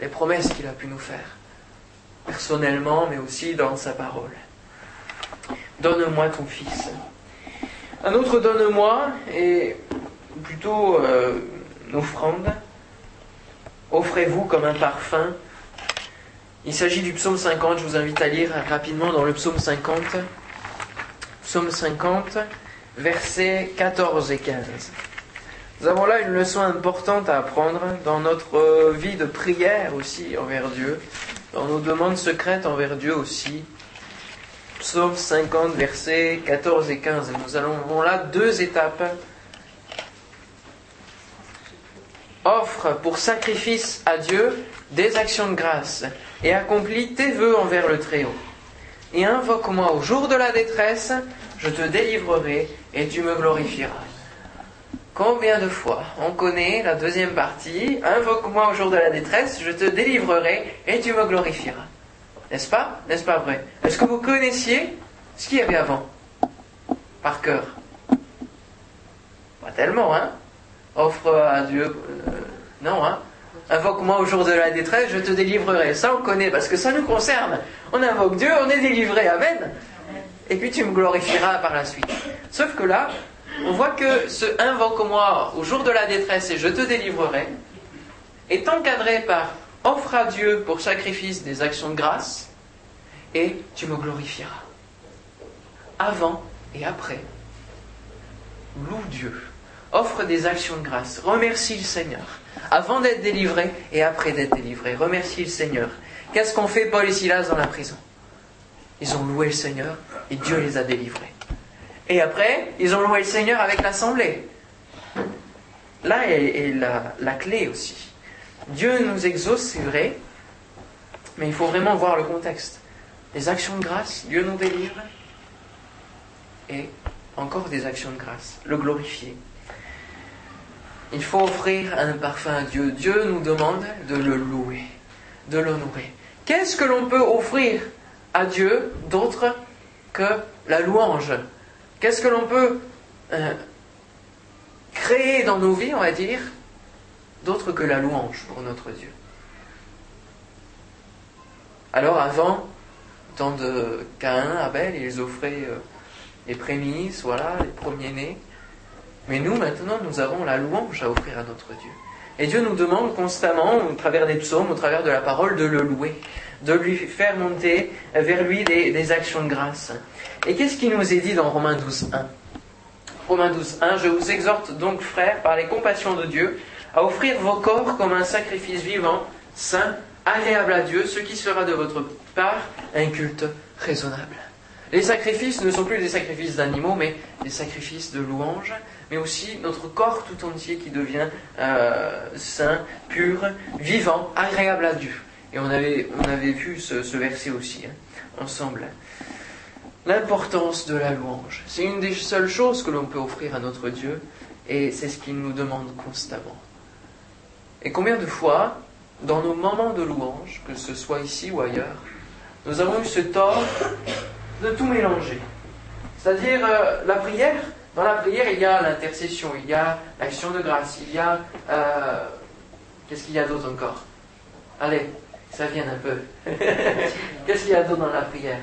les 0.00 0.08
promesses 0.08 0.52
qu'il 0.52 0.66
a 0.66 0.72
pu 0.72 0.86
nous 0.86 0.98
faire, 0.98 1.36
personnellement, 2.26 3.06
mais 3.10 3.18
aussi 3.18 3.54
dans 3.54 3.76
sa 3.76 3.92
parole. 3.92 4.30
Donne-moi 5.80 6.28
ton 6.28 6.44
fils. 6.44 6.90
Un 8.04 8.12
autre 8.12 8.38
donne-moi 8.38 9.08
est 9.32 9.76
plutôt 10.44 11.00
euh, 11.00 11.40
une 11.88 11.96
offrande. 11.96 12.52
Offrez-vous 13.90 14.44
comme 14.44 14.64
un 14.64 14.74
parfum. 14.74 15.34
Il 16.64 16.74
s'agit 16.74 17.02
du 17.02 17.12
psaume 17.14 17.38
50, 17.38 17.78
je 17.78 17.84
vous 17.84 17.96
invite 17.96 18.20
à 18.20 18.28
lire 18.28 18.50
rapidement 18.68 19.12
dans 19.12 19.24
le 19.24 19.32
psaume 19.32 19.58
50. 19.58 19.96
Psaume 21.42 21.70
50, 21.70 22.38
versets 22.98 23.70
14 23.76 24.32
et 24.32 24.38
15. 24.38 24.66
Nous 25.80 25.86
avons 25.86 26.06
là 26.06 26.20
une 26.20 26.32
leçon 26.32 26.60
importante 26.60 27.28
à 27.28 27.38
apprendre 27.38 27.80
dans 28.04 28.18
notre 28.18 28.92
vie 28.92 29.14
de 29.14 29.24
prière 29.24 29.94
aussi 29.94 30.36
envers 30.36 30.68
Dieu, 30.70 31.00
dans 31.52 31.64
nos 31.66 31.78
demandes 31.78 32.16
secrètes 32.16 32.66
envers 32.66 32.96
Dieu 32.96 33.16
aussi. 33.16 33.64
Psaume 34.80 35.16
50, 35.16 35.74
versets 35.74 36.40
14 36.44 36.90
et 36.90 36.98
15. 36.98 37.32
Nous 37.44 37.56
avons 37.56 38.02
là 38.02 38.18
deux 38.18 38.60
étapes. 38.60 39.16
Offre 42.44 42.96
pour 43.02 43.18
sacrifice 43.18 44.02
à 44.06 44.18
Dieu 44.18 44.64
des 44.90 45.16
actions 45.16 45.48
de 45.48 45.54
grâce 45.54 46.04
et 46.42 46.54
accomplis 46.54 47.14
tes 47.14 47.30
vœux 47.30 47.56
envers 47.56 47.88
le 47.88 48.00
Très-Haut. 48.00 48.34
Et 49.14 49.24
invoque-moi 49.24 49.92
au 49.92 50.02
jour 50.02 50.28
de 50.28 50.34
la 50.34 50.50
détresse, 50.52 51.12
je 51.58 51.68
te 51.68 51.82
délivrerai 51.82 52.68
et 52.94 53.08
tu 53.08 53.22
me 53.22 53.34
glorifieras. 53.34 54.04
Combien 55.14 55.58
de 55.58 55.68
fois 55.68 56.04
on 56.24 56.30
connaît 56.30 56.82
la 56.84 56.94
deuxième 56.94 57.30
partie 57.30 57.98
Invoque-moi 58.04 58.70
au 58.70 58.74
jour 58.74 58.90
de 58.90 58.96
la 58.96 59.10
détresse, 59.10 59.60
je 59.60 59.72
te 59.72 59.84
délivrerai 59.84 60.76
et 60.86 61.00
tu 61.00 61.12
me 61.12 61.26
glorifieras. 61.26 61.86
N'est-ce 62.50 62.70
pas? 62.70 63.00
N'est-ce 63.08 63.24
pas 63.24 63.38
vrai? 63.38 63.64
Est-ce 63.84 63.98
que 63.98 64.04
vous 64.04 64.20
connaissiez 64.20 64.96
ce 65.36 65.48
qu'il 65.48 65.58
y 65.58 65.62
avait 65.62 65.76
avant? 65.76 66.06
Par 67.22 67.40
cœur 67.40 67.64
Pas 69.60 69.72
tellement, 69.74 70.14
hein? 70.14 70.30
Offre 70.94 71.34
à 71.34 71.62
Dieu. 71.62 71.84
Euh, 72.28 72.30
non, 72.82 73.04
hein? 73.04 73.18
Invoque-moi 73.70 74.20
au 74.20 74.24
jour 74.24 74.44
de 74.44 74.52
la 74.52 74.70
détresse, 74.70 75.10
je 75.12 75.18
te 75.18 75.32
délivrerai. 75.32 75.94
Ça, 75.94 76.14
on 76.14 76.22
connaît 76.22 76.50
parce 76.50 76.68
que 76.68 76.76
ça 76.76 76.92
nous 76.92 77.02
concerne. 77.02 77.58
On 77.92 78.02
invoque 78.02 78.36
Dieu, 78.36 78.50
on 78.64 78.70
est 78.70 78.80
délivré. 78.80 79.28
Amen. 79.28 79.72
Et 80.50 80.56
puis 80.56 80.70
tu 80.70 80.84
me 80.84 80.92
glorifieras 80.92 81.58
par 81.58 81.74
la 81.74 81.84
suite. 81.84 82.06
Sauf 82.50 82.74
que 82.74 82.82
là, 82.82 83.08
on 83.64 83.72
voit 83.72 83.90
que 83.90 84.28
ce 84.28 84.46
invoque-moi 84.60 85.54
au 85.56 85.64
jour 85.64 85.82
de 85.82 85.90
la 85.90 86.06
détresse 86.06 86.50
et 86.50 86.58
je 86.58 86.68
te 86.68 86.80
délivrerai 86.80 87.48
est 88.50 88.68
encadré 88.68 89.20
par 89.20 89.52
offre 89.84 90.14
à 90.14 90.24
Dieu 90.24 90.62
pour 90.64 90.80
sacrifice 90.80 91.42
des 91.42 91.62
actions 91.62 91.90
de 91.90 91.94
grâce 91.94 92.48
et 93.34 93.56
tu 93.74 93.86
me 93.86 93.96
glorifieras. 93.96 94.62
Avant 95.98 96.42
et 96.74 96.84
après, 96.84 97.20
loue 98.88 99.02
Dieu, 99.10 99.34
offre 99.92 100.24
des 100.24 100.46
actions 100.46 100.76
de 100.76 100.82
grâce, 100.82 101.18
remercie 101.18 101.76
le 101.76 101.82
Seigneur, 101.82 102.40
avant 102.70 103.00
d'être 103.00 103.22
délivré 103.22 103.70
et 103.92 104.02
après 104.02 104.32
d'être 104.32 104.54
délivré, 104.54 104.94
remercie 104.94 105.44
le 105.44 105.50
Seigneur. 105.50 105.88
Qu'est-ce 106.32 106.54
qu'ont 106.54 106.68
fait 106.68 106.86
Paul 106.86 107.08
et 107.08 107.12
Silas 107.12 107.48
dans 107.48 107.56
la 107.56 107.66
prison? 107.66 107.96
Ils 109.00 109.16
ont 109.16 109.24
loué 109.24 109.46
le 109.46 109.52
Seigneur 109.52 109.96
et 110.30 110.36
Dieu 110.36 110.58
les 110.58 110.76
a 110.76 110.84
délivrés. 110.84 111.32
Et 112.08 112.20
après, 112.20 112.72
ils 112.78 112.94
ont 112.94 113.00
loué 113.00 113.18
le 113.18 113.24
Seigneur 113.24 113.60
avec 113.60 113.82
l'assemblée. 113.82 114.48
Là 116.04 116.26
est, 116.28 116.72
la, 116.74 117.14
la 117.20 117.34
clé 117.34 117.68
aussi. 117.68 117.96
Dieu 118.68 119.04
nous 119.04 119.26
exauce, 119.26 119.62
c'est 119.62 119.82
vrai, 119.82 120.16
mais 121.36 121.46
il 121.46 121.52
faut 121.52 121.66
vraiment 121.66 121.96
voir 121.96 122.16
le 122.16 122.24
contexte. 122.24 122.80
Les 123.34 123.48
actions 123.48 123.76
de 123.78 123.84
grâce, 123.84 124.26
Dieu 124.26 124.42
nous 124.42 124.56
délivre, 124.56 125.00
et 126.70 126.88
encore 127.36 127.68
des 127.68 127.86
actions 127.86 128.10
de 128.10 128.16
grâce, 128.16 128.58
le 128.64 128.76
glorifier. 128.76 129.36
Il 131.12 131.22
faut 131.22 131.40
offrir 131.40 131.98
un 131.98 132.12
parfum 132.12 132.54
à 132.54 132.62
Dieu. 132.62 132.92
Dieu 132.92 133.24
nous 133.24 133.40
demande 133.40 133.84
de 134.08 134.16
le 134.16 134.36
louer, 134.36 134.82
de 135.48 135.58
l'honorer. 135.58 136.12
Qu'est-ce 136.44 136.76
que 136.76 136.84
l'on 136.84 137.06
peut 137.06 137.20
offrir 137.20 137.80
à 138.34 138.44
Dieu 138.44 138.92
d'autre 139.08 139.54
que 140.12 140.24
la 140.66 140.80
louange 140.80 141.32
Qu'est-ce 142.00 142.22
que 142.22 142.28
l'on 142.28 142.46
peut 142.46 142.78
euh, 143.32 143.54
créer 144.94 145.42
dans 145.42 145.58
nos 145.58 145.72
vies, 145.72 145.94
on 145.94 146.00
va 146.00 146.12
dire, 146.12 146.38
d'autre 147.44 147.72
que 147.72 147.82
la 147.82 147.98
louange 147.98 148.44
pour 148.48 148.62
notre 148.62 148.90
Dieu? 148.90 149.10
Alors 151.92 152.20
avant, 152.20 152.66
temps 153.36 153.50
de 153.52 154.06
Caïn, 154.20 154.56
Abel, 154.58 154.94
ils 154.94 155.20
offraient 155.20 155.64
euh, 155.68 155.78
les 156.46 156.54
prémices, 156.54 157.22
voilà, 157.22 157.56
les 157.60 157.68
premiers-nés. 157.68 158.36
Mais 159.28 159.40
nous, 159.40 159.56
maintenant, 159.56 159.98
nous 160.02 160.20
avons 160.20 160.44
la 160.44 160.56
louange 160.56 161.02
à 161.02 161.10
offrir 161.10 161.38
à 161.38 161.42
notre 161.42 161.68
Dieu. 161.68 161.90
Et 162.38 162.46
Dieu 162.46 162.60
nous 162.60 162.76
demande 162.76 163.16
constamment, 163.16 163.78
au 163.90 163.94
travers 163.94 164.26
des 164.26 164.36
psaumes, 164.36 164.70
au 164.70 164.74
travers 164.74 165.02
de 165.02 165.10
la 165.10 165.20
parole, 165.20 165.56
de 165.56 165.64
le 165.64 165.82
louer, 165.82 166.20
de 166.62 166.72
lui 166.72 166.96
faire 166.96 167.36
monter 167.36 167.92
vers 168.14 168.42
lui 168.42 168.64
des, 168.64 169.12
actions 169.12 169.44
de 169.44 169.48
grâce. 169.48 169.92
Et 170.46 170.54
qu'est-ce 170.54 170.76
qui 170.76 170.88
nous 170.88 171.12
est 171.12 171.20
dit 171.20 171.34
dans 171.34 171.50
Romains 171.50 171.76
12, 171.76 172.10
1 172.12 172.26
Romains 173.28 173.50
12, 173.50 173.78
1, 173.80 173.96
je 173.98 174.08
vous 174.08 174.30
exhorte 174.30 174.76
donc, 174.78 175.00
frères, 175.00 175.42
par 175.42 175.56
les 175.56 175.66
compassions 175.66 176.14
de 176.14 176.26
Dieu, 176.26 176.58
à 176.94 177.04
offrir 177.04 177.38
vos 177.40 177.60
corps 177.60 177.96
comme 177.96 178.12
un 178.12 178.24
sacrifice 178.24 178.82
vivant, 178.82 179.24
saint, 179.54 179.96
agréable 180.24 180.72
à 180.72 180.80
Dieu, 180.80 181.06
ce 181.06 181.20
qui 181.20 181.36
sera 181.36 181.64
de 181.64 181.72
votre 181.72 182.04
part 182.34 182.60
un 182.94 183.06
culte 183.06 183.44
raisonnable. 183.78 184.36
Les 184.90 185.02
sacrifices 185.02 185.62
ne 185.62 185.70
sont 185.70 185.84
plus 185.84 185.98
des 185.98 186.08
sacrifices 186.08 186.56
d'animaux, 186.56 186.94
mais 186.94 187.14
des 187.42 187.50
sacrifices 187.50 188.12
de 188.12 188.20
louange, 188.20 188.72
mais 189.10 189.18
aussi 189.18 189.58
notre 189.62 189.88
corps 189.88 190.24
tout 190.24 190.46
entier 190.46 190.76
qui 190.76 190.90
devient 190.90 191.28
euh, 191.58 192.26
saint, 192.36 192.80
pur, 193.08 193.40
vivant, 193.78 194.32
agréable 194.34 194.86
à 194.86 194.94
Dieu. 194.94 195.12
Et 195.52 195.58
on 195.58 195.66
avait, 195.66 196.08
on 196.18 196.28
avait 196.28 196.52
vu 196.52 196.78
ce, 196.78 197.16
verset 197.16 197.50
aussi, 197.50 197.84
hein, 197.86 197.94
ensemble. 198.40 198.86
l'importance 200.06 200.86
de 200.86 200.96
la 200.96 201.12
louange. 201.12 201.62
C'est 201.66 201.84
une 201.84 202.00
des 202.00 202.14
seules 202.14 202.48
choses 202.48 202.82
que 202.82 202.90
l'on 202.90 203.04
peut 203.04 203.18
offrir 203.18 203.54
à 203.54 203.58
notre 203.58 203.88
Dieu 203.88 204.20
et 204.68 204.90
c'est 204.90 205.08
ce 205.08 205.18
qu'il 205.18 205.36
nous 205.36 205.52
demande 205.52 205.94
constamment. 205.96 206.56
Et 207.82 207.92
combien 207.92 208.16
de 208.16 208.26
fois, 208.26 208.78
dans 209.22 209.42
nos 209.42 209.54
moments 209.54 209.92
de 209.92 210.02
louange, 210.02 210.62
que 210.66 210.74
ce 210.74 210.94
soit 210.94 211.20
ici 211.20 211.50
ou 211.50 211.60
ailleurs, 211.60 211.96
nous 212.66 212.80
avons 212.80 213.00
eu 213.00 213.04
ce 213.04 213.20
tort 213.20 213.62
de 214.62 214.70
tout 214.70 214.86
mélanger. 214.86 215.40
C'est-à-dire 216.18 216.60
euh, 216.64 217.04
la 217.06 217.14
prière, 217.14 217.62
dans 217.94 218.02
la 218.02 218.14
prière, 218.14 218.50
il 218.50 218.58
y 218.58 218.64
a 218.64 218.82
l'intercession, 218.82 219.52
il 219.62 219.70
y 219.70 219.74
a 219.74 219.98
l'action 220.20 220.50
de 220.50 220.60
grâce, 220.60 220.98
il 221.06 221.14
y 221.14 221.18
a... 221.18 221.40
Euh, 221.70 222.26
qu'est-ce 223.08 223.24
qu'il 223.24 223.34
y 223.34 223.38
a 223.38 223.46
d'autre 223.46 223.70
encore? 223.70 224.02
Allez, 224.80 225.08
ça 225.58 225.66
vient 225.66 225.86
un 225.88 225.96
peu. 225.96 226.18
qu'est-ce 227.46 227.62
qu'il 227.64 227.72
y 227.72 227.74
a 227.74 227.82
d'autre 227.82 228.00
dans 228.00 228.12
la 228.12 228.22
prière 228.22 228.60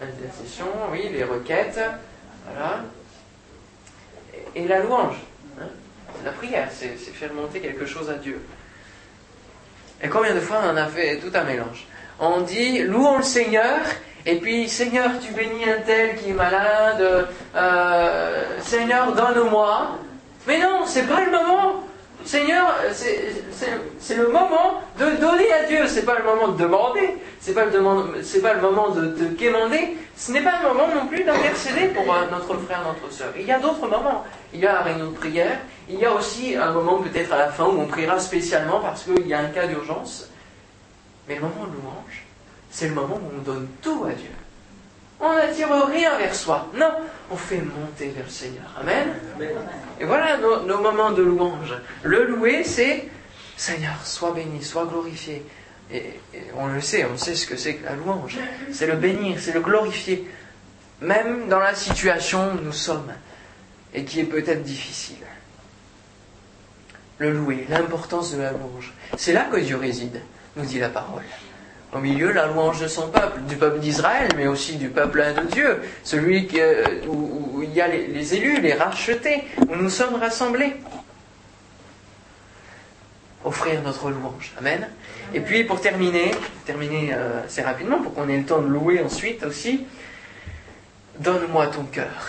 L'intercession, 0.00 0.66
oui, 0.90 1.10
les 1.12 1.24
requêtes, 1.24 1.78
voilà. 2.46 2.80
Et, 4.54 4.66
la 4.66 4.80
louange. 4.80 5.16
Hein 5.60 5.66
la 6.24 6.32
prière, 6.32 6.68
c'est 6.72 6.96
faire 6.96 7.34
monter 7.34 7.60
quelque 7.60 7.84
chose 7.84 8.08
à 8.08 8.14
Dieu. 8.14 8.40
Et 10.02 10.08
combien 10.08 10.34
de 10.34 10.40
fois 10.40 10.60
on 10.72 10.76
a 10.76 10.86
fait 10.86 11.18
tout 11.18 11.30
un 11.34 11.44
mélange 11.44 11.86
On 12.18 12.40
dit 12.40 12.82
louons 12.82 13.18
le 13.18 13.22
Seigneur, 13.22 13.80
et 14.24 14.36
puis 14.36 14.70
Seigneur, 14.70 15.10
tu 15.20 15.32
bénis 15.32 15.68
un 15.68 15.80
tel 15.82 16.16
qui 16.16 16.30
est 16.30 16.34
malade, 16.34 17.28
euh, 17.54 18.42
Seigneur, 18.62 19.12
donne-moi. 19.12 19.98
Mais 20.46 20.58
non, 20.60 20.86
c'est 20.86 21.06
pas 21.06 21.24
le 21.24 21.30
moment. 21.30 21.83
Seigneur, 22.24 22.74
c'est 23.98 24.16
le 24.16 24.28
moment 24.28 24.82
de 24.98 25.10
donner 25.20 25.52
à 25.52 25.64
Dieu, 25.64 25.86
c'est 25.86 26.04
pas 26.04 26.18
le 26.18 26.24
moment 26.24 26.48
de 26.48 26.62
demander, 26.62 27.16
c'est 27.40 27.52
pas, 27.52 27.66
pas 27.66 28.54
le 28.54 28.60
moment 28.60 28.88
de, 28.90 29.06
de 29.08 29.26
quémander, 29.34 29.98
ce 30.16 30.32
n'est 30.32 30.40
pas 30.40 30.62
le 30.62 30.68
moment 30.68 30.88
non 30.94 31.06
plus 31.06 31.22
d'intercéder 31.24 31.88
pour 31.88 32.12
euh, 32.14 32.26
notre 32.30 32.56
frère, 32.58 32.82
notre 32.86 33.12
soeur. 33.12 33.32
Il 33.38 33.44
y 33.44 33.52
a 33.52 33.58
d'autres 33.58 33.86
moments. 33.86 34.24
Il 34.54 34.60
y 34.60 34.66
a 34.66 34.80
un 34.80 34.82
réunion 34.82 35.10
de 35.10 35.16
prière, 35.16 35.58
il 35.88 35.98
y 35.98 36.04
a 36.06 36.12
aussi 36.12 36.54
un 36.54 36.72
moment 36.72 36.98
peut-être 36.98 37.32
à 37.32 37.38
la 37.38 37.48
fin 37.48 37.64
où 37.64 37.80
on 37.80 37.86
priera 37.86 38.18
spécialement 38.20 38.80
parce 38.80 39.02
qu'il 39.02 39.26
y 39.26 39.34
a 39.34 39.40
un 39.40 39.48
cas 39.48 39.66
d'urgence. 39.66 40.30
Mais 41.28 41.34
le 41.34 41.42
moment 41.42 41.66
de 41.66 41.72
louange, 41.72 42.24
c'est 42.70 42.88
le 42.88 42.94
moment 42.94 43.16
où 43.16 43.36
on 43.36 43.42
donne 43.42 43.68
tout 43.82 44.04
à 44.08 44.12
Dieu. 44.12 44.30
On 45.24 45.34
n'attire 45.34 45.68
rien 45.86 46.18
vers 46.18 46.34
soi. 46.34 46.68
Non, 46.74 46.92
on 47.30 47.36
fait 47.36 47.62
monter 47.62 48.08
vers 48.08 48.24
le 48.24 48.30
Seigneur. 48.30 48.64
Amen. 48.78 49.08
Et 49.98 50.04
voilà 50.04 50.36
nos, 50.36 50.80
moments 50.82 51.12
de 51.12 51.22
louange. 51.22 51.74
Le 52.02 52.24
louer, 52.24 52.62
c'est 52.62 53.08
Seigneur, 53.56 53.94
sois 54.04 54.32
béni, 54.32 54.62
sois 54.62 54.84
glorifié. 54.84 55.42
Et, 55.90 56.20
on 56.56 56.66
le 56.66 56.80
sait, 56.82 57.06
on 57.06 57.16
sait 57.16 57.34
ce 57.34 57.46
que 57.46 57.56
c'est 57.56 57.76
que 57.76 57.84
la 57.86 57.94
louange. 57.94 58.36
C'est 58.70 58.86
le 58.86 58.96
bénir, 58.96 59.38
c'est 59.40 59.52
le 59.52 59.60
glorifier. 59.60 60.28
Même 61.00 61.48
dans 61.48 61.60
la 61.60 61.74
situation 61.74 62.52
où 62.52 62.62
nous 62.62 62.72
sommes 62.72 63.12
et 63.94 64.04
qui 64.04 64.20
est 64.20 64.24
peut-être 64.24 64.62
difficile. 64.62 65.24
Le 67.16 67.32
louer, 67.32 67.64
l'importance 67.70 68.34
de 68.34 68.42
la 68.42 68.50
louange. 68.50 68.92
C'est 69.16 69.32
là 69.32 69.44
que 69.50 69.56
Dieu 69.56 69.76
réside, 69.76 70.20
nous 70.56 70.66
dit 70.66 70.78
la 70.80 70.90
parole 70.90 71.22
au 71.94 71.98
milieu 71.98 72.32
la 72.32 72.46
louange 72.46 72.80
de 72.80 72.88
son 72.88 73.08
peuple, 73.08 73.40
du 73.42 73.56
peuple 73.56 73.78
d'Israël, 73.78 74.28
mais 74.36 74.46
aussi 74.46 74.76
du 74.76 74.88
peuple 74.88 75.24
de 75.36 75.42
Dieu, 75.52 75.80
celui 76.02 76.48
euh, 76.56 76.84
où, 77.06 77.62
il 77.62 77.72
y 77.72 77.80
a 77.80 77.86
les, 77.86 78.34
élus, 78.34 78.60
les 78.60 78.74
rachetés, 78.74 79.44
où 79.68 79.76
nous 79.76 79.90
sommes 79.90 80.16
rassemblés. 80.16 80.76
Offrir 83.44 83.80
notre 83.82 84.10
louange. 84.10 84.52
Amen. 84.58 84.88
Et 85.34 85.40
puis 85.40 85.64
pour 85.64 85.80
terminer, 85.80 86.32
terminer 86.66 87.12
euh, 87.12 87.44
assez 87.44 87.62
rapidement, 87.62 88.00
pour 88.00 88.14
qu'on 88.14 88.28
ait 88.28 88.38
le 88.38 88.44
temps 88.44 88.60
de 88.60 88.68
louer 88.68 89.00
ensuite 89.00 89.44
aussi, 89.44 89.86
donne-moi 91.18 91.68
ton 91.68 91.84
cœur. 91.84 92.28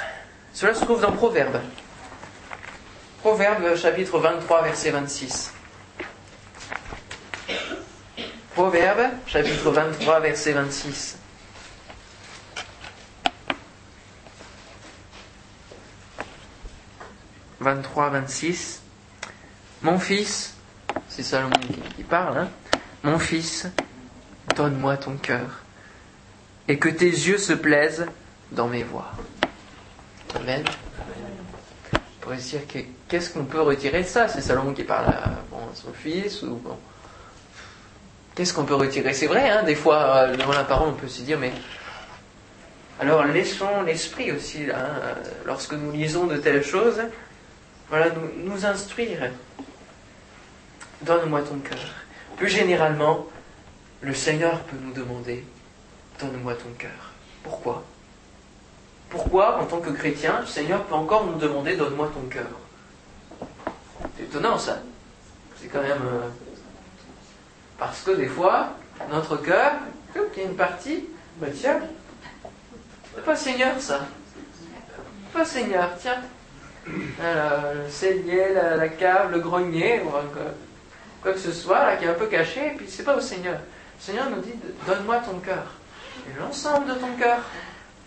Cela 0.53 0.73
se 0.73 0.83
trouve 0.83 1.01
dans 1.01 1.11
Proverbe. 1.11 1.59
Proverbe 3.21 3.75
chapitre 3.75 4.19
23, 4.19 4.63
verset 4.63 4.91
26. 4.91 5.53
Proverbe, 8.55 9.11
chapitre 9.27 9.69
23, 9.69 10.21
verset 10.21 10.53
26. 10.53 11.17
«23, 17.59 18.09
26. 18.11 18.81
Mon 19.81 19.99
fils, 19.99 20.53
c'est 21.09 21.23
Salomon 21.23 21.51
qui, 21.97 22.03
parle, 22.03 22.37
hein. 22.37 22.47
Mon 23.03 23.19
fils, 23.19 23.67
donne-moi 24.55 24.95
ton 24.95 25.17
cœur, 25.17 25.65
et 26.69 26.79
que 26.79 26.87
tes 26.87 27.09
yeux 27.09 27.37
se 27.37 27.51
plaisent 27.51 28.05
dans 28.53 28.69
mes 28.69 28.83
voix. 28.83 29.11
Amen. 30.33 30.63
On 31.93 31.97
pourrait 32.21 32.39
se 32.39 32.55
dire 32.55 32.61
qu'est-ce 33.09 33.33
qu'on 33.33 33.43
peut 33.43 33.59
retirer 33.61 34.03
de 34.03 34.07
ça? 34.07 34.29
C'est 34.29 34.39
Salomon 34.39 34.73
qui 34.73 34.85
parle 34.85 35.07
à, 35.07 35.43
son 35.73 35.91
fils 35.91 36.41
ou 36.41 36.55
bon, 36.55 36.77
Qu'est-ce 38.35 38.53
qu'on 38.53 38.65
peut 38.65 38.75
retirer? 38.75 39.13
C'est 39.13 39.27
vrai, 39.27 39.49
hein, 39.49 39.63
des 39.63 39.75
fois, 39.75 39.95
euh, 39.95 40.35
devant 40.35 40.51
la 40.51 40.65
parole, 40.65 40.89
on 40.89 40.93
peut 40.93 41.07
se 41.07 41.21
dire, 41.21 41.39
mais. 41.39 41.53
Alors, 42.99 43.23
laissons 43.23 43.81
l'esprit 43.85 44.31
aussi, 44.33 44.69
hein, 44.69 44.89
lorsque 45.45 45.73
nous 45.73 45.91
lisons 45.91 46.27
de 46.27 46.37
telles 46.37 46.63
choses, 46.63 47.01
voilà, 47.89 48.07
nous, 48.09 48.51
nous 48.51 48.65
instruire. 48.65 49.31
Donne-moi 51.01 51.41
ton 51.43 51.59
cœur. 51.59 51.79
Plus 52.35 52.49
généralement, 52.49 53.25
le 54.01 54.13
Seigneur 54.13 54.59
peut 54.61 54.77
nous 54.81 54.93
demander, 54.93 55.45
donne-moi 56.19 56.55
ton 56.55 56.71
cœur. 56.77 57.13
Pourquoi? 57.43 57.83
Pourquoi, 59.09 59.61
en 59.61 59.65
tant 59.65 59.79
que 59.79 59.91
chrétien, 59.91 60.41
le 60.41 60.47
Seigneur 60.47 60.83
peut 60.83 60.95
encore 60.95 61.25
nous 61.25 61.37
demander, 61.37 61.77
donne-moi 61.77 62.11
ton 62.13 62.27
cœur? 62.27 62.47
C'est 64.17 64.23
étonnant, 64.23 64.57
ça. 64.57 64.79
C'est 65.61 65.67
quand 65.67 65.81
même. 65.81 66.01
Euh, 66.05 66.27
parce 67.77 68.01
que 68.01 68.11
des 68.11 68.27
fois, 68.27 68.69
notre 69.11 69.37
cœur, 69.37 69.73
il 70.15 70.41
y 70.41 70.45
a 70.45 70.49
une 70.49 70.55
partie, 70.55 71.05
bah 71.37 71.47
tiens, 71.53 71.79
c'est 73.13 73.23
pas 73.23 73.35
Seigneur 73.35 73.79
ça. 73.79 74.01
Pas 75.33 75.45
Seigneur, 75.45 75.89
tiens. 75.99 76.21
le 76.87 77.89
cellier, 77.89 78.53
la, 78.53 78.87
cave, 78.89 79.31
le 79.31 79.39
grenier, 79.39 80.01
quoi 81.21 81.33
que 81.33 81.39
ce 81.39 81.51
soit, 81.51 81.85
là, 81.85 81.95
qui 81.97 82.05
est 82.05 82.09
un 82.09 82.13
peu 82.13 82.27
caché, 82.27 82.67
et 82.67 82.71
puis 82.71 82.85
c'est 82.87 83.03
pas 83.03 83.17
au 83.17 83.21
Seigneur. 83.21 83.55
Le 83.55 84.03
Seigneur 84.03 84.29
nous 84.29 84.41
dit, 84.41 84.53
donne-moi 84.85 85.17
ton 85.17 85.39
cœur. 85.39 85.65
L'ensemble 86.39 86.87
de 86.87 86.93
ton 86.93 87.13
cœur, 87.17 87.39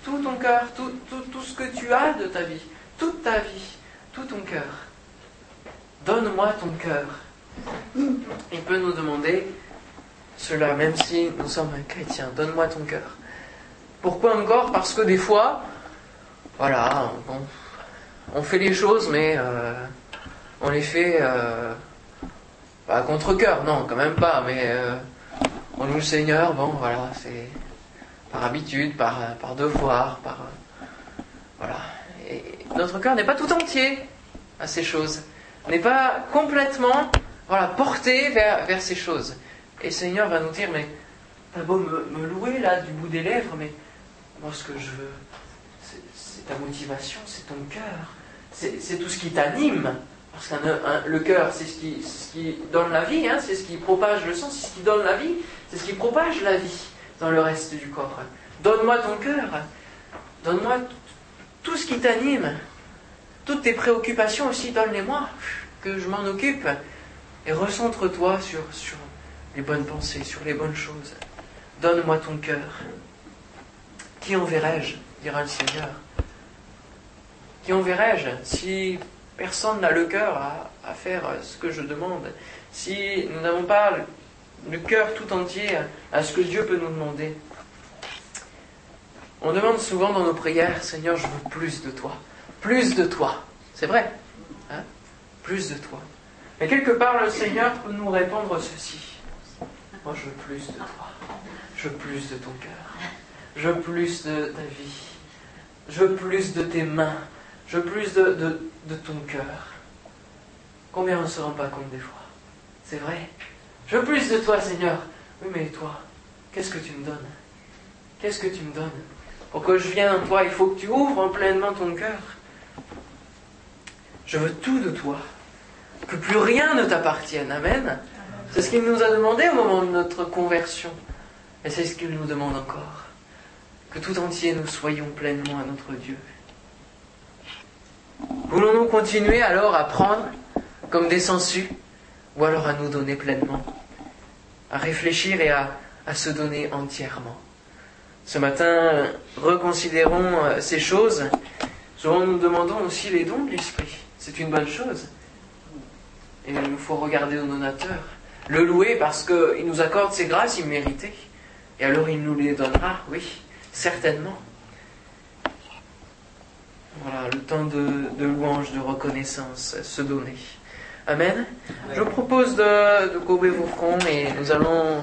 tout 0.05 0.19
ton 0.23 0.37
cœur, 0.37 0.63
tout, 0.77 0.93
tout, 1.11 1.21
tout 1.33 1.43
ce 1.43 1.55
que 1.55 1.65
tu 1.77 1.93
as 1.93 2.15
de 2.15 2.27
ta 2.27 2.43
vie, 2.43 2.63
toute 2.99 3.23
ta 3.23 3.39
vie, 3.39 3.77
tout 4.13 4.25
ton 4.25 4.41
cœur. 4.41 4.63
Donne-moi 6.07 6.53
ton 6.61 6.71
cœur. 6.79 7.07
Il 7.97 8.61
peut 8.67 8.79
nous 8.79 8.93
demander 8.93 9.47
cela, 10.37 10.75
même 10.75 10.97
si 10.97 11.31
nous 11.39 11.49
sommes 11.49 11.71
un 11.77 11.83
chrétien. 11.83 12.31
Donne-moi 12.37 12.69
ton 12.69 12.81
cœur. 12.81 13.17
Pourquoi 14.01 14.37
encore? 14.37 14.71
Parce 14.73 14.95
que 14.95 15.03
des 15.03 15.17
fois, 15.17 15.63
voilà, 16.59 17.13
on, 18.35 18.43
fait 18.43 18.59
les 18.59 18.73
choses, 18.73 19.09
mais 19.11 19.35
euh, 19.37 19.75
on 20.61 20.71
les 20.71 20.81
fait 20.81 21.19
euh, 21.21 21.73
contre 23.07 23.35
cœur, 23.35 23.65
non, 23.65 23.87
quand 23.89 23.97
même 23.97 24.15
pas, 24.15 24.43
mais 24.47 24.63
euh, 24.65 24.97
on 25.79 25.87
loue 25.87 25.95
le 25.95 26.01
Seigneur, 26.01 26.55
bon, 26.55 26.69
voilà, 26.79 27.11
c'est 27.15 27.49
par 28.33 28.45
habitude, 28.45 28.97
par, 28.97 29.37
par 29.41 29.55
devoir, 29.55 30.19
par. 30.19 30.39
voilà. 31.59 31.77
Notre 32.77 32.99
cœur 33.01 33.15
n'est 33.15 33.25
pas 33.25 33.35
tout 33.35 33.53
entier 33.53 33.99
à 34.61 34.67
ces 34.67 34.85
choses, 34.85 35.23
n'est 35.69 35.79
pas 35.79 36.27
complètement 36.33 37.11
voilà, 37.49 37.69
porté 37.69 38.29
vers, 38.31 38.67
vers 38.67 38.83
ces 38.83 38.95
choses. 38.95 39.35
Et 39.81 39.87
le 39.87 39.91
Seigneur 39.93 40.29
va 40.29 40.41
nous 40.41 40.51
dire, 40.51 40.69
mais 40.73 40.87
t'as 41.55 41.63
beau 41.63 41.79
me, 41.79 42.27
louer 42.27 42.59
là 42.59 42.81
du 42.81 42.93
bout 42.93 43.09
des 43.09 43.23
lèvres, 43.23 43.55
mais 43.57 43.73
moi 44.41 44.51
ce 44.53 44.65
que 44.65 44.79
je 44.79 44.91
veux, 44.91 45.11
c'est 46.15 46.47
ta 46.47 46.57
motivation, 46.59 47.21
c'est 47.27 47.47
ton 47.47 47.55
cœur, 47.71 47.83
c'est 48.53 48.99
tout 48.99 49.09
ce 49.09 49.19
qui 49.19 49.31
t'anime. 49.31 49.95
Parce 50.33 50.49
que 50.49 51.09
le 51.09 51.19
cœur, 51.21 51.53
c'est 51.53 51.65
ce 51.65 51.79
qui, 51.79 52.03
ce 52.03 52.33
qui, 52.33 52.59
donne 52.71 52.93
la 52.93 53.05
vie, 53.05 53.27
hein, 53.27 53.39
c'est 53.45 53.57
ce 53.57 53.65
qui 53.65 53.77
propage 53.77 54.25
le 54.25 54.35
sang, 54.35 54.49
c'est 54.51 54.69
ce 54.69 54.75
qui 54.75 54.83
donne 54.83 55.05
la 55.05 55.17
vie, 55.17 55.35
c'est 55.71 55.79
ce 55.79 55.85
qui 55.85 55.95
propage 55.95 56.43
la 56.43 56.57
vie 56.57 56.87
dans 57.19 57.31
le 57.31 57.41
reste 57.41 57.75
du 57.75 57.89
corps. 57.89 58.21
Donne-moi 58.63 58.99
ton 58.99 59.17
cœur, 59.17 59.49
donne-moi 60.45 60.77
tout 61.63 61.77
ce 61.77 61.87
qui 61.87 61.99
t'anime, 61.99 62.57
toutes 63.45 63.63
tes 63.63 63.73
préoccupations 63.73 64.49
aussi, 64.49 64.71
donne-les-moi, 64.71 65.29
que 65.81 65.99
je 65.99 66.09
m'en 66.09 66.25
occupe, 66.25 66.69
et 67.49 67.53
recentre-toi 67.53 68.43
sur, 68.43 68.61
sur, 68.73 68.99
les 69.57 69.63
bonnes 69.63 69.87
pensées, 69.87 70.23
sur 70.23 70.45
les 70.45 70.53
bonnes 70.53 70.77
choses. 70.77 71.15
Donne-moi 71.81 72.19
ton 72.19 72.37
cœur. 72.37 72.83
Qui 74.21 74.37
enverrai-je 74.37 74.97
dira 75.23 75.41
le 75.41 75.49
Seigneur. 75.49 75.89
Qui 77.65 77.73
enverrai-je 77.73 78.29
si 78.45 78.99
personne 79.39 79.81
n'a 79.81 79.91
le 79.91 80.05
cœur 80.05 80.37
à, 80.37 80.93
faire 80.93 81.23
ce 81.43 81.57
que 81.57 81.71
je 81.71 81.81
demande 81.81 82.31
Si 82.71 83.27
nous 83.33 83.41
n'avons 83.41 83.63
pas 83.63 83.97
le 84.71 84.79
cœur 84.79 85.15
tout 85.15 85.33
entier 85.33 85.71
à 86.13 86.23
ce 86.23 86.35
que 86.35 86.43
Dieu 86.43 86.67
peut 86.67 86.77
nous 86.77 86.89
demander 86.89 87.35
On 89.41 89.55
demande 89.55 89.79
souvent 89.79 90.13
dans 90.13 90.25
nos 90.25 90.35
prières, 90.35 90.85
Seigneur, 90.85 91.17
je 91.17 91.23
veux 91.23 91.51
plus 91.51 91.83
de 91.83 91.91
toi. 91.93 92.15
Plus 92.61 92.95
de 92.95 93.05
toi. 93.05 93.43
C'est 93.75 93.87
vrai. 93.87 94.13
Hein? 94.71 94.83
Plus 95.43 95.71
de 95.71 95.77
toi. 95.77 95.99
Mais 96.61 96.67
quelque 96.67 96.93
part, 96.93 97.23
le 97.23 97.31
Seigneur 97.31 97.73
peut 97.75 97.93
nous 97.93 98.11
répondre 98.11 98.61
ceci. 98.61 98.99
Moi, 100.05 100.15
je 100.17 100.25
veux 100.25 100.37
plus 100.47 100.67
de 100.67 100.73
toi. 100.73 101.09
Je 101.77 101.89
veux 101.89 101.95
plus 101.97 102.31
de 102.31 102.37
ton 102.37 102.51
cœur. 102.61 102.71
Je 103.57 103.69
veux 103.69 103.81
plus 103.81 104.25
de 104.25 104.47
ta 104.47 104.63
vie. 104.63 105.03
Je 105.89 106.01
veux 106.01 106.17
plus 106.17 106.55
de 106.55 106.63
tes 106.63 106.83
mains. 106.83 107.17
Je 107.69 107.77
veux 107.77 107.85
plus 107.85 108.15
de, 108.15 108.61
ton 109.05 109.15
cœur. 109.27 109.69
Combien 110.91 111.19
on 111.19 111.23
ne 111.23 111.27
se 111.27 111.41
rend 111.41 111.51
pas 111.51 111.69
compte 111.69 111.91
des 111.91 111.99
fois? 111.99 112.23
C'est 112.85 112.97
vrai. 112.97 113.29
Je 113.87 113.97
veux 113.97 114.05
plus 114.05 114.29
de 114.31 114.39
toi, 114.39 114.61
Seigneur. 114.61 114.99
Oui, 115.43 115.51
mais 115.55 115.67
toi, 115.67 116.01
qu'est-ce 116.53 116.71
que 116.71 116.79
tu 116.79 116.93
me 116.93 117.05
donnes? 117.05 117.27
Qu'est-ce 118.21 118.41
que 118.41 118.49
tu 118.49 118.63
me 118.63 118.73
donnes? 118.73 118.91
Pour 119.53 119.63
que 119.63 119.79
je 119.79 119.89
vienne 119.89 120.17
en 120.17 120.27
toi, 120.27 120.43
il 120.43 120.51
faut 120.51 120.69
que 120.69 120.81
tu 120.81 120.89
ouvres 120.89 121.29
pleinement 121.29 121.73
ton 121.73 121.95
cœur. 121.95 122.19
Je 124.27 124.39
veux 124.39 124.53
tout 124.55 124.81
de 124.81 124.91
toi. 124.91 125.19
Que 126.07 126.17
plus 126.17 126.39
rien 126.39 126.75
ne 126.75 126.85
t'appartienne. 126.85 127.51
Amen. 127.53 127.99
C'est 128.53 128.63
ce 128.63 128.71
qu'il 128.71 128.83
nous 128.83 129.03
a 129.03 129.11
demandé 129.11 129.49
au 129.49 129.55
moment 129.55 129.83
de 129.83 129.91
notre 129.91 130.25
conversion. 130.25 130.91
Et 131.65 131.71
c'est 131.71 131.85
ce 131.85 131.95
qu'il 131.97 132.11
nous 132.11 132.25
demande 132.25 132.57
encore. 132.57 133.05
Que 133.91 133.99
tout 133.99 134.19
entier 134.19 134.55
nous 134.55 134.67
soyons 134.67 135.07
pleinement 135.17 135.59
à 135.59 135.65
notre 135.65 135.93
Dieu. 136.01 136.17
Voulons-nous 138.49 138.87
continuer 138.87 139.43
alors 139.43 139.75
à 139.75 139.85
prendre 139.85 140.27
comme 140.91 141.09
des 141.09 141.21
sangsues 141.21 141.69
ou 142.37 142.45
alors 142.45 142.67
à 142.67 142.73
nous 142.75 142.89
donner 142.89 143.17
pleinement 143.17 143.65
À 144.71 144.79
réfléchir 144.79 145.41
et 145.41 145.51
à, 145.51 145.77
à 146.07 146.15
se 146.15 146.31
donner 146.31 146.71
entièrement? 146.73 147.37
Ce 148.25 148.39
matin, 148.39 149.07
reconsidérons 149.37 150.45
euh, 150.45 150.61
ces 150.61 150.79
choses. 150.79 151.25
Souvent 151.97 152.21
nous 152.21 152.39
demandons 152.39 152.81
aussi 152.87 153.09
les 153.09 153.25
dons 153.25 153.45
de 153.45 153.53
l'Esprit. 153.53 153.97
C'est 154.19 154.39
une 154.39 154.51
bonne 154.51 154.69
chose. 154.69 155.09
Et 156.49 156.53
il 156.53 156.71
nous 156.71 156.79
faut 156.79 156.97
regarder 156.97 157.39
au 157.39 157.45
donateur, 157.45 157.99
le 158.49 158.65
louer 158.65 158.97
parce 158.97 159.23
qu'il 159.23 159.67
nous 159.67 159.83
accorde 159.83 160.15
ses 160.15 160.27
grâces 160.27 160.59
imméritées. 160.59 161.13
Et 161.79 161.85
alors 161.85 162.09
il 162.09 162.23
nous 162.23 162.35
les 162.35 162.55
donnera, 162.55 163.01
oui, 163.11 163.23
certainement. 163.71 164.39
Voilà, 167.03 167.29
le 167.33 167.39
temps 167.41 167.65
de, 167.65 168.25
louange, 168.25 168.73
de 168.73 168.81
reconnaissance, 168.81 169.77
se 169.83 170.03
donner. 170.03 170.37
Amen. 171.07 171.45
Je 171.95 172.01
vous 172.01 172.11
propose 172.11 172.57
de, 172.57 173.13
de 173.15 173.19
courber 173.19 173.51
vos 173.51 173.67
fronts 173.67 173.99
et 174.11 174.33
nous 174.33 174.51
allons 174.51 175.03